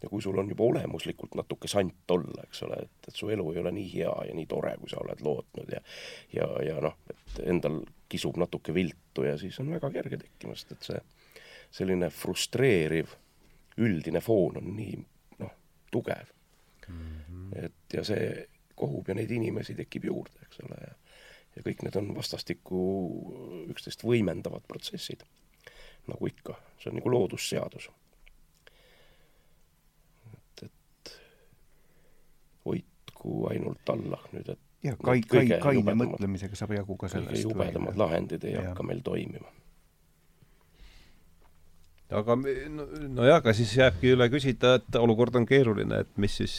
[0.02, 3.46] ja kui sul on juba olemuslikult natuke sant olla, eks ole, et, et su elu
[3.52, 5.80] ei ole nii hea ja nii tore, kui sa oled lootnud ja
[6.34, 10.76] ja, ja noh, et endal kisub natuke viltu ja siis on väga kerge tekkima, sest
[10.76, 11.02] et see
[11.80, 13.12] selline frustreeriv
[13.80, 14.96] üldine foon on nii
[15.42, 15.52] noh,
[15.90, 16.32] tugev
[16.88, 17.20] mm.
[17.28, 17.52] -hmm.
[17.66, 20.94] et ja see kohub ja neid inimesi tekib juurde, eks ole, ja
[21.56, 22.80] ja kõik need on vastastikku
[23.72, 25.24] üksteist võimendavad protsessid.
[26.08, 27.90] nagu ikka, see on nagu loodusseadus.
[30.32, 31.12] et, et
[32.66, 37.16] hoidku ainult Allah nüüd, et ja kai-, kai-, kõige kaine mõtlemisega saab jagu ka kõige
[37.16, 37.44] sellest.
[37.44, 38.70] jubedamad lahendid ei Jah.
[38.70, 39.52] hakka meil toimima.
[42.10, 42.86] aga me- no,
[43.20, 46.56] nojah, aga siis jääbki üle küsida, et olukord on keeruline, et mis siis,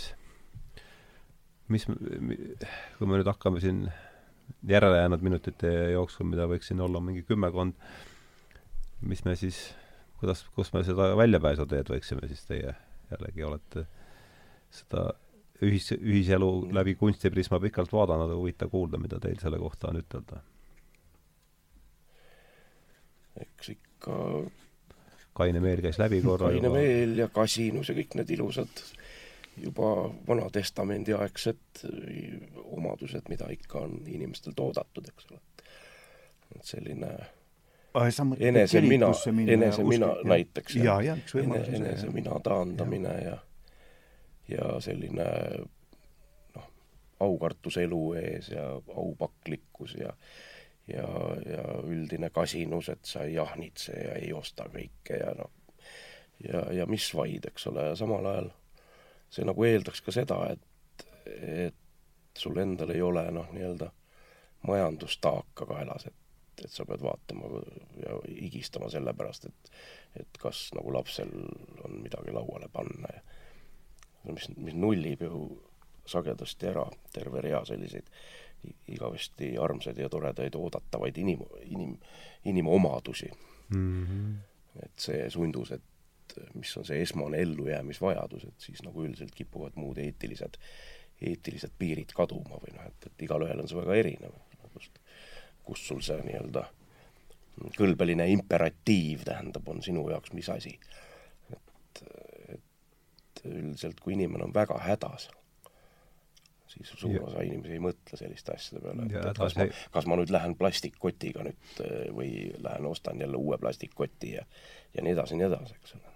[1.67, 3.83] mis, kui me nüüd hakkame siin
[4.67, 7.75] järelejäänud minutite jooksul, mida võiks siin olla mingi kümmekond,
[9.01, 9.73] mis me siis,
[10.21, 12.75] kuidas, kus me seda väljapääsuteed võiksime siis teie
[13.11, 13.85] jällegi olete
[14.71, 15.09] seda
[15.61, 20.41] ühis, ühiselu läbi kunstiprisma pikalt vaadanud, huvitav kuulda, mida teil selle kohta on ütelda.
[23.41, 24.15] eks ikka
[25.33, 28.81] kaine meel käis läbi korra kaine meel ja kasinus ja kõik need ilusad
[29.61, 29.91] juba
[30.27, 31.83] Vana-testamendi aegsed
[32.63, 35.39] omadused, mida ikka on inimestelt oodatud, eks ole.
[36.55, 37.11] et selline
[38.39, 39.11] enese mina,
[39.47, 41.73] enese mina näiteks ja, ja üks ene, võimalus.
[41.79, 43.15] enese mina taandamine
[44.51, 45.27] ja selline
[46.55, 46.69] noh,
[47.19, 48.65] aukartus elu ees ja
[48.95, 50.13] aupaklikkus ja
[50.91, 51.07] ja,
[51.45, 55.51] ja üldine kasinus, et sa ei jahnitse ja ei osta kõike ja noh,
[56.43, 58.49] ja, ja mis vaid, eks ole, ja samal ajal
[59.31, 63.91] see nagu eeldaks ka seda, et, et sul endal ei ole noh, nii-öelda
[64.67, 66.17] majandustaaka kaelas, et
[66.61, 67.47] et sa pead vaatama
[68.03, 69.71] ja higistama selle pärast, et
[70.19, 71.29] et kas nagu lapsel
[71.87, 73.21] on midagi lauale panna ja
[74.29, 75.41] mis, mis nullib ju
[76.05, 78.07] sagedasti ära terve rea selliseid
[78.93, 81.95] igavesti armsaid ja toredaid oodatavaid inim, inim,
[82.45, 83.31] inimomadusi.
[83.69, 84.05] mm.
[84.05, 84.35] -hmm.
[84.83, 85.83] et see sundus, et
[86.53, 90.57] mis on see esmane ellujäämisvajadus, et siis nagu üldiselt kipuvad muud eetilised,
[91.21, 94.37] eetilised piirid kaduma või noh, et, et igalühel on see väga erinev,
[94.73, 95.01] kust,
[95.63, 96.65] kust sul see nii-öelda
[97.77, 100.77] kõlbeline imperatiiv tähendab, on sinu jaoks mis asi.
[101.51, 102.03] et,
[103.43, 105.29] et üldiselt, kui inimene on väga hädas,
[106.71, 109.67] siis suur Ja- osa inimesi ei mõtle selliste asjade peale, et, Ja et kas ma
[109.91, 112.31] kas ma nüüd lähen plastikkotiga nüüd äh, või
[112.63, 114.45] lähen ostan jälle uue plastikkoti ja
[114.95, 116.13] ja nii edasi ja nii edasi, eks ole.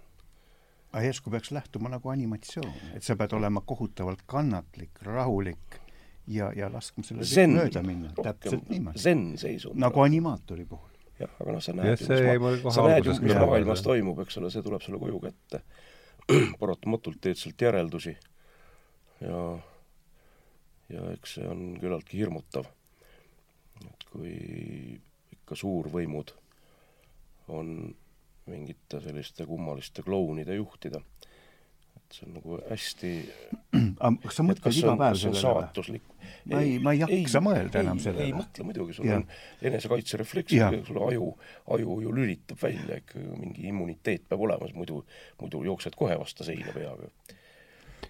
[0.92, 5.80] aga järsku peaks lähtuma nagu animatsioon, et sa pead olema kohutavalt kannatlik, rahulik
[6.26, 9.00] ja, ja laskma sellel Zen, mööda minna, täpselt niimoodi.
[9.02, 9.78] zen-seisund.
[9.80, 10.92] nagu animaatori puhul.
[11.20, 13.36] jah, aga noh, sa näed ju, see jäi mul mis, ma, sa näed ju, mis
[13.40, 15.62] maailmas toimub, eks ole, see tuleb sulle koju kätte.
[16.60, 18.14] paratamatult teed sealt järeldusi
[19.22, 19.42] ja,
[20.92, 22.66] ja eks see on küllaltki hirmutav.
[23.86, 24.34] et kui
[25.36, 26.32] ikka suurvõimud
[27.54, 27.94] on
[28.50, 31.00] mingite selliste kummaliste klounide juhtida,
[31.98, 33.12] et see on nagu hästi
[34.26, 35.44] kas sa mõtled iga päev sellele või?
[35.44, 36.10] saatuslik?
[36.46, 38.24] Ma ei- ma ei jaksa mõelda enam sellele.
[38.28, 39.16] ei mõtle muidugi, sul Jah.
[39.16, 39.26] on
[39.62, 40.52] enesekaitserefleks,
[40.86, 41.32] sul aju,
[41.74, 45.00] aju ju lülitab välja ikka mingi immuniteet peab olema, muidu,
[45.40, 47.08] muidu jooksed kohe vastu seina peaga.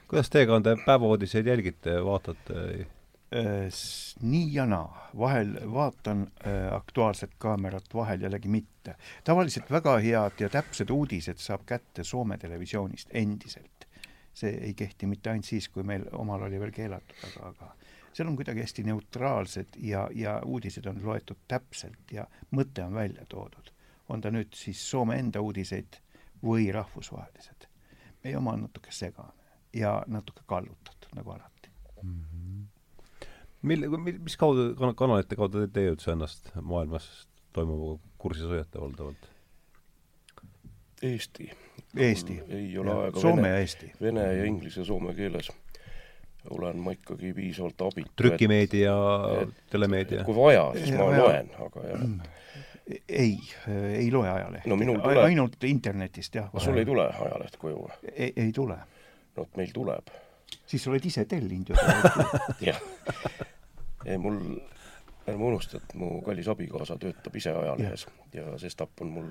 [0.08, 2.86] kuidas teekande päevauudiseid jälgite, vaatate?
[3.34, 3.66] Äh,
[4.22, 8.94] nii ja naa, vahel vaatan äh, Aktuaalset Kaamerat, vahel jällegi mitte.
[9.24, 13.86] tavaliselt väga head ja täpsed uudised saab kätte Soome televisioonist endiselt.
[14.36, 17.70] see ei kehti mitte ainult siis, kui meil omal oli veel keelatud, aga, aga
[18.16, 23.26] seal on kuidagi hästi neutraalsed ja, ja uudised on loetud täpselt ja mõte on välja
[23.28, 23.72] toodud.
[24.08, 25.98] on ta nüüd siis Soome enda uudiseid
[26.44, 27.68] või rahvusvahelised.
[28.24, 29.44] meie oma on natuke segane
[29.74, 31.70] ja natuke kallutatud, nagu alati.
[33.62, 39.30] mille, mis kaudu, kanalite kaudu te teie üldse ennast maailmas toimuvaga kursis hoiate valdavalt?
[41.02, 41.50] Eesti.
[41.96, 42.40] Eesti.
[42.48, 43.92] ei ole aega Soome vene, ja Eesti.
[44.00, 45.52] vene ja inglise ja soome keeles
[46.50, 48.10] olen ma ikkagi piisavalt abitu.
[48.16, 48.92] trükimeedia
[49.70, 50.24] telemeedia?
[50.24, 51.22] kui vaja, siis Ja ma vaja.
[51.22, 52.04] loen, aga jah.
[53.08, 53.38] ei,
[53.98, 54.76] ei loe ajalehti No
[55.22, 56.50] ainult internetist jah.
[56.58, 58.12] sul ei tule ajaleht koju või?
[58.14, 58.76] ei, ei tule.
[59.36, 60.08] no vot meil tuleb.
[60.66, 61.74] siis sa oled ise tellinud ju.
[62.70, 62.80] jah.
[64.18, 64.38] mul,
[65.26, 69.30] ärme unusta, et mu kallis abikaasa töötab ise ajalehes ja, ja sestap on mul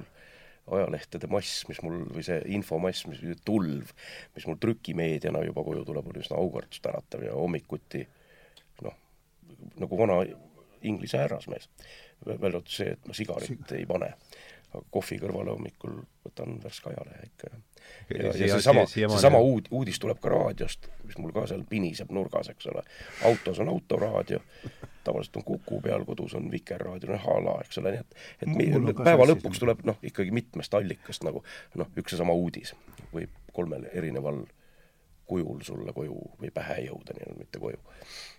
[0.71, 3.91] ajalehtede mass, mis mul, või see infomass, mis, tulv,
[4.35, 8.01] mis mul trükimeediana juba koju tuleb, on üsna aukartust äratav ja hommikuti
[8.85, 8.97] noh,
[9.81, 10.23] nagu vana
[10.85, 11.69] Inglise härrasmees.
[12.25, 14.13] välja arvatud see, et ma sigarit ei pane.
[14.73, 17.61] aga kohvi kõrvale hommikul võtan värske ajalehe ikka ja
[18.09, 22.49] ja, ja seesama, seesama uud-, uudis tuleb ka raadiost, mis mul ka seal piniseb nurgas,
[22.53, 22.83] eks ole.
[23.29, 24.39] autos on autoraadio,
[25.03, 28.93] tavaliselt on Kuku peal, kodus on Vikerraadio, noh a la, eks ole, nii et et
[28.99, 29.63] ka päeva lõpuks sama.
[29.65, 31.43] tuleb noh, ikkagi mitmest allikast nagu
[31.75, 32.75] noh, üks ja sama uudis
[33.13, 34.43] võib kolmel erineval
[35.25, 37.81] kujul sulle koju või pähe jõuda, nii-öelda mitte koju.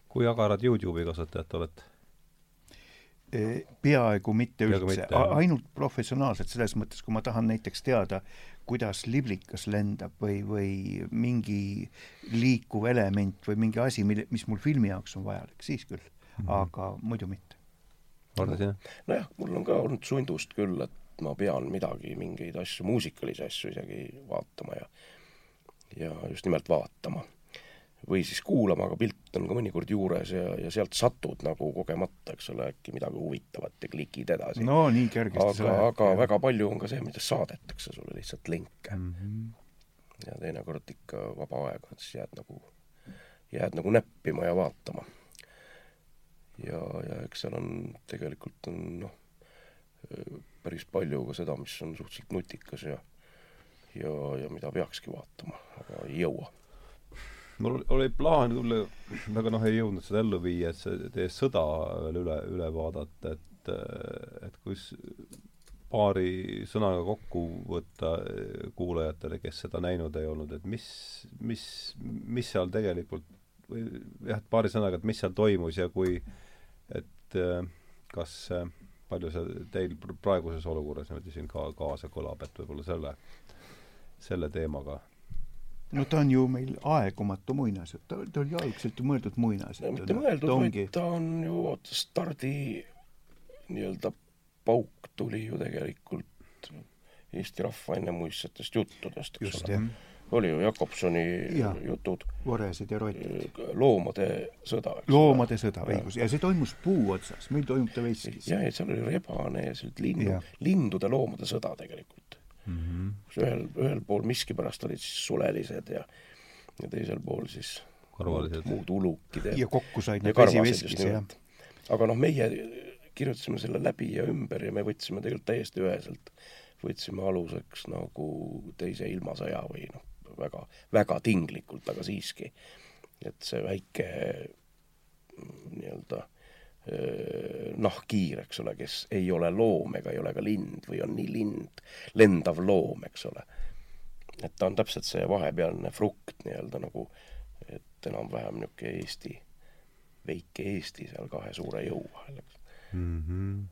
[0.08, 1.92] kui agarad Youtube'i kasutajad te olete?
[3.82, 8.20] peaaegu mitte Peaaegu üldse ainult professionaalselt, selles mõttes, kui ma tahan näiteks teada,
[8.66, 10.70] kuidas liblikas lendab või, või
[11.10, 11.86] mingi
[12.32, 16.44] liikuv element või mingi asi, mille, mis mul filmi jaoks on vajalik, siis küll mm.
[16.44, 16.52] -hmm.
[16.60, 17.58] aga muidu mitte.
[18.36, 18.74] Arne, sina?
[19.06, 23.70] nojah, mul on ka olnud sundust küll, et ma pean midagi, mingeid asju, muusikalisi asju
[23.72, 24.90] isegi vaatama ja
[25.96, 27.22] ja just nimelt vaatama.
[28.06, 32.36] Või siis kuulama, aga pilt on ka mõnikord juures ja, ja sealt satud nagu kogemata,
[32.36, 34.86] eks ole, äkki midagi huvitavat ja klikid edasi no,.
[34.94, 36.22] nii kergesti aga, aga läheb.
[36.22, 39.12] väga palju on ka see, mida saadetakse sulle lihtsalt linke mm.
[39.18, 40.24] -hmm.
[40.26, 42.60] ja teinekord ikka vaba aega, siis jääd nagu,
[43.52, 45.04] jääd nagu näppima ja vaatama.
[46.66, 47.70] ja, ja eks seal on,
[48.06, 49.18] tegelikult on noh,
[50.62, 53.00] päris palju ka seda, mis on suhteliselt nutikas ja
[53.96, 54.12] ja,
[54.42, 56.50] ja mida peakski vaatama, aga ei jõua.
[57.64, 58.84] Mul oli plaan küll,
[59.40, 61.62] aga noh, ei jõudnud seda ellu viia, et see teie sõda
[62.06, 63.42] veel üle, üle vaadata, et
[64.46, 64.94] et kui s-
[65.90, 68.12] paari sõnaga kokku võtta
[68.78, 70.84] kuulajatele, kes seda näinud ei olnud, et mis,
[71.40, 71.64] mis,
[72.36, 73.24] mis seal tegelikult
[73.70, 73.82] või
[74.28, 76.20] jah, et paari sõnaga, et mis seal toimus ja kui
[76.94, 77.38] et
[78.14, 78.36] kas
[79.10, 83.12] palju see teil pr- praeguses olukorras niimoodi siin ka kaasa kõlab, et võib-olla selle,
[84.22, 85.00] selle teemaga
[85.92, 89.92] no ta on ju meil aegumatu muinasjutt, ta, ta oli algselt ju mõeldud muinasjutt.
[89.94, 92.54] mitte mõeldud, vaid ta on ju, oota, stardi
[93.68, 94.12] nii-öelda
[94.66, 96.26] pauk tuli ju tegelikult
[97.36, 99.80] Eesti rahva ennemuistsetest juttudest, eks ole.
[100.32, 101.24] oli ju Jakobsoni
[101.58, 101.76] Jah.
[101.84, 103.58] jutud, Voresed ja rotid.
[103.74, 104.28] loomade
[104.64, 108.48] sõda, loomade sõda, õigus, ja see toimus puu otsas, meil toimub ta veskis.
[108.48, 112.35] jah, et seal oli rebane ja sealt linnu Jah., lindude-loomade sõda tegelikult.
[112.66, 112.78] mm.
[112.78, 113.12] -hmm.
[113.26, 116.04] kus ühel, ühel pool miskipärast olid siis sulelised ja
[116.82, 117.82] ja teisel pool siis
[118.16, 118.64] Karvalised.
[118.64, 121.24] muud, ulukid ja, kokku said karvased vesiveskis jah.
[121.92, 122.48] aga noh, meie
[123.16, 126.32] kirjutasime selle läbi ja ümber ja me võtsime tegelikult täiesti üheselt,
[126.84, 128.28] võtsime aluseks nagu
[128.80, 130.04] teise ilmasõja või noh,
[130.36, 132.52] väga, väga tinglikult, aga siiski.
[133.24, 134.08] et see väike
[135.36, 136.26] mm, nii-öelda
[137.82, 141.30] nahkhiir, eks ole, kes ei ole loom ega ei ole ka lind või on nii
[141.32, 141.82] lind,
[142.14, 143.42] lendav loom, eks ole.
[144.42, 147.06] et ta on täpselt see vahepealne frukt nii-öelda nagu,
[147.66, 149.32] et enam-vähem niisugune Eesti,
[150.28, 152.60] väike Eesti seal kahe suure jõu vahel, eks.
[152.92, 153.62] Mm -hmm.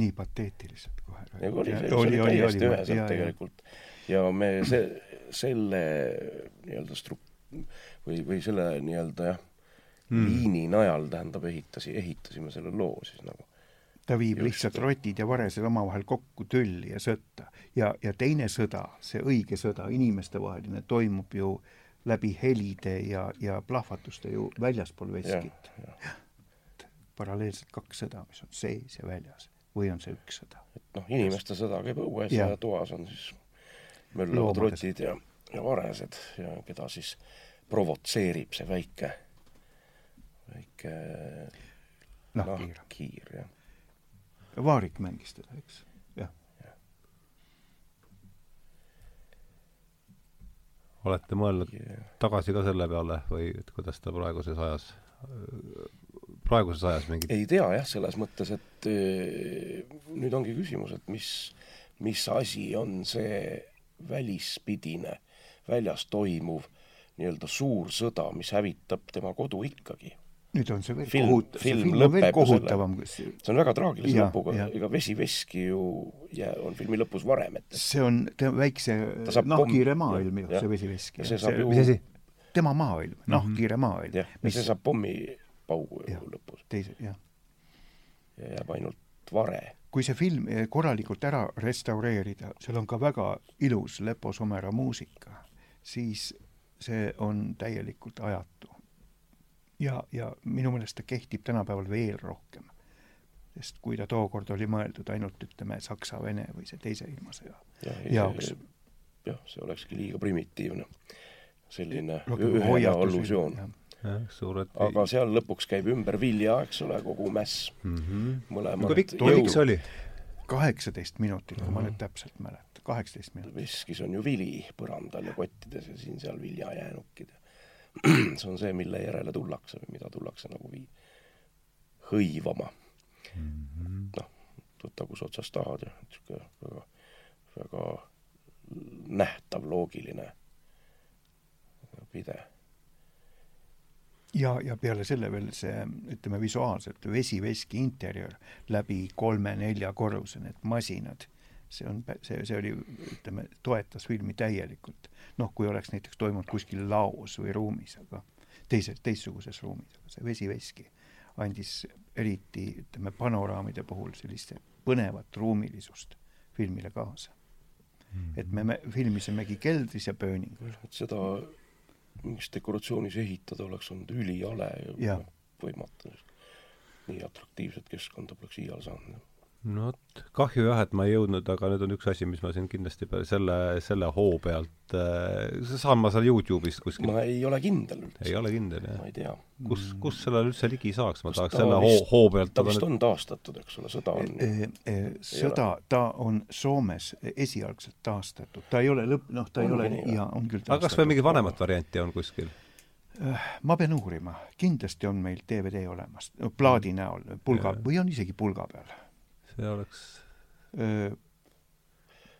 [0.00, 1.24] nii pateetiliselt kohe.
[1.40, 3.06] ja oli, see oli täiesti üheselt.
[3.06, 3.62] tegelikult.
[4.08, 5.82] ja me see, selle
[6.64, 7.22] nii-öelda stru-,
[8.06, 9.44] või, või selle nii-öelda jah
[10.08, 13.46] mm., liini najal tähendab, ehitasi, ehitasime selle loo siis nagu.
[14.06, 14.46] ta viib Just.
[14.46, 17.50] lihtsalt rotid ja varesed omavahel kokku tülli ja sõtta.
[17.76, 21.56] ja, ja teine sõda, see õige sõda, inimestevaheline, toimub ju
[22.06, 25.70] läbi helide ja, ja plahvatuste ju väljaspool veskit.
[27.16, 30.62] paralleelselt kaks sõda, mis on sees ja väljas või on see üks sõda?
[30.76, 32.54] et noh, inimeste sõda käib õues Jah.
[32.54, 33.34] ja toas on siis
[34.14, 35.16] möllavad rotid ja,
[35.52, 37.16] ja varesed ja keda siis
[37.68, 39.12] provotseerib see väike
[42.36, 42.76] nahkhiir.
[42.78, 43.52] nahkhiir, jah.
[44.64, 45.82] Vaarik mängis teda, eks?
[46.16, 46.30] jah.
[51.06, 52.06] olete mõelnud Yeah.
[52.18, 54.88] tagasi ka selle peale või et kuidas ta praeguses ajas,
[56.48, 59.82] praeguses ajas mingit ei tea jah, selles mõttes, et öö,
[60.14, 61.28] nüüd ongi küsimus, et mis,
[62.00, 63.60] mis asi on see
[64.08, 65.18] välispidine,
[65.68, 66.66] väljas toimuv
[67.16, 70.12] nii-öelda suur sõda, mis hävitab tema kodu ikkagi.
[70.56, 73.74] Nüüd on see veel Film- kohutav, see film film on veel kohutavam, see on väga
[73.78, 75.80] traagilise Jah, lõpuga ega vesi veski ju
[76.36, 78.96] jää, on filmi lõpus varem, et see on te- väikse
[79.44, 81.98] nahkhiire pomm- maailm ju, see vesiveski ja see saab ju mis asi?
[82.56, 87.16] tema maailm, nahkhiire maailm jah, ja see saab pommipaugu ju lõpus teise, jah.
[88.40, 89.62] ja jääb ainult vare.
[89.90, 93.30] kui see film eh, korralikult ära restaureerida, seal on ka väga
[93.64, 95.42] ilus Lepo Somera muusika,
[95.82, 96.34] siis
[96.80, 98.68] see on täielikult ajatu.
[99.78, 102.64] Ja, ja minu meelest ta kehtib tänapäeval veel rohkem.
[103.56, 107.54] sest kui ta tookord oli mõeldud ainult ütleme, Saksa-Vene või see Teise ilmasõja
[108.10, 108.52] jaoks.
[109.26, 110.84] jah, see olekski liiga primitiivne,
[111.68, 113.60] selline ühene allusioon.
[114.30, 118.34] suured aga seal lõpuks käib ümber vilja, eks ole, kogu mäss, mm -hmm.
[118.50, 119.80] mõlemad kui pikk, kui pikk see oli?
[120.46, 123.56] kaheksateist minutit, kui ma nüüd täpselt mäletan, kaheksateist minutit.
[123.56, 127.32] veskis on ju vili põrandal ja kottides ja siin-seal viljajäänukid.
[128.38, 130.88] see on see, mille järele tullakse või mida tullakse nagu vii-,
[132.10, 132.70] hõivama.
[134.16, 134.28] noh,
[134.82, 136.82] võta kus otsast tahad ja niisugune väga,
[137.56, 137.86] väga
[139.22, 140.30] nähtav, loogiline
[142.12, 142.46] pide.
[144.34, 148.36] ja, ja peale selle veel see, ütleme visuaalselt vesi-veski interjöör
[148.68, 151.26] läbi kolme-nelja korruse, need masinad,
[151.68, 152.72] see on, see, see oli,
[153.12, 155.10] ütleme, toetas filmi täielikult.
[155.38, 158.22] noh, kui oleks näiteks toimunud kuskil laos või ruumis, aga
[158.68, 160.86] teises, teistsuguses ruumis, aga see vesi-veski
[161.42, 161.86] andis
[162.16, 164.54] eriti, ütleme, panoraamide puhul sellist
[164.86, 166.16] põnevat ruumilisust
[166.56, 167.32] filmile kaasa.
[168.36, 170.72] et me, me filmisimegi keldris ja pööningul.
[170.84, 171.16] et seda
[172.22, 175.16] mingis dekoratsioonis ehitada oleks olnud ülihale ja, ja
[175.62, 176.14] võimatu.
[177.06, 179.20] nii atraktiivset keskkonda poleks iial saanud.
[179.66, 182.52] No vot, kahju jah, et ma ei jõudnud, aga nüüd on üks asi, mis ma
[182.54, 187.10] siin kindlasti peale selle, selle hoo pealt äh,, saan ma seal Youtube'ist kuskil?
[187.10, 188.34] ma ei ole kindel üldse ei.
[188.38, 189.08] ole kindel, jah ma?
[189.08, 189.32] ei tea.
[189.70, 192.54] kus, kus sellele üldse ligi saaks, ma Kas tahaks ta selle hoo vist-, hoo pealt
[192.54, 194.36] ta aga vist nüüd on taastatud, eks ole, sõda on.
[194.46, 199.80] Eh, sõda, ta on Soomes esialgselt taastatud, ta ei ole lõpp, noh, ta ei Ongi
[199.80, 202.52] ole nii,, jaa, on küll aga kas veel mingit vanemat varianti on kuskil?
[203.62, 208.66] ma pean uurima, kindlasti on meil DVD olemas, plaadi näol, pulga või on isegi pulga
[208.70, 208.90] peal.
[209.56, 210.00] See oleks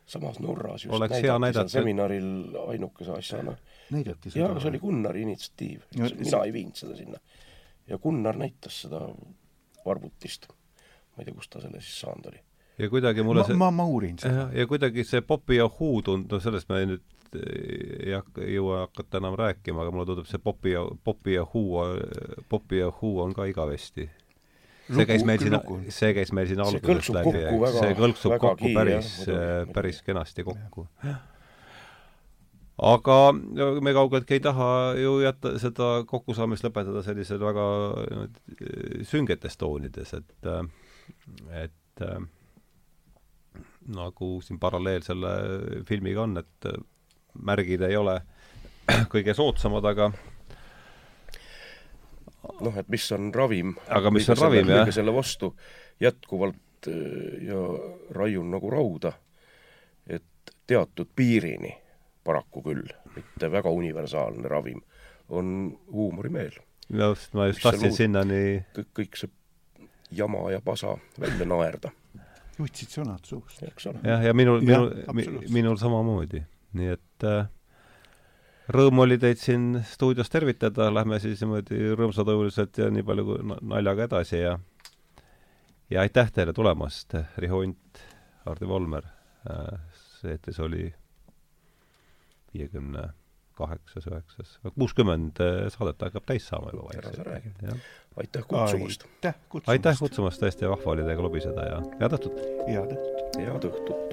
[0.07, 3.57] samas Norras just Oleks hea näidati näidata- seal seminaril ainukese asjana.
[3.91, 7.19] näidati jaa, aga see oli Gunnari initsiatiiv No no,, see- mina ei viinud seda sinna.
[7.89, 9.01] ja Gunnar näitas seda
[9.87, 10.47] arvutist.
[11.17, 12.41] ma ei tea, kust ta selle siis saanud oli.
[12.79, 16.01] ja kuidagi mulle ma see, ma, ma uurin seda ja kuidagi see Popi ja Who
[16.07, 17.03] tund-, no sellest me nüüd
[17.37, 21.43] ei hakka, ei jõua hakata enam rääkima, aga mulle tundub see Popi ja, Popi ja
[21.43, 21.83] Who,
[22.49, 24.07] Popi ja Who on ka igavesti.
[24.87, 25.57] See käis meil siin
[25.95, 27.47] see käis meil siin algusest läbi
[27.79, 29.73] see kõlksub väga kokku kiire, päris muidugi.
[29.79, 30.87] päris kenasti kokku.
[32.93, 33.19] aga
[33.83, 37.67] me kaugeltki ei taha ju jätta seda kokkusaamist lõpetada sellisel väga
[38.05, 38.25] äh,
[39.09, 40.51] süngetes toonides, et
[41.65, 42.21] et äh,
[43.97, 45.33] nagu siin paralleel selle
[45.89, 46.81] filmiga on, et äh,
[47.37, 48.21] märgid ei ole
[49.13, 50.11] kõige soodsamad, aga
[52.61, 53.75] noh, et mis on ravim.
[53.89, 54.91] Aga mis on ravim, jah.
[54.95, 55.53] selle vastu
[56.01, 57.63] jätkuvalt äh, ja
[58.17, 59.13] raiun nagu rauda,
[60.07, 61.73] et teatud piirini
[62.27, 64.83] paraku küll, mitte väga universaalne ravim,
[65.29, 66.59] on huumorimeel.
[66.89, 68.43] minu arust ma just tahtsin sinnani
[68.75, 69.31] kõik, kõik see
[70.15, 71.91] jama ja pasa välja naerda,
[72.59, 73.63] võtsid sõnad suust.
[73.63, 74.93] jah, ja minul, minul,
[75.51, 76.43] minul samamoodi,
[76.79, 77.49] nii et äh,
[78.75, 83.61] rõõm oli teid siin stuudios tervitada, lähme siis niimoodi rõõmsatujuliselt ja nii palju kui na-
[83.75, 84.57] naljaga edasi ja
[85.91, 88.03] ja aitäh teile tulemast, Riho Unt,
[88.47, 89.07] Hardi Volmer
[90.21, 90.89] see eetris oli
[92.55, 93.09] viiekümne
[93.57, 95.41] kaheksas, üheksas, kuuskümmend
[95.73, 96.91] saadet hakkab täis saama juba
[98.51, 99.73] kutsumast, aitäh kutsumast.
[99.73, 102.43] aitäh kutsumast, tõesti vahva oli teiega lobiseda ja head õhtut!
[102.69, 103.41] head õhtut.
[103.41, 104.06] head õhtut!